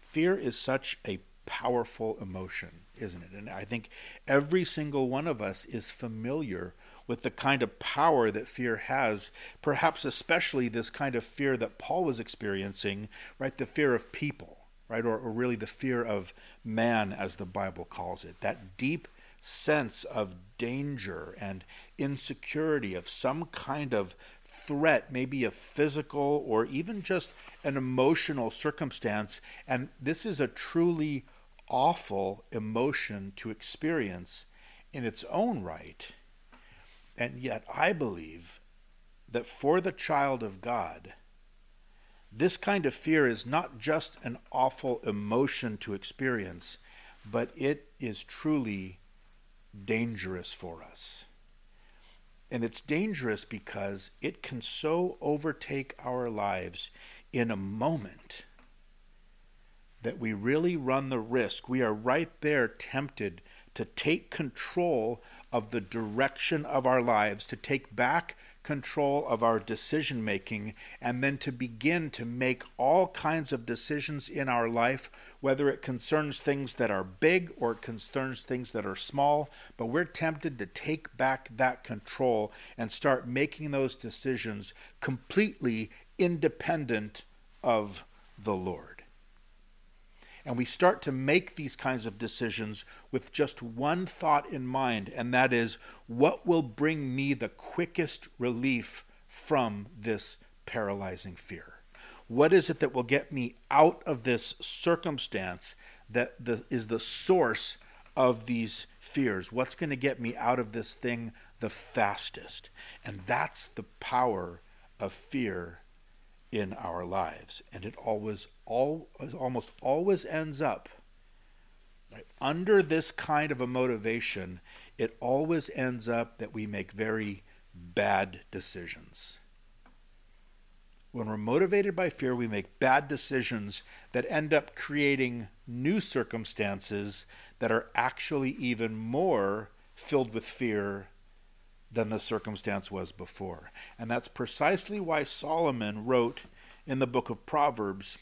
Fear 0.01 0.37
is 0.37 0.59
such 0.59 0.99
a 1.07 1.19
powerful 1.47 2.17
emotion, 2.21 2.81
isn't 2.97 3.23
it? 3.23 3.33
And 3.33 3.51
I 3.51 3.65
think 3.65 3.89
every 4.29 4.65
single 4.65 5.09
one 5.09 5.27
of 5.27 5.43
us 5.43 5.65
is 5.65 5.91
familiar 5.91 6.75
with 7.07 7.23
the 7.23 7.31
kind 7.31 7.63
of 7.63 7.79
power 7.79 8.31
that 8.31 8.49
fear 8.49 8.77
has, 8.77 9.31
perhaps 9.61 10.05
especially 10.05 10.69
this 10.69 10.89
kind 10.89 11.15
of 11.15 11.25
fear 11.25 11.57
that 11.57 11.79
Paul 11.79 12.05
was 12.05 12.21
experiencing, 12.21 13.09
right? 13.39 13.57
The 13.57 13.67
fear 13.67 13.95
of 13.95 14.13
people, 14.13 14.59
right? 14.89 15.05
Or, 15.05 15.19
or 15.19 15.31
really 15.31 15.57
the 15.57 15.67
fear 15.67 16.03
of 16.03 16.35
man, 16.65 17.13
as 17.13 17.37
the 17.37 17.47
Bible 17.47 17.85
calls 17.85 18.25
it. 18.25 18.41
That 18.41 18.77
deep 18.77 19.09
sense 19.41 20.05
of 20.05 20.37
danger 20.57 21.37
and 21.39 21.65
insecurity, 21.99 22.95
of 22.95 23.07
some 23.09 23.45
kind 23.47 23.93
of 23.93 24.15
threat, 24.43 25.13
maybe 25.13 25.45
a 25.45 25.51
physical 25.51 26.43
or 26.47 26.65
even 26.65 27.03
just 27.03 27.31
an 27.63 27.77
emotional 27.77 28.51
circumstance. 28.51 29.41
And 29.69 29.91
this 30.01 30.25
is 30.25 30.41
a 30.41 30.49
truly 30.49 31.27
awful 31.69 32.45
emotion 32.53 33.33
to 33.37 33.51
experience 33.51 34.47
in 34.93 35.05
its 35.05 35.25
own 35.25 35.63
right. 35.63 36.07
And 37.19 37.39
yet, 37.39 37.65
I 37.73 37.93
believe 37.93 38.61
that 39.31 39.47
for 39.47 39.81
the 39.81 39.93
child 39.93 40.43
of 40.43 40.61
God, 40.61 41.13
this 42.37 42.57
kind 42.57 42.85
of 42.85 42.95
fear 42.95 43.27
is 43.29 43.47
not 43.47 43.79
just 43.79 44.17
an 44.25 44.39
awful 44.51 45.01
emotion 45.05 45.77
to 45.79 45.95
experience, 45.95 46.79
but 47.31 47.51
it 47.57 47.93
is 48.01 48.25
truly 48.25 48.99
dangerous 49.85 50.53
for 50.53 50.83
us. 50.83 51.25
And 52.51 52.65
it's 52.65 52.81
dangerous 52.81 53.45
because 53.45 54.11
it 54.21 54.43
can 54.43 54.63
so 54.63 55.17
overtake 55.21 55.95
our 56.05 56.29
lives 56.29 56.91
in 57.33 57.51
a 57.51 57.57
moment 57.57 58.45
that 60.03 60.19
we 60.19 60.33
really 60.33 60.77
run 60.77 61.09
the 61.09 61.19
risk. 61.19 61.69
We 61.69 61.83
are 61.83 61.95
right 61.95 62.31
there 62.41 62.69
tempted 62.69 63.43
to 63.75 63.85
take 63.85 64.31
control 64.31 65.23
of 65.53 65.71
the 65.71 65.81
direction 65.81 66.67
of 66.67 66.87
our 66.87 67.01
lives, 67.01 67.47
to 67.47 67.57
take 67.57 67.95
back 67.95 68.37
control 68.65 69.25
of 69.29 69.43
our 69.43 69.61
decision 69.61 70.25
making, 70.25 70.75
and 71.01 71.23
then 71.23 71.39
to 71.39 71.53
begin 71.53 72.11
to 72.11 72.25
make 72.25 72.65
all 72.77 73.09
kinds 73.09 73.53
of 73.53 73.65
decisions 73.65 74.29
in 74.29 74.49
our 74.49 74.69
life, 74.69 75.11
whether 75.41 75.69
it 75.69 75.83
concerns 75.83 76.41
things 76.41 76.75
that 76.75 76.91
are 76.91 77.05
big 77.05 77.53
or 77.57 77.73
it 77.73 77.83
concerns 77.83 78.41
things 78.41 78.73
that 78.73 78.85
are 78.85 78.97
small. 78.97 79.49
But 79.77 79.87
we're 79.87 80.05
tempted 80.05 80.59
to 80.59 80.67
take 80.67 81.17
back 81.17 81.51
that 81.57 81.85
control 81.85 82.51
and 82.77 82.91
start 82.91 83.29
making 83.29 83.71
those 83.71 83.95
decisions 83.95 84.75
completely 85.01 85.91
independent 86.19 87.23
of 87.63 88.05
the 88.37 88.55
Lord. 88.55 89.04
And 90.45 90.59
we 90.59 90.65
start 90.65 91.01
to 91.03 91.13
make 91.13 91.57
these 91.57 91.75
kinds 91.75 92.05
of 92.05 92.19
decisions 92.19 92.85
with 93.11 93.33
just 93.33 93.63
one 93.63 94.05
thought 94.05 94.47
in 94.51 94.67
mind, 94.67 95.11
and 95.15 95.33
that 95.33 95.53
is 95.53 95.79
what 96.07 96.47
will 96.47 96.63
bring 96.63 97.17
me 97.17 97.33
the 97.33 97.49
quickest 97.49 98.29
relief 98.39 99.05
from 99.27 99.87
this 99.99 100.37
paralyzing 100.67 101.37
fear? 101.37 101.81
What 102.29 102.53
is 102.53 102.71
it 102.71 102.81
that 102.81 102.95
will 102.95 103.03
get 103.03 103.33
me 103.33 103.57
out 103.71 104.03
of 104.07 104.23
this 104.23 104.55
circumstance 104.61 105.75
that 106.09 106.43
the, 106.43 106.65
is 106.71 106.87
the 106.87 107.01
source 107.01 107.77
of 108.17 108.47
these 108.47 108.87
fears? 108.99 109.53
What's 109.53 109.75
going 109.75 109.91
to 109.91 109.97
get 109.97 110.21
me 110.21 110.37
out 110.37 110.59
of 110.59 110.73
this 110.73 110.95
thing 110.95 111.33
the 111.61 111.71
fastest? 111.71 112.71
And 113.05 113.21
that's 113.27 113.69
the 113.69 113.83
power 114.01 114.61
of 115.01 115.13
fear 115.13 115.81
in 116.55 116.73
our 116.75 117.05
lives. 117.05 117.63
And 117.73 117.85
it 117.85 117.97
always, 117.97 118.47
all, 118.65 119.09
almost 119.37 119.71
always 119.83 120.25
ends 120.25 120.63
up 120.63 120.89
right, 122.13 122.27
under 122.41 122.81
this 122.81 123.11
kind 123.11 123.51
of 123.51 123.61
a 123.61 123.67
motivation. 123.67 124.61
It 124.97 125.17
always 125.19 125.69
ends 125.75 126.09
up 126.09 126.39
that 126.39 126.55
we 126.55 126.67
make 126.67 126.93
very 126.93 127.43
bad 127.75 128.41
decisions. 128.53 129.39
When 131.11 131.27
we're 131.27 131.37
motivated 131.37 131.97
by 131.97 132.09
fear, 132.09 132.37
we 132.37 132.47
make 132.47 132.79
bad 132.79 133.09
decisions 133.09 133.83
that 134.13 134.25
end 134.29 134.55
up 134.55 134.77
creating 134.77 135.49
new 135.67 136.01
circumstances 136.01 137.25
that 137.59 137.73
are 137.73 137.87
actually 137.97 138.51
even 138.51 138.97
more 138.97 139.71
filled 139.97 140.33
with 140.33 140.45
fear 140.45 141.09
than 141.95 142.11
the 142.11 142.19
circumstance 142.19 142.91
was 142.91 143.13
before. 143.13 143.71
And 143.99 144.11
that's 144.11 144.29
precisely 144.29 145.01
why 145.01 145.25
Solomon 145.25 146.05
wrote 146.05 146.43
in 146.87 146.99
the 146.99 147.07
book 147.07 147.31
of 147.31 147.47
Proverbs, 147.47 148.19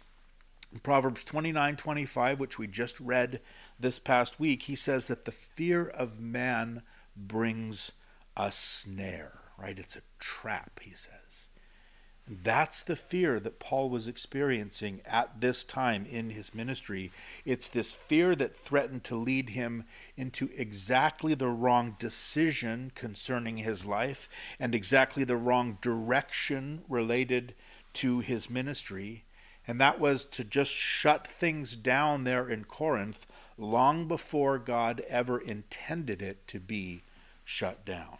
Proverbs 0.82 1.24
29 1.24 1.76
25, 1.76 2.40
which 2.40 2.58
we 2.58 2.66
just 2.66 2.98
read 3.00 3.40
this 3.78 3.98
past 3.98 4.38
week, 4.38 4.64
he 4.64 4.76
says 4.76 5.08
that 5.08 5.24
the 5.24 5.32
fear 5.32 5.86
of 5.86 6.20
man 6.20 6.82
brings 7.16 7.92
a 8.36 8.52
snare, 8.52 9.40
right? 9.58 9.78
It's 9.78 9.96
a 9.96 10.02
trap, 10.18 10.80
he 10.82 10.92
says. 10.92 11.46
That's 12.28 12.84
the 12.84 12.94
fear 12.94 13.40
that 13.40 13.58
Paul 13.58 13.90
was 13.90 14.06
experiencing 14.06 15.00
at 15.04 15.40
this 15.40 15.64
time 15.64 16.06
in 16.06 16.30
his 16.30 16.54
ministry. 16.54 17.10
It's 17.44 17.68
this 17.68 17.92
fear 17.92 18.36
that 18.36 18.56
threatened 18.56 19.02
to 19.04 19.16
lead 19.16 19.50
him 19.50 19.84
into 20.16 20.48
exactly 20.56 21.34
the 21.34 21.48
wrong 21.48 21.96
decision 21.98 22.92
concerning 22.94 23.56
his 23.56 23.84
life 23.84 24.28
and 24.60 24.72
exactly 24.72 25.24
the 25.24 25.36
wrong 25.36 25.78
direction 25.80 26.82
related 26.88 27.54
to 27.94 28.20
his 28.20 28.48
ministry. 28.48 29.24
And 29.66 29.80
that 29.80 29.98
was 29.98 30.24
to 30.26 30.44
just 30.44 30.72
shut 30.72 31.26
things 31.26 31.74
down 31.74 32.22
there 32.22 32.48
in 32.48 32.64
Corinth 32.64 33.26
long 33.58 34.06
before 34.06 34.58
God 34.58 35.00
ever 35.08 35.38
intended 35.38 36.22
it 36.22 36.46
to 36.48 36.60
be 36.60 37.02
shut 37.44 37.84
down. 37.84 38.18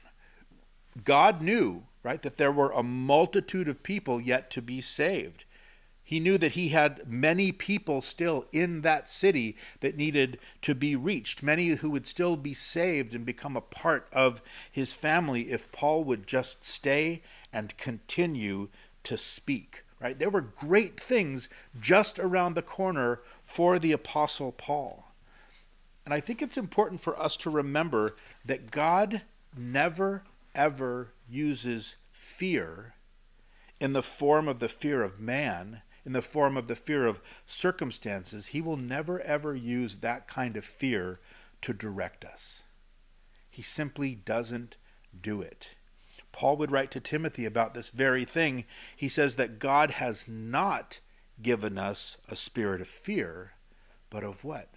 God 1.05 1.40
knew 1.40 1.84
right? 2.03 2.22
That 2.22 2.36
there 2.36 2.53
were 2.53 2.70
a 2.70 2.82
multitude 2.82 3.68
of 3.68 3.82
people 3.82 4.20
yet 4.20 4.50
to 4.50 4.62
be 4.62 4.80
saved. 4.80 5.44
He 6.05 6.18
knew 6.20 6.36
that 6.38 6.53
he 6.53 6.70
had 6.70 7.09
many 7.09 7.53
people 7.53 8.03
still 8.03 8.46
in 8.53 8.80
that 8.82 9.09
city 9.09 9.57
that 9.80 9.96
needed 9.96 10.38
to 10.62 10.74
be 10.74 10.96
reached, 10.96 11.42
many 11.42 11.68
who 11.68 11.90
would 11.90 12.07
still 12.07 12.36
be 12.36 12.55
saved 12.55 13.14
and 13.14 13.24
become 13.24 13.57
a 13.57 13.62
part 13.62 14.09
of 14.12 14.42
his 14.70 14.92
family 14.92 15.50
if 15.50 15.70
Paul 15.70 16.05
would 16.05 16.26
just 16.26 16.64
stay 16.64 17.22
and 17.53 17.76
continue 17.78 18.68
to 19.05 19.16
speak. 19.16 19.84
Right? 20.00 20.18
There 20.18 20.30
were 20.30 20.40
great 20.40 20.98
things 20.98 21.48
just 21.80 22.18
around 22.18 22.55
the 22.55 22.62
corner 22.62 23.20
for 23.44 23.78
the 23.78 23.92
apostle 23.92 24.50
Paul. 24.50 25.12
And 26.05 26.12
I 26.12 26.18
think 26.18 26.42
it's 26.42 26.57
important 26.57 27.00
for 27.00 27.18
us 27.18 27.36
to 27.38 27.50
remember 27.50 28.16
that 28.44 28.72
God 28.72 29.22
never 29.57 30.24
ever 30.55 31.12
uses 31.33 31.97
fear 32.12 32.95
in 33.80 33.93
the 33.93 34.03
form 34.03 34.47
of 34.47 34.61
the 34.61 34.68
fear 34.68 35.03
of 35.03 35.18
man, 35.18 35.83
in 36.05 36.12
the 36.12 36.22
form 36.22 36.57
of 36.57 36.68
the 36.68 36.76
fear 36.76 37.07
of 37.07 37.20
circumstances, 37.47 38.49
he 38.49 38.61
will 38.61 38.76
never 38.76 39.20
ever 39.22 39.55
use 39.55 39.97
that 39.97 40.28
kind 40.28 40.57
of 40.57 40.64
fear 40.64 41.18
to 41.62 41.72
direct 41.72 42.24
us. 42.24 42.62
He 43.51 43.62
simply 43.62 44.14
doesn't 44.14 44.76
do 45.20 45.43
it. 45.43 45.70
Paul 46.33 46.57
would 46.57 46.70
write 46.70 46.91
to 46.93 47.01
Timothy 47.01 47.45
about 47.45 47.74
this 47.74 47.91
very 47.91 48.24
thing. 48.24 48.64
He 48.97 49.09
says 49.09 49.37
that 49.37 49.59
God 49.59 49.93
has 49.93 50.26
not 50.26 51.01
given 51.43 51.76
us 51.76 52.16
a 52.28 52.37
spirit 52.37 52.80
of 52.80 52.89
fear, 52.89 53.53
but 54.11 54.24
of 54.24 54.45
what? 54.45 54.70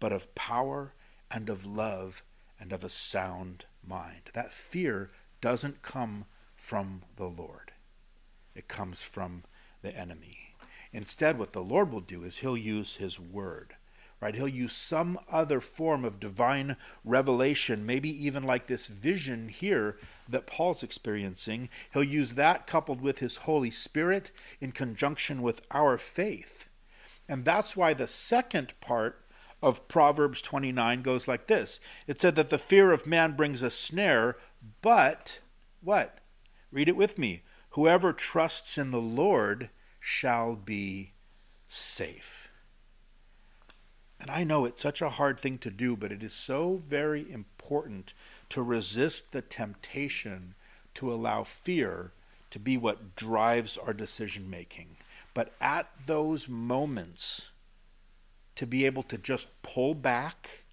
But 0.00 0.12
of 0.12 0.34
power 0.34 0.92
and 1.30 1.48
of 1.48 1.66
love 1.66 2.22
and 2.60 2.72
of 2.72 2.84
a 2.84 2.88
sound 2.88 3.64
mind. 3.86 4.30
That 4.34 4.52
fear 4.52 5.10
doesn't 5.40 5.82
come 5.82 6.26
from 6.56 7.02
the 7.16 7.26
Lord, 7.26 7.72
it 8.54 8.68
comes 8.68 9.02
from 9.02 9.44
the 9.82 9.96
enemy. 9.96 10.54
Instead, 10.92 11.38
what 11.38 11.52
the 11.52 11.62
Lord 11.62 11.92
will 11.92 12.00
do 12.00 12.24
is 12.24 12.38
he'll 12.38 12.56
use 12.56 12.96
his 12.96 13.20
word 13.20 13.74
right? 14.20 14.34
He'll 14.34 14.48
use 14.48 14.72
some 14.72 15.18
other 15.30 15.60
form 15.60 16.04
of 16.04 16.20
divine 16.20 16.76
revelation, 17.04 17.86
maybe 17.86 18.10
even 18.26 18.42
like 18.42 18.66
this 18.66 18.88
vision 18.88 19.48
here 19.48 19.96
that 20.28 20.46
Paul's 20.46 20.82
experiencing. 20.82 21.68
He'll 21.92 22.02
use 22.02 22.34
that 22.34 22.66
coupled 22.66 23.00
with 23.00 23.20
his 23.20 23.38
Holy 23.38 23.70
Spirit 23.70 24.30
in 24.60 24.72
conjunction 24.72 25.40
with 25.40 25.60
our 25.70 25.98
faith. 25.98 26.68
And 27.28 27.44
that's 27.44 27.76
why 27.76 27.94
the 27.94 28.08
second 28.08 28.74
part 28.80 29.24
of 29.62 29.86
Proverbs 29.88 30.40
29 30.42 31.02
goes 31.02 31.28
like 31.28 31.46
this 31.46 31.78
It 32.06 32.20
said 32.20 32.36
that 32.36 32.50
the 32.50 32.58
fear 32.58 32.92
of 32.92 33.06
man 33.06 33.36
brings 33.36 33.62
a 33.62 33.70
snare, 33.70 34.36
but 34.82 35.40
what? 35.80 36.18
Read 36.70 36.88
it 36.88 36.96
with 36.96 37.18
me. 37.18 37.42
Whoever 37.70 38.12
trusts 38.12 38.78
in 38.78 38.90
the 38.90 39.00
Lord 39.00 39.70
shall 40.00 40.56
be 40.56 41.12
safe. 41.68 42.48
And 44.20 44.30
I 44.30 44.42
know 44.42 44.64
it's 44.64 44.82
such 44.82 45.00
a 45.00 45.10
hard 45.10 45.38
thing 45.38 45.58
to 45.58 45.70
do, 45.70 45.96
but 45.96 46.10
it 46.10 46.22
is 46.22 46.32
so 46.32 46.82
very 46.88 47.30
important 47.30 48.12
to 48.50 48.62
resist 48.62 49.30
the 49.30 49.42
temptation 49.42 50.54
to 50.94 51.12
allow 51.12 51.44
fear 51.44 52.12
to 52.50 52.58
be 52.58 52.76
what 52.76 53.14
drives 53.14 53.76
our 53.76 53.92
decision 53.92 54.50
making. 54.50 54.96
But 55.34 55.52
at 55.60 55.88
those 56.06 56.48
moments, 56.48 57.46
to 58.56 58.66
be 58.66 58.84
able 58.86 59.04
to 59.04 59.18
just 59.18 59.46
pull 59.62 59.94
back, 59.94 60.64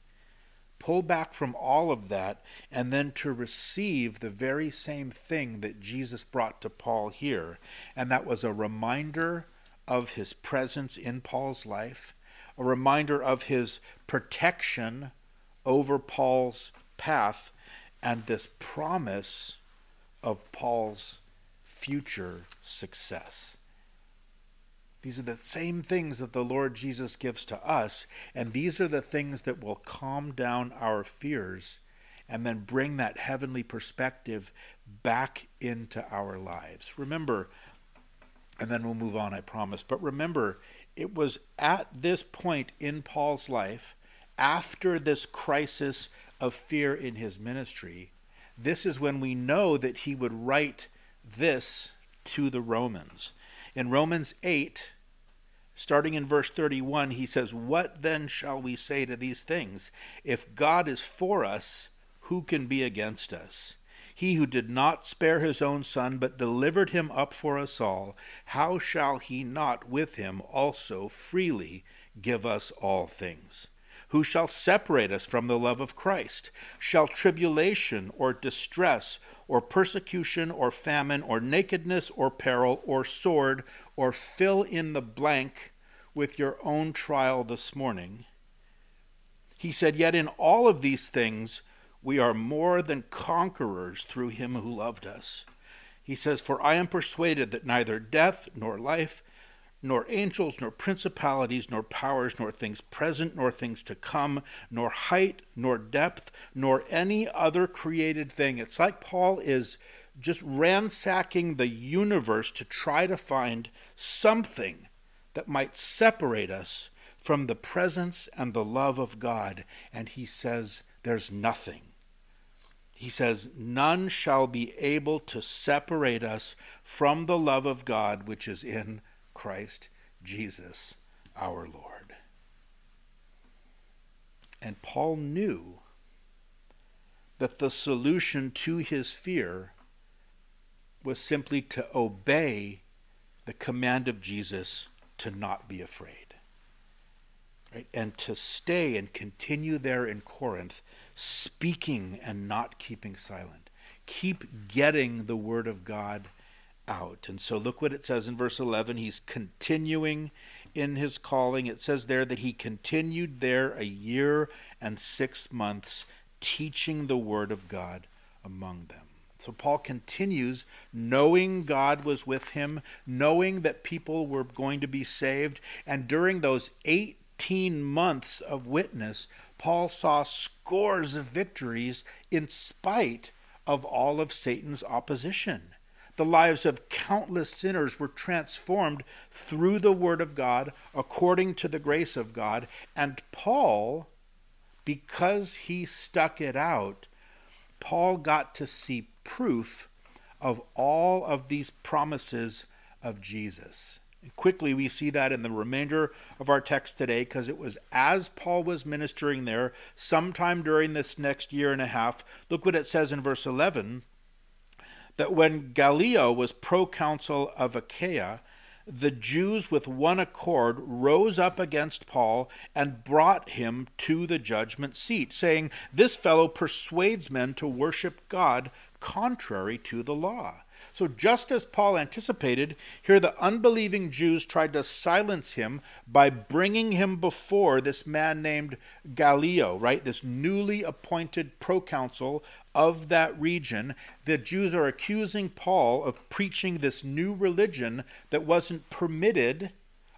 pull 0.86 1.02
back 1.02 1.34
from 1.34 1.56
all 1.56 1.90
of 1.90 2.10
that, 2.10 2.44
and 2.72 2.94
then 2.94 3.12
to 3.12 3.34
receive 3.34 4.20
the 4.20 4.30
very 4.30 4.70
same 4.70 5.10
thing 5.10 5.62
that 5.62 5.80
Jesus 5.80 6.24
brought 6.24 6.62
to 6.62 6.70
Paul 6.70 7.10
here. 7.10 7.58
And 7.96 8.12
that 8.12 8.24
was 8.24 8.44
a 8.44 8.54
reminder 8.54 9.48
of 9.88 10.12
his 10.12 10.34
presence 10.34 10.96
in 10.96 11.22
Paul's 11.22 11.66
life 11.66 12.14
a 12.56 12.64
reminder 12.64 13.22
of 13.22 13.44
his 13.44 13.80
protection 14.06 15.12
over 15.66 15.98
Paul's 15.98 16.72
path 16.98 17.52
and 18.04 18.28
this 18.28 18.48
promise 18.60 19.58
of 20.24 20.50
Paul's 20.52 21.18
future 21.64 22.44
success. 22.62 23.58
These 25.06 25.20
are 25.20 25.22
the 25.22 25.38
same 25.38 25.84
things 25.84 26.18
that 26.18 26.34
the 26.34 26.44
Lord 26.44 26.74
Jesus 26.74 27.16
gives 27.16 27.46
to 27.46 27.64
us, 27.64 28.08
and 28.34 28.54
these 28.54 28.82
are 28.82 28.88
the 28.88 29.04
things 29.04 29.44
that 29.44 29.64
will 29.64 29.76
calm 29.76 30.32
down 30.32 30.74
our 30.80 31.04
fears 31.04 31.78
and 32.28 32.44
then 32.44 32.64
bring 32.66 32.98
that 32.98 33.20
heavenly 33.20 33.62
perspective 33.62 34.52
back 35.04 35.46
into 35.62 36.04
our 36.10 36.40
lives. 36.40 36.98
Remember, 36.98 37.50
and 38.60 38.72
then 38.72 38.82
we'll 38.84 38.96
move 38.96 39.16
on, 39.16 39.32
I 39.32 39.42
promise, 39.42 39.84
but 39.84 40.02
remember, 40.02 40.58
it 40.96 41.14
was 41.14 41.38
at 41.60 41.88
this 41.94 42.24
point 42.24 42.72
in 42.80 43.04
Paul's 43.04 43.48
life, 43.48 43.96
after 44.40 44.98
this 44.98 45.28
crisis 45.28 46.10
of 46.42 46.56
fear 46.56 46.96
in 46.96 47.14
his 47.14 47.38
ministry, 47.38 48.10
this 48.58 48.88
is 48.88 49.00
when 49.00 49.20
we 49.20 49.36
know 49.36 49.78
that 49.78 49.98
he 49.98 50.16
would 50.16 50.34
write 50.34 50.88
this 51.24 51.92
to 52.24 52.50
the 52.50 52.62
Romans. 52.62 53.34
In 53.76 53.92
Romans 53.92 54.34
8, 54.42 54.94
starting 55.76 56.14
in 56.14 56.26
verse 56.26 56.50
31, 56.50 57.12
he 57.12 57.26
says, 57.26 57.54
What 57.54 58.02
then 58.02 58.28
shall 58.28 58.62
we 58.62 58.76
say 58.76 59.06
to 59.06 59.16
these 59.16 59.44
things? 59.44 59.92
If 60.24 60.56
God 60.56 60.88
is 60.88 61.02
for 61.02 61.46
us, 61.46 61.90
who 62.22 62.42
can 62.42 62.66
be 62.66 62.82
against 62.82 63.34
us? 63.34 63.76
He 64.14 64.36
who 64.36 64.46
did 64.46 64.70
not 64.70 65.06
spare 65.06 65.40
his 65.40 65.62
own 65.62 65.84
son, 65.84 66.18
but 66.18 66.38
delivered 66.38 66.92
him 66.92 67.12
up 67.12 67.34
for 67.34 67.60
us 67.60 67.82
all, 67.82 68.16
how 68.46 68.80
shall 68.80 69.18
he 69.18 69.44
not 69.44 69.90
with 69.90 70.16
him 70.16 70.42
also 70.52 71.10
freely 71.10 71.84
give 72.22 72.46
us 72.46 72.72
all 72.82 73.08
things? 73.08 73.68
Who 74.10 74.24
shall 74.24 74.48
separate 74.48 75.12
us 75.12 75.26
from 75.26 75.48
the 75.48 75.60
love 75.60 75.82
of 75.82 75.98
Christ? 75.98 76.50
Shall 76.80 77.08
tribulation 77.08 78.12
or 78.18 78.32
distress 78.32 79.20
or 79.48 79.60
persecution 79.60 80.50
or 80.52 80.72
famine 80.72 81.22
or 81.22 81.42
nakedness 81.42 82.10
or 82.16 82.32
peril 82.32 82.82
or 82.86 83.04
sword 83.04 83.64
or 83.96 84.12
fill 84.12 84.64
in 84.64 84.94
the 84.94 85.02
blank 85.02 85.74
with 86.14 86.40
your 86.40 86.58
own 86.64 86.94
trial 86.94 87.44
this 87.44 87.76
morning? 87.76 88.26
He 89.58 89.72
said, 89.72 89.96
Yet 89.96 90.16
in 90.16 90.28
all 90.30 90.68
of 90.68 90.82
these 90.82 91.10
things, 91.10 91.62
we 92.04 92.20
are 92.20 92.34
more 92.34 92.82
than 92.82 93.06
conquerors 93.10 94.04
through 94.04 94.30
him 94.30 94.56
who 94.56 94.76
loved 94.76 95.08
us. 95.08 95.44
He 96.04 96.16
says, 96.16 96.40
For 96.40 96.62
I 96.62 96.76
am 96.76 96.88
persuaded 96.88 97.52
that 97.52 97.66
neither 97.66 98.00
death 98.00 98.48
nor 98.56 98.78
life, 98.78 99.24
nor 99.82 100.06
angels, 100.10 100.62
nor 100.62 100.72
principalities, 100.72 101.70
nor 101.70 101.82
powers, 101.84 102.40
nor 102.40 102.52
things 102.52 102.82
present, 102.82 103.36
nor 103.36 103.52
things 103.52 103.82
to 103.84 103.96
come, 103.96 104.44
nor 104.70 104.90
height, 104.90 105.42
nor 105.56 105.78
depth, 105.78 106.32
nor 106.54 106.84
any 106.90 107.28
other 107.30 107.66
created 107.68 108.32
thing. 108.32 108.58
It's 108.58 108.80
like 108.80 109.02
Paul 109.02 109.40
is 109.40 109.78
just 110.20 110.42
ransacking 110.44 111.56
the 111.56 111.68
universe 111.68 112.52
to 112.54 112.66
try 112.66 113.08
to 113.08 113.18
find 113.18 113.70
something 113.96 114.88
that 115.34 115.48
might 115.48 115.76
separate 115.76 116.50
us 116.50 116.90
from 117.18 117.48
the 117.48 117.56
presence 117.56 118.30
and 118.38 118.54
the 118.54 118.64
love 118.64 119.00
of 119.00 119.20
God. 119.20 119.66
And 119.92 120.10
he 120.10 120.26
says, 120.26 120.84
There's 121.04 121.32
nothing 121.32 121.82
he 122.98 123.10
says, 123.10 123.50
None 123.56 124.08
shall 124.08 124.48
be 124.48 124.72
able 124.78 125.20
to 125.20 125.42
separate 125.42 126.24
us 126.24 126.56
from 126.82 127.26
the 127.26 127.38
love 127.38 127.66
of 127.66 127.84
God 127.84 128.26
which 128.26 128.48
is 128.48 128.64
in 128.64 129.02
Christ 129.34 129.90
Jesus 130.24 130.96
our 131.36 131.68
Lord. 131.68 132.16
And 134.62 134.82
Paul 134.82 135.18
knew 135.18 135.80
that 137.38 137.60
the 137.60 137.70
solution 137.70 138.50
to 138.52 138.78
his 138.78 139.12
fear 139.12 139.74
was 141.06 141.20
simply 141.20 141.62
to 141.62 141.88
obey 141.96 142.82
the 143.46 143.54
command 143.54 144.08
of 144.08 144.22
Jesus 144.22 144.88
to 145.20 145.32
not 145.32 145.68
be 145.68 145.82
afraid. 145.82 146.36
Right? 147.74 147.88
And 147.94 148.18
to 148.20 148.36
stay 148.36 148.98
and 148.98 149.14
continue 149.14 149.78
there 149.78 150.06
in 150.06 150.22
Corinth 150.22 150.82
speaking 151.16 152.20
and 152.24 152.48
not 152.48 152.80
keeping 152.80 153.16
silent. 153.16 153.70
Keep 154.06 154.68
getting 154.68 155.26
the 155.26 155.36
word 155.36 155.68
of 155.68 155.86
God 155.86 156.28
out. 156.88 157.26
And 157.28 157.40
so 157.42 157.58
look 157.58 157.82
what 157.82 157.94
it 157.94 158.06
says 158.06 158.28
in 158.28 158.38
verse 158.38 158.60
11. 158.60 158.98
He's 158.98 159.20
continuing 159.20 160.32
in 160.74 160.96
his 160.96 161.18
calling. 161.18 161.68
It 161.68 161.82
says 161.82 162.06
there 162.06 162.26
that 162.26 162.40
he 162.40 162.54
continued 162.54 163.40
there 163.40 163.72
a 163.74 163.86
year 163.86 164.50
and 164.82 165.00
six 165.00 165.52
months, 165.52 166.06
teaching 166.42 167.08
the 167.08 167.18
word 167.18 167.52
of 167.52 167.68
God 167.68 168.08
among 168.44 168.86
them. 168.90 169.05
So 169.46 169.52
Paul 169.52 169.78
continues 169.78 170.66
knowing 170.92 171.66
God 171.66 172.04
was 172.04 172.26
with 172.26 172.50
him, 172.50 172.82
knowing 173.06 173.62
that 173.62 173.84
people 173.84 174.26
were 174.26 174.44
going 174.44 174.80
to 174.80 174.88
be 174.88 175.04
saved. 175.04 175.62
And 175.86 176.08
during 176.08 176.42
those 176.42 176.72
18 176.86 177.84
months 177.84 178.42
of 178.42 178.66
witness, 178.66 179.28
Paul 179.60 179.88
saw 179.88 180.24
scores 180.24 181.14
of 181.14 181.26
victories 181.26 182.04
in 182.32 182.48
spite 182.48 183.34
of 183.68 183.86
all 183.86 184.20
of 184.20 184.34
Satan's 184.34 184.84
opposition. 184.84 185.76
The 186.16 186.26
lives 186.26 186.66
of 186.66 186.90
countless 186.90 187.52
sinners 187.52 188.00
were 188.00 188.08
transformed 188.08 189.04
through 189.30 189.78
the 189.78 189.92
Word 189.92 190.22
of 190.22 190.34
God 190.34 190.74
according 190.96 191.54
to 191.56 191.68
the 191.68 191.78
grace 191.78 192.18
of 192.18 192.34
God. 192.34 192.68
And 192.96 193.22
Paul, 193.32 194.08
because 194.86 195.56
he 195.56 195.86
stuck 195.86 196.42
it 196.42 196.56
out, 196.56 197.06
Paul 197.86 198.18
got 198.18 198.56
to 198.56 198.66
see 198.66 199.10
proof 199.24 199.90
of 200.42 200.60
all 200.74 201.24
of 201.24 201.50
these 201.50 201.70
promises 201.70 202.66
of 203.04 203.22
Jesus. 203.22 204.00
And 204.24 204.36
quickly, 204.36 204.74
we 204.74 204.88
see 204.88 205.12
that 205.12 205.32
in 205.32 205.44
the 205.44 205.52
remainder 205.52 206.12
of 206.40 206.50
our 206.50 206.62
text 206.62 206.98
today 206.98 207.22
because 207.22 207.48
it 207.48 207.60
was 207.60 207.78
as 207.92 208.30
Paul 208.30 208.64
was 208.64 208.88
ministering 208.88 209.46
there, 209.46 209.72
sometime 209.96 210.64
during 210.64 210.94
this 210.94 211.20
next 211.20 211.54
year 211.54 211.72
and 211.72 211.80
a 211.80 211.86
half. 211.86 212.26
Look 212.50 212.66
what 212.66 212.76
it 212.76 212.88
says 212.88 213.12
in 213.12 213.22
verse 213.22 213.46
11 213.46 214.02
that 215.18 215.36
when 215.36 215.72
Gallio 215.72 216.32
was 216.32 216.52
proconsul 216.52 217.52
of 217.56 217.76
Achaia, 217.76 218.42
the 218.88 219.12
Jews 219.12 219.72
with 219.72 219.88
one 219.88 220.20
accord 220.20 220.78
rose 220.80 221.40
up 221.40 221.60
against 221.60 222.06
Paul 222.06 222.50
and 222.76 223.04
brought 223.04 223.50
him 223.50 223.88
to 224.00 224.28
the 224.28 224.38
judgment 224.38 224.96
seat, 224.96 225.34
saying, 225.34 225.72
This 225.92 226.16
fellow 226.16 226.48
persuades 226.48 227.32
men 227.32 227.54
to 227.56 227.68
worship 227.68 228.22
God 228.30 228.70
contrary 229.00 229.78
to 229.80 230.04
the 230.04 230.16
law. 230.16 230.62
So, 230.96 231.10
just 231.10 231.52
as 231.52 231.66
Paul 231.66 231.98
anticipated, 231.98 232.78
here 233.02 233.20
the 233.20 233.38
unbelieving 233.38 234.12
Jews 234.12 234.46
tried 234.46 234.72
to 234.72 234.82
silence 234.82 235.56
him 235.56 235.82
by 236.08 236.30
bringing 236.30 236.94
him 236.94 237.18
before 237.18 237.82
this 237.82 238.08
man 238.08 238.42
named 238.42 238.78
Gallio, 239.14 239.76
right? 239.76 240.06
This 240.06 240.24
newly 240.24 240.84
appointed 240.84 241.60
proconsul 241.60 242.46
of 242.74 243.10
that 243.10 243.38
region. 243.38 243.94
The 244.24 244.38
Jews 244.38 244.74
are 244.74 244.88
accusing 244.88 245.50
Paul 245.50 246.02
of 246.06 246.30
preaching 246.30 246.78
this 246.78 247.04
new 247.04 247.34
religion 247.34 248.06
that 248.30 248.46
wasn't 248.46 248.90
permitted 248.90 249.74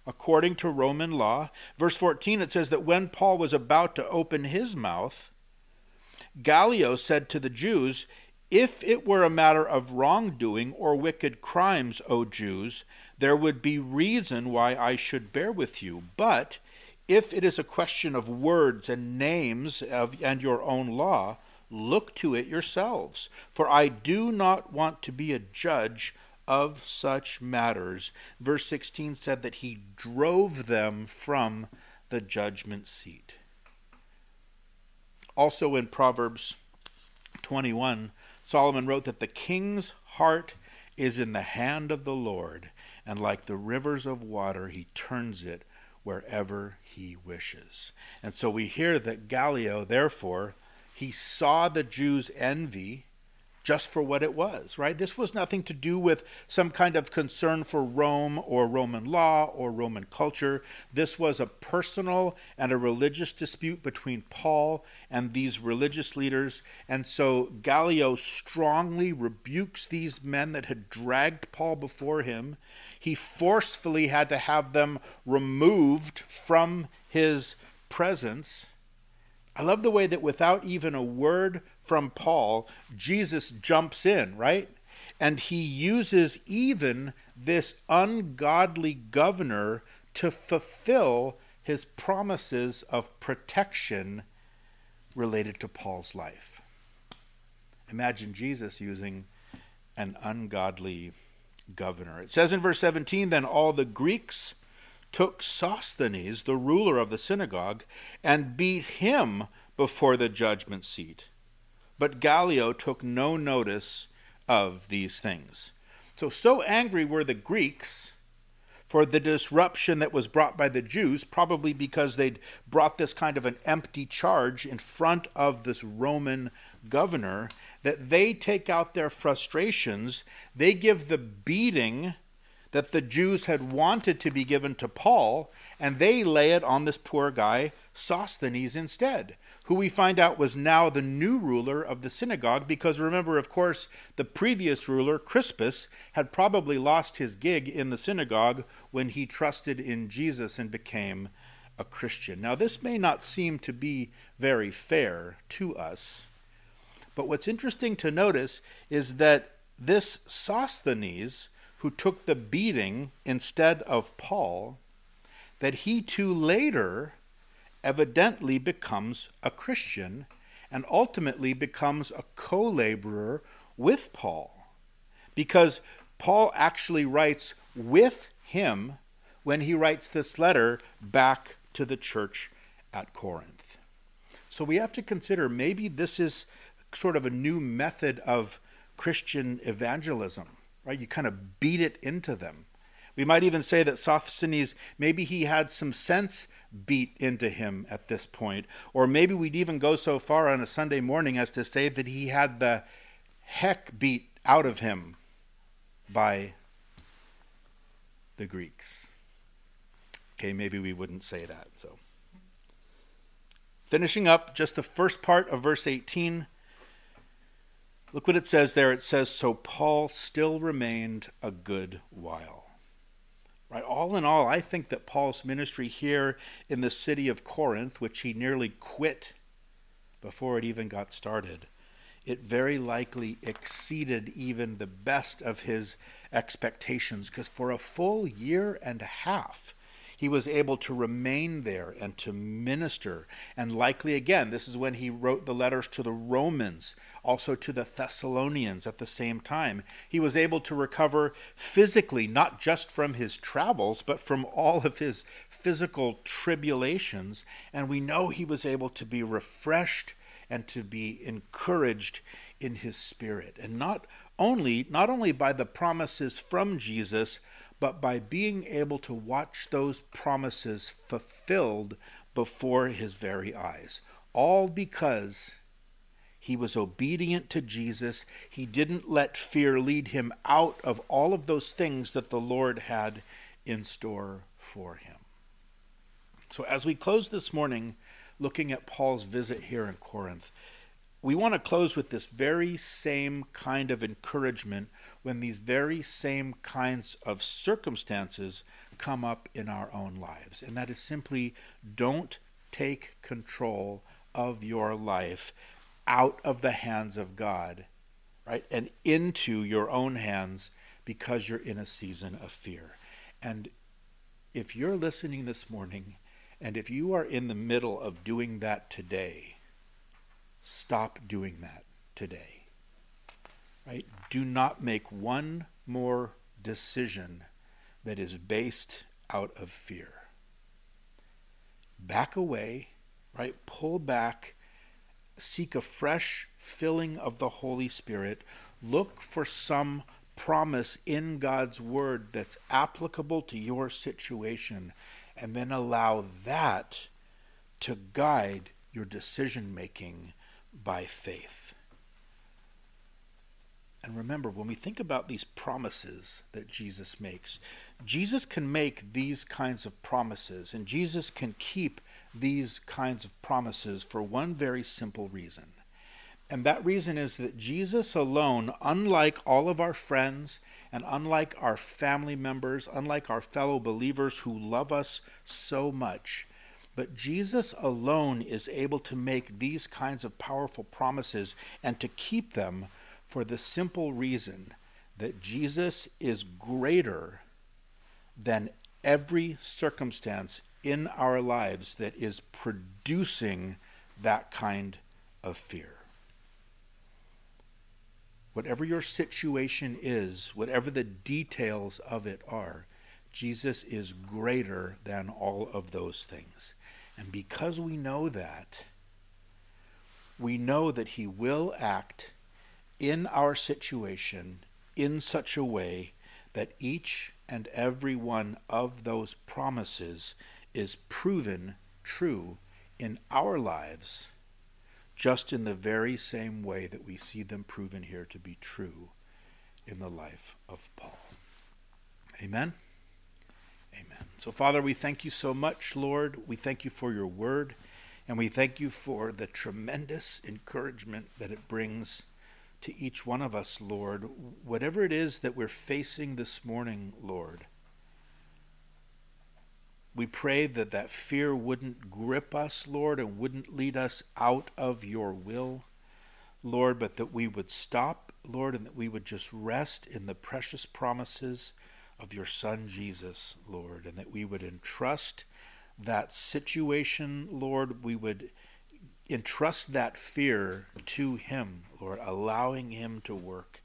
according 0.06 0.54
to 0.54 0.70
Roman 0.70 1.10
law. 1.10 1.50
Verse 1.76 1.96
14, 1.96 2.40
it 2.40 2.52
says 2.52 2.70
that 2.70 2.84
when 2.84 3.08
Paul 3.08 3.36
was 3.36 3.52
about 3.52 3.96
to 3.96 4.08
open 4.10 4.44
his 4.44 4.76
mouth, 4.76 5.32
Gallio 6.40 6.94
said 6.94 7.28
to 7.30 7.40
the 7.40 7.50
Jews, 7.50 8.06
If 8.50 8.82
it 8.82 9.06
were 9.06 9.24
a 9.24 9.30
matter 9.30 9.66
of 9.66 9.92
wrongdoing 9.92 10.72
or 10.72 10.96
wicked 10.96 11.42
crimes, 11.42 12.00
O 12.08 12.24
Jews, 12.24 12.84
there 13.18 13.36
would 13.36 13.60
be 13.60 13.78
reason 13.78 14.50
why 14.50 14.74
I 14.74 14.96
should 14.96 15.32
bear 15.32 15.52
with 15.52 15.82
you. 15.82 16.04
But 16.16 16.58
if 17.08 17.34
it 17.34 17.44
is 17.44 17.58
a 17.58 17.64
question 17.64 18.14
of 18.14 18.28
words 18.28 18.88
and 18.88 19.18
names 19.18 19.82
of, 19.82 20.22
and 20.22 20.40
your 20.40 20.62
own 20.62 20.88
law, 20.88 21.38
look 21.70 22.14
to 22.16 22.34
it 22.34 22.46
yourselves. 22.46 23.28
For 23.52 23.68
I 23.68 23.88
do 23.88 24.32
not 24.32 24.72
want 24.72 25.02
to 25.02 25.12
be 25.12 25.32
a 25.34 25.38
judge 25.38 26.14
of 26.46 26.86
such 26.86 27.42
matters. 27.42 28.10
Verse 28.40 28.64
16 28.64 29.16
said 29.16 29.42
that 29.42 29.56
he 29.56 29.80
drove 29.94 30.66
them 30.66 31.06
from 31.06 31.66
the 32.08 32.22
judgment 32.22 32.88
seat. 32.88 33.34
Also 35.36 35.76
in 35.76 35.86
Proverbs 35.88 36.54
21, 37.42 38.12
Solomon 38.48 38.86
wrote 38.86 39.04
that 39.04 39.20
the 39.20 39.26
king's 39.26 39.92
heart 40.12 40.54
is 40.96 41.18
in 41.18 41.34
the 41.34 41.42
hand 41.42 41.90
of 41.90 42.04
the 42.04 42.14
Lord, 42.14 42.70
and 43.04 43.20
like 43.20 43.44
the 43.44 43.56
rivers 43.56 44.06
of 44.06 44.22
water, 44.22 44.68
he 44.68 44.86
turns 44.94 45.42
it 45.42 45.64
wherever 46.02 46.78
he 46.82 47.14
wishes. 47.14 47.92
And 48.22 48.32
so 48.32 48.48
we 48.48 48.66
hear 48.66 48.98
that 49.00 49.28
Gallio, 49.28 49.84
therefore, 49.84 50.54
he 50.94 51.12
saw 51.12 51.68
the 51.68 51.82
Jews' 51.82 52.30
envy 52.34 53.04
just 53.68 53.90
for 53.90 54.02
what 54.02 54.22
it 54.22 54.32
was, 54.32 54.78
right? 54.78 54.96
This 54.96 55.18
was 55.18 55.34
nothing 55.34 55.62
to 55.64 55.74
do 55.74 55.98
with 55.98 56.24
some 56.46 56.70
kind 56.70 56.96
of 56.96 57.10
concern 57.10 57.64
for 57.64 57.84
Rome 57.84 58.40
or 58.46 58.66
Roman 58.66 59.04
law 59.04 59.44
or 59.44 59.70
Roman 59.70 60.06
culture. 60.10 60.62
This 60.90 61.18
was 61.18 61.38
a 61.38 61.44
personal 61.44 62.34
and 62.56 62.72
a 62.72 62.78
religious 62.78 63.30
dispute 63.30 63.82
between 63.82 64.24
Paul 64.30 64.86
and 65.10 65.34
these 65.34 65.60
religious 65.60 66.16
leaders. 66.16 66.62
And 66.88 67.06
so 67.06 67.52
Gallio 67.60 68.14
strongly 68.14 69.12
rebukes 69.12 69.84
these 69.84 70.24
men 70.24 70.52
that 70.52 70.64
had 70.64 70.88
dragged 70.88 71.52
Paul 71.52 71.76
before 71.76 72.22
him. 72.22 72.56
He 72.98 73.14
forcefully 73.14 74.06
had 74.06 74.30
to 74.30 74.38
have 74.38 74.72
them 74.72 74.98
removed 75.26 76.20
from 76.20 76.88
his 77.06 77.54
presence. 77.90 78.64
I 79.54 79.62
love 79.62 79.82
the 79.82 79.90
way 79.90 80.06
that 80.06 80.22
without 80.22 80.64
even 80.64 80.94
a 80.94 81.02
word 81.02 81.60
from 81.88 82.10
Paul, 82.10 82.68
Jesus 82.96 83.50
jumps 83.50 84.06
in, 84.06 84.36
right? 84.36 84.68
And 85.18 85.40
he 85.40 85.60
uses 85.60 86.38
even 86.46 87.14
this 87.36 87.74
ungodly 87.88 88.94
governor 88.94 89.82
to 90.14 90.30
fulfill 90.30 91.38
his 91.62 91.84
promises 91.84 92.82
of 92.90 93.18
protection 93.20 94.22
related 95.16 95.58
to 95.60 95.68
Paul's 95.68 96.14
life. 96.14 96.60
Imagine 97.90 98.32
Jesus 98.32 98.80
using 98.80 99.24
an 99.96 100.16
ungodly 100.22 101.12
governor. 101.74 102.20
It 102.20 102.32
says 102.32 102.52
in 102.52 102.60
verse 102.60 102.78
17 102.78 103.30
then 103.30 103.44
all 103.44 103.72
the 103.72 103.84
Greeks 103.84 104.54
took 105.12 105.42
Sosthenes, 105.42 106.42
the 106.42 106.56
ruler 106.56 106.98
of 106.98 107.10
the 107.10 107.18
synagogue, 107.18 107.84
and 108.22 108.56
beat 108.56 108.84
him 108.84 109.44
before 109.76 110.16
the 110.16 110.28
judgment 110.28 110.84
seat. 110.84 111.24
But 111.98 112.20
Gallio 112.20 112.72
took 112.72 113.02
no 113.02 113.36
notice 113.36 114.06
of 114.48 114.88
these 114.88 115.20
things. 115.20 115.72
So, 116.16 116.28
so 116.28 116.62
angry 116.62 117.04
were 117.04 117.24
the 117.24 117.34
Greeks 117.34 118.12
for 118.88 119.04
the 119.04 119.20
disruption 119.20 119.98
that 119.98 120.12
was 120.12 120.26
brought 120.26 120.56
by 120.56 120.68
the 120.68 120.80
Jews, 120.80 121.22
probably 121.22 121.72
because 121.72 122.16
they'd 122.16 122.38
brought 122.66 122.96
this 122.96 123.12
kind 123.12 123.36
of 123.36 123.44
an 123.44 123.58
empty 123.66 124.06
charge 124.06 124.64
in 124.64 124.78
front 124.78 125.28
of 125.36 125.64
this 125.64 125.84
Roman 125.84 126.50
governor, 126.88 127.50
that 127.82 128.08
they 128.08 128.32
take 128.32 128.70
out 128.70 128.94
their 128.94 129.10
frustrations. 129.10 130.22
They 130.56 130.72
give 130.72 131.08
the 131.08 131.18
beating 131.18 132.14
that 132.72 132.92
the 132.92 133.00
Jews 133.00 133.44
had 133.44 133.72
wanted 133.72 134.20
to 134.20 134.30
be 134.30 134.44
given 134.44 134.74
to 134.76 134.88
Paul, 134.88 135.50
and 135.78 135.98
they 135.98 136.24
lay 136.24 136.52
it 136.52 136.64
on 136.64 136.84
this 136.84 136.98
poor 136.98 137.30
guy, 137.30 137.72
Sosthenes, 137.94 138.76
instead, 138.76 139.36
who 139.68 139.74
we 139.74 139.90
find 139.90 140.18
out 140.18 140.38
was 140.38 140.56
now 140.56 140.88
the 140.88 141.02
new 141.02 141.36
ruler 141.36 141.82
of 141.82 142.00
the 142.00 142.08
synagogue, 142.08 142.66
because 142.66 142.98
remember, 142.98 143.36
of 143.36 143.50
course, 143.50 143.86
the 144.16 144.24
previous 144.24 144.88
ruler, 144.88 145.18
Crispus, 145.18 145.88
had 146.12 146.32
probably 146.32 146.78
lost 146.78 147.18
his 147.18 147.34
gig 147.34 147.68
in 147.68 147.90
the 147.90 147.98
synagogue 147.98 148.64
when 148.92 149.10
he 149.10 149.26
trusted 149.26 149.78
in 149.78 150.08
Jesus 150.08 150.58
and 150.58 150.70
became 150.70 151.28
a 151.78 151.84
Christian. 151.84 152.40
Now, 152.40 152.54
this 152.54 152.82
may 152.82 152.96
not 152.96 153.22
seem 153.22 153.58
to 153.58 153.74
be 153.74 154.10
very 154.38 154.70
fair 154.70 155.36
to 155.50 155.76
us, 155.76 156.22
but 157.14 157.28
what's 157.28 157.46
interesting 157.46 157.94
to 157.96 158.10
notice 158.10 158.62
is 158.88 159.16
that 159.16 159.50
this 159.78 160.20
Sosthenes, 160.26 161.50
who 161.80 161.90
took 161.90 162.24
the 162.24 162.34
beating 162.34 163.10
instead 163.26 163.82
of 163.82 164.16
Paul, 164.16 164.78
that 165.60 165.74
he 165.84 166.00
too 166.00 166.32
later 166.32 167.12
evidently 167.82 168.58
becomes 168.58 169.28
a 169.42 169.50
Christian 169.50 170.26
and 170.70 170.84
ultimately 170.90 171.52
becomes 171.52 172.10
a 172.10 172.24
co 172.34 172.62
laborer 172.62 173.42
with 173.76 174.12
Paul. 174.12 174.66
Because 175.34 175.80
Paul 176.18 176.52
actually 176.54 177.04
writes 177.04 177.54
with 177.74 178.28
him 178.42 178.94
when 179.44 179.60
he 179.62 179.74
writes 179.74 180.10
this 180.10 180.38
letter 180.38 180.80
back 181.00 181.56
to 181.74 181.84
the 181.84 181.96
church 181.96 182.50
at 182.92 183.14
Corinth. 183.14 183.78
So 184.48 184.64
we 184.64 184.76
have 184.76 184.92
to 184.92 185.02
consider 185.02 185.48
maybe 185.48 185.88
this 185.88 186.18
is 186.18 186.44
sort 186.92 187.16
of 187.16 187.24
a 187.24 187.30
new 187.30 187.60
method 187.60 188.18
of 188.20 188.60
Christian 188.96 189.60
evangelism 189.62 190.48
right? 190.88 190.98
You 190.98 191.06
kind 191.06 191.26
of 191.26 191.60
beat 191.60 191.82
it 191.82 191.98
into 192.02 192.34
them. 192.34 192.64
We 193.18 193.24
might 193.24 193.42
even 193.42 193.64
say 193.64 193.82
that 193.82 193.98
Sosthenes, 193.98 194.76
maybe 194.96 195.24
he 195.24 195.46
had 195.46 195.72
some 195.72 195.92
sense 195.92 196.46
beat 196.86 197.16
into 197.18 197.48
him 197.48 197.84
at 197.90 198.06
this 198.06 198.26
point. 198.26 198.64
Or 198.94 199.08
maybe 199.08 199.34
we'd 199.34 199.56
even 199.56 199.80
go 199.80 199.96
so 199.96 200.20
far 200.20 200.48
on 200.48 200.60
a 200.60 200.68
Sunday 200.68 201.00
morning 201.00 201.36
as 201.36 201.50
to 201.50 201.64
say 201.64 201.88
that 201.88 202.06
he 202.06 202.28
had 202.28 202.60
the 202.60 202.84
heck 203.40 203.98
beat 203.98 204.38
out 204.46 204.66
of 204.66 204.78
him 204.78 205.16
by 206.08 206.54
the 208.36 208.46
Greeks. 208.46 209.10
Okay, 210.38 210.52
maybe 210.52 210.78
we 210.78 210.92
wouldn't 210.92 211.24
say 211.24 211.44
that. 211.44 211.70
So, 211.76 211.98
finishing 213.84 214.28
up 214.28 214.54
just 214.54 214.76
the 214.76 214.82
first 214.84 215.22
part 215.22 215.48
of 215.48 215.60
verse 215.60 215.88
18 215.88 216.46
Look 218.12 218.26
what 218.26 218.36
it 218.36 218.46
says 218.46 218.72
there. 218.72 218.90
It 218.90 219.02
says, 219.02 219.28
So 219.28 219.52
Paul 219.52 220.08
still 220.08 220.60
remained 220.60 221.28
a 221.42 221.50
good 221.50 222.00
while. 222.08 222.57
Right? 223.70 223.84
All 223.84 224.16
in 224.16 224.24
all, 224.24 224.46
I 224.46 224.60
think 224.60 224.88
that 224.88 225.06
Paul's 225.06 225.44
ministry 225.44 225.88
here 225.88 226.38
in 226.68 226.80
the 226.80 226.90
city 226.90 227.28
of 227.28 227.44
Corinth, 227.44 228.00
which 228.00 228.20
he 228.20 228.32
nearly 228.32 228.70
quit 228.70 229.34
before 230.20 230.58
it 230.58 230.64
even 230.64 230.88
got 230.88 231.12
started, 231.12 231.66
it 232.24 232.40
very 232.40 232.78
likely 232.78 233.38
exceeded 233.42 234.30
even 234.30 234.78
the 234.78 234.86
best 234.86 235.42
of 235.42 235.60
his 235.60 235.96
expectations 236.32 237.28
because 237.30 237.48
for 237.48 237.70
a 237.70 237.78
full 237.78 238.26
year 238.26 238.78
and 238.82 239.02
a 239.02 239.06
half, 239.06 239.74
he 240.18 240.28
was 240.28 240.48
able 240.48 240.76
to 240.76 240.92
remain 240.92 241.62
there 241.62 241.94
and 242.00 242.16
to 242.18 242.32
minister. 242.32 243.28
And 243.56 243.70
likely 243.70 244.14
again, 244.14 244.50
this 244.50 244.66
is 244.66 244.76
when 244.76 244.94
he 244.94 245.10
wrote 245.10 245.46
the 245.46 245.54
letters 245.54 245.86
to 245.88 246.02
the 246.02 246.10
Romans, 246.10 246.96
also 247.22 247.54
to 247.54 247.72
the 247.72 247.84
Thessalonians 247.84 248.84
at 248.84 248.98
the 248.98 249.06
same 249.06 249.40
time. 249.40 249.84
He 250.08 250.18
was 250.18 250.36
able 250.36 250.58
to 250.62 250.74
recover 250.74 251.34
physically, 251.54 252.26
not 252.26 252.60
just 252.60 252.90
from 252.90 253.14
his 253.14 253.36
travels, 253.36 254.02
but 254.02 254.18
from 254.18 254.44
all 254.46 254.84
of 254.84 254.98
his 254.98 255.24
physical 255.48 256.18
tribulations. 256.24 257.44
And 257.72 257.88
we 257.88 258.00
know 258.00 258.28
he 258.28 258.44
was 258.44 258.66
able 258.66 258.88
to 258.88 259.06
be 259.06 259.22
refreshed 259.22 260.14
and 260.50 260.66
to 260.66 260.82
be 260.82 261.24
encouraged 261.24 262.22
in 262.58 262.74
his 262.74 262.96
spirit. 262.96 263.56
And 263.62 263.78
not 263.78 264.04
only 264.36 264.84
not 264.90 265.10
only 265.10 265.30
by 265.30 265.52
the 265.52 265.66
promises 265.66 266.40
from 266.40 266.78
Jesus, 266.78 267.38
but 267.80 268.00
by 268.00 268.18
being 268.18 268.64
able 268.64 268.98
to 268.98 269.14
watch 269.14 269.68
those 269.70 270.00
promises 270.00 270.94
fulfilled 271.06 271.96
before 272.34 272.88
his 272.88 273.14
very 273.14 273.54
eyes. 273.54 274.00
All 274.32 274.68
because 274.68 275.54
He 276.48 276.56
was 276.56 276.76
obedient 276.78 277.50
to 277.50 277.60
Jesus. 277.60 278.24
He 278.48 278.64
didn't 278.64 279.10
let 279.10 279.36
fear 279.36 279.78
lead 279.78 280.08
him 280.08 280.32
out 280.46 280.80
of 280.82 280.98
all 281.08 281.34
of 281.34 281.44
those 281.44 281.72
things 281.72 282.12
that 282.12 282.30
the 282.30 282.40
Lord 282.40 282.78
had 282.78 283.22
in 283.66 283.84
store 283.84 284.44
for 284.56 284.94
him. 284.94 285.16
So, 286.50 286.64
as 286.64 286.86
we 286.86 286.94
close 286.94 287.28
this 287.28 287.52
morning 287.52 287.96
looking 288.40 288.72
at 288.72 288.86
Paul's 288.86 289.24
visit 289.24 289.64
here 289.64 289.84
in 289.84 289.96
Corinth, 289.96 290.50
we 291.20 291.34
want 291.34 291.52
to 291.52 291.58
close 291.58 291.96
with 291.96 292.08
this 292.08 292.26
very 292.26 292.76
same 292.76 293.44
kind 293.52 293.90
of 293.90 294.02
encouragement 294.02 294.88
when 295.28 295.40
these 295.40 295.58
very 295.58 296.00
same 296.00 296.54
kinds 296.62 297.14
of 297.22 297.42
circumstances 297.42 298.64
come 298.96 299.26
up 299.26 299.46
in 299.52 299.68
our 299.68 299.92
own 299.92 300.14
lives. 300.14 300.62
And 300.62 300.74
that 300.78 300.88
is 300.88 300.98
simply 300.98 301.52
don't 301.94 302.38
take 302.72 303.20
control 303.20 304.02
of 304.34 304.64
your 304.64 304.94
life 304.94 305.52
out 306.06 306.40
of 306.46 306.62
the 306.62 306.70
hands 306.70 307.18
of 307.18 307.36
God, 307.36 307.84
right? 308.46 308.64
And 308.70 308.88
into 309.04 309.62
your 309.62 309.90
own 309.90 310.14
hands 310.14 310.70
because 311.04 311.46
you're 311.46 311.58
in 311.58 311.76
a 311.76 311.84
season 311.84 312.34
of 312.42 312.50
fear. 312.50 312.96
And 313.42 313.68
if 314.54 314.74
you're 314.74 314.96
listening 314.96 315.44
this 315.44 315.68
morning 315.68 316.16
and 316.58 316.74
if 316.74 316.88
you 316.88 317.12
are 317.12 317.24
in 317.24 317.48
the 317.48 317.54
middle 317.54 318.00
of 318.00 318.24
doing 318.24 318.60
that 318.60 318.88
today, 318.88 319.56
stop 320.62 321.18
doing 321.28 321.58
that 321.60 321.84
today. 322.14 322.57
Right? 323.88 324.04
Do 324.28 324.44
not 324.44 324.82
make 324.84 325.10
one 325.10 325.64
more 325.86 326.32
decision 326.62 327.44
that 328.04 328.18
is 328.18 328.36
based 328.36 329.04
out 329.30 329.50
of 329.58 329.70
fear. 329.70 330.12
Back 331.98 332.36
away, 332.36 332.88
right? 333.36 333.54
Pull 333.64 333.98
back, 333.98 334.56
seek 335.38 335.74
a 335.74 335.80
fresh 335.80 336.48
filling 336.58 337.16
of 337.16 337.38
the 337.38 337.48
Holy 337.48 337.88
Spirit. 337.88 338.44
Look 338.82 339.22
for 339.22 339.46
some 339.46 340.02
promise 340.36 340.98
in 341.06 341.38
God's 341.38 341.80
Word 341.80 342.28
that's 342.32 342.58
applicable 342.70 343.40
to 343.42 343.58
your 343.58 343.88
situation, 343.88 344.92
and 345.34 345.54
then 345.54 345.72
allow 345.72 346.26
that 346.44 347.08
to 347.80 347.96
guide 348.12 348.70
your 348.92 349.06
decision 349.06 349.74
making 349.74 350.34
by 350.84 351.06
faith. 351.06 351.74
And 354.04 354.16
remember, 354.16 354.48
when 354.48 354.68
we 354.68 354.76
think 354.76 355.00
about 355.00 355.28
these 355.28 355.42
promises 355.42 356.44
that 356.52 356.68
Jesus 356.68 357.20
makes, 357.20 357.58
Jesus 358.04 358.46
can 358.46 358.70
make 358.70 359.12
these 359.12 359.44
kinds 359.44 359.84
of 359.84 360.00
promises, 360.02 360.72
and 360.72 360.86
Jesus 360.86 361.30
can 361.30 361.56
keep 361.58 362.00
these 362.32 362.78
kinds 362.78 363.24
of 363.24 363.42
promises 363.42 364.04
for 364.04 364.22
one 364.22 364.54
very 364.54 364.84
simple 364.84 365.28
reason. 365.28 365.72
And 366.50 366.64
that 366.64 366.84
reason 366.84 367.18
is 367.18 367.36
that 367.36 367.56
Jesus 367.56 368.14
alone, 368.14 368.72
unlike 368.80 369.38
all 369.44 369.68
of 369.68 369.80
our 369.80 369.92
friends 369.92 370.60
and 370.90 371.04
unlike 371.06 371.54
our 371.60 371.76
family 371.76 372.36
members, 372.36 372.88
unlike 372.90 373.28
our 373.28 373.42
fellow 373.42 373.78
believers 373.78 374.38
who 374.38 374.58
love 374.58 374.90
us 374.90 375.20
so 375.44 375.92
much, 375.92 376.46
but 376.96 377.14
Jesus 377.14 377.74
alone 377.78 378.40
is 378.40 378.68
able 378.72 378.98
to 379.00 379.14
make 379.14 379.58
these 379.58 379.86
kinds 379.86 380.24
of 380.24 380.38
powerful 380.38 380.84
promises 380.84 381.54
and 381.82 382.00
to 382.00 382.08
keep 382.08 382.54
them 382.54 382.86
for 383.28 383.44
the 383.44 383.58
simple 383.58 384.12
reason 384.12 384.74
that 385.18 385.40
Jesus 385.40 386.08
is 386.18 386.44
greater 386.44 387.42
than 388.42 388.70
every 389.04 389.58
circumstance 389.60 390.62
in 390.82 391.06
our 391.08 391.40
lives 391.40 391.94
that 391.94 392.16
is 392.16 392.40
producing 392.40 393.76
that 394.20 394.50
kind 394.50 394.96
of 395.44 395.56
fear. 395.56 395.96
Whatever 398.54 398.84
your 398.84 399.02
situation 399.02 399.96
is, 400.00 400.52
whatever 400.54 400.90
the 400.90 401.04
details 401.04 402.00
of 402.00 402.26
it 402.26 402.40
are, 402.48 402.86
Jesus 403.30 403.84
is 403.84 404.12
greater 404.12 404.96
than 405.04 405.28
all 405.28 405.68
of 405.72 405.90
those 405.90 406.24
things. 406.28 406.74
And 407.16 407.30
because 407.30 407.80
we 407.80 407.96
know 407.96 408.28
that, 408.28 408.84
we 410.38 410.56
know 410.56 410.90
that 410.90 411.08
He 411.08 411.26
will 411.26 411.74
act 411.78 412.32
in 412.98 413.26
our 413.26 413.54
situation 413.54 414.60
in 414.96 415.20
such 415.20 415.56
a 415.56 415.64
way 415.64 416.12
that 416.52 416.72
each 416.80 417.34
and 417.48 417.68
every 417.68 418.16
one 418.16 418.56
of 418.68 419.04
those 419.04 419.34
promises 419.34 420.34
is 420.74 420.96
proven 421.08 421.76
true 422.02 422.58
in 422.98 423.18
our 423.30 423.58
lives, 423.58 424.28
just 425.14 425.52
in 425.52 425.64
the 425.64 425.74
very 425.74 426.16
same 426.16 426.62
way 426.62 426.86
that 426.86 427.06
we 427.06 427.16
see 427.16 427.42
them 427.42 427.64
proven 427.64 428.02
here 428.04 428.24
to 428.24 428.38
be 428.38 428.56
true 428.60 429.10
in 429.86 429.98
the 430.00 430.10
life 430.10 430.56
of 430.68 430.90
Paul. 430.96 431.18
Amen. 432.42 432.74
Amen. 433.94 434.24
So, 434.38 434.52
Father, 434.52 434.82
we 434.82 434.94
thank 434.94 435.24
you 435.24 435.30
so 435.30 435.54
much, 435.54 435.96
Lord. 435.96 436.46
We 436.46 436.56
thank 436.56 436.84
you 436.84 436.90
for 436.90 437.12
your 437.12 437.26
word, 437.26 437.74
and 438.28 438.36
we 438.36 438.48
thank 438.48 438.78
you 438.78 438.90
for 438.90 439.32
the 439.32 439.46
tremendous 439.46 440.40
encouragement 440.46 441.28
that 441.38 441.50
it 441.50 441.66
brings 441.68 442.22
to 442.82 442.96
each 442.96 443.26
one 443.26 443.42
of 443.42 443.54
us, 443.54 443.80
Lord. 443.80 444.28
Whatever 444.64 445.04
it 445.04 445.12
is 445.12 445.40
that 445.40 445.56
we're 445.56 445.68
facing 445.68 446.36
this 446.36 446.64
morning, 446.64 447.12
Lord, 447.22 447.66
we 450.14 450.26
pray 450.26 450.66
that 450.66 450.90
that 450.90 451.10
fear 451.10 451.54
wouldn't 451.54 452.10
grip 452.10 452.54
us, 452.54 452.86
Lord, 452.88 453.20
and 453.20 453.38
wouldn't 453.38 453.74
lead 453.74 453.96
us 453.96 454.22
out 454.36 454.70
of 454.76 455.04
your 455.04 455.32
will, 455.32 455.84
Lord, 456.62 456.98
but 456.98 457.16
that 457.16 457.32
we 457.32 457.46
would 457.46 457.70
stop, 457.70 458.32
Lord, 458.46 458.74
and 458.74 458.84
that 458.86 458.96
we 458.96 459.08
would 459.08 459.24
just 459.24 459.52
rest 459.52 460.06
in 460.06 460.26
the 460.26 460.34
precious 460.34 460.86
promises 460.86 461.72
of 462.18 462.34
your 462.34 462.46
Son 462.46 462.88
Jesus, 462.88 463.54
Lord, 463.68 464.06
and 464.06 464.16
that 464.16 464.32
we 464.32 464.44
would 464.44 464.62
entrust 464.62 465.44
that 465.98 466.32
situation, 466.32 467.48
Lord, 467.50 468.02
we 468.02 468.16
would 468.16 468.50
entrust 469.28 469.92
that 469.92 470.16
fear 470.16 470.86
to 471.04 471.36
Him, 471.36 471.82
Lord, 472.00 472.18
allowing 472.22 472.90
Him 472.90 473.20
to 473.24 473.34
work. 473.34 473.82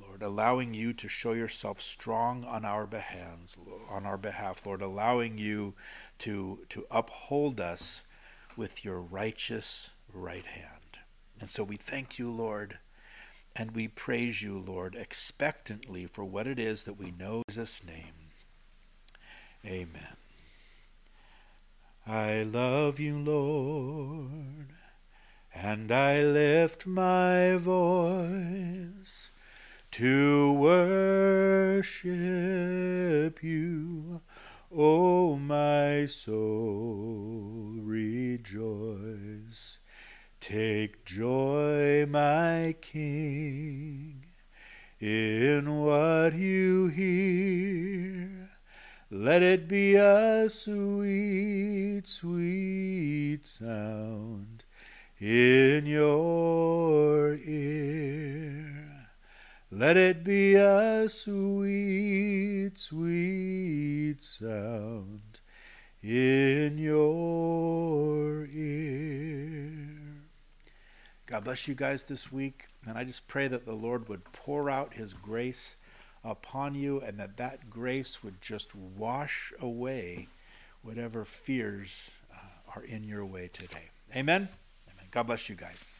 Lord, 0.00 0.22
allowing 0.22 0.74
you 0.74 0.92
to 0.92 1.08
show 1.08 1.32
yourself 1.32 1.80
strong 1.80 2.44
on 2.44 2.64
our 2.64 2.84
behalf, 2.84 3.56
on 3.88 4.04
our 4.04 4.16
behalf, 4.16 4.66
Lord, 4.66 4.82
allowing 4.82 5.38
you 5.38 5.74
to 6.20 6.60
to 6.70 6.84
uphold 6.90 7.60
us 7.60 8.02
with 8.56 8.84
your 8.84 9.00
righteous 9.00 9.90
right 10.12 10.44
hand. 10.44 10.98
And 11.40 11.48
so 11.48 11.62
we 11.62 11.76
thank 11.76 12.18
you, 12.18 12.30
Lord, 12.30 12.78
and 13.54 13.72
we 13.72 13.86
praise 13.86 14.42
you, 14.42 14.58
Lord, 14.58 14.96
expectantly 14.96 16.06
for 16.06 16.24
what 16.24 16.46
it 16.46 16.58
is 16.58 16.84
that 16.84 16.98
we 16.98 17.12
know 17.12 17.38
in 17.38 17.42
Jesus' 17.48 17.82
name. 17.84 18.14
Amen. 19.64 20.23
I 22.06 22.42
love 22.42 23.00
you, 23.00 23.18
Lord, 23.18 24.74
and 25.54 25.90
I 25.90 26.22
lift 26.22 26.86
my 26.86 27.56
voice 27.56 29.30
to 29.92 30.52
worship 30.52 32.12
you. 33.42 34.20
O 34.70 35.36
my 35.36 36.04
soul, 36.04 37.72
rejoice. 37.78 39.78
Take 40.40 41.06
joy, 41.06 42.04
my 42.04 42.76
King, 42.82 44.26
in 45.00 45.80
what 45.80 46.34
you 46.34 46.88
hear. 46.88 48.43
Let 49.16 49.44
it 49.44 49.68
be 49.68 49.94
a 49.94 50.50
sweet, 50.50 52.02
sweet 52.08 53.46
sound 53.46 54.64
in 55.20 55.86
your 55.86 57.36
ear. 57.36 59.08
Let 59.70 59.96
it 59.96 60.24
be 60.24 60.56
a 60.56 61.08
sweet, 61.08 62.72
sweet 62.74 64.16
sound 64.24 65.40
in 66.02 66.76
your 66.76 68.46
ear. 68.46 69.86
God 71.26 71.44
bless 71.44 71.68
you 71.68 71.76
guys 71.76 72.02
this 72.02 72.32
week. 72.32 72.64
And 72.84 72.98
I 72.98 73.04
just 73.04 73.28
pray 73.28 73.46
that 73.46 73.64
the 73.64 73.74
Lord 73.74 74.08
would 74.08 74.24
pour 74.32 74.68
out 74.68 74.94
his 74.94 75.14
grace 75.14 75.76
upon 76.24 76.74
you 76.74 77.00
and 77.00 77.18
that 77.18 77.36
that 77.36 77.68
grace 77.68 78.22
would 78.22 78.40
just 78.40 78.74
wash 78.74 79.52
away 79.60 80.28
whatever 80.82 81.24
fears 81.24 82.16
uh, 82.32 82.36
are 82.74 82.82
in 82.82 83.04
your 83.04 83.24
way 83.24 83.50
today. 83.52 83.90
Amen. 84.14 84.48
Amen. 84.90 85.06
God 85.10 85.24
bless 85.24 85.48
you 85.48 85.54
guys. 85.54 85.93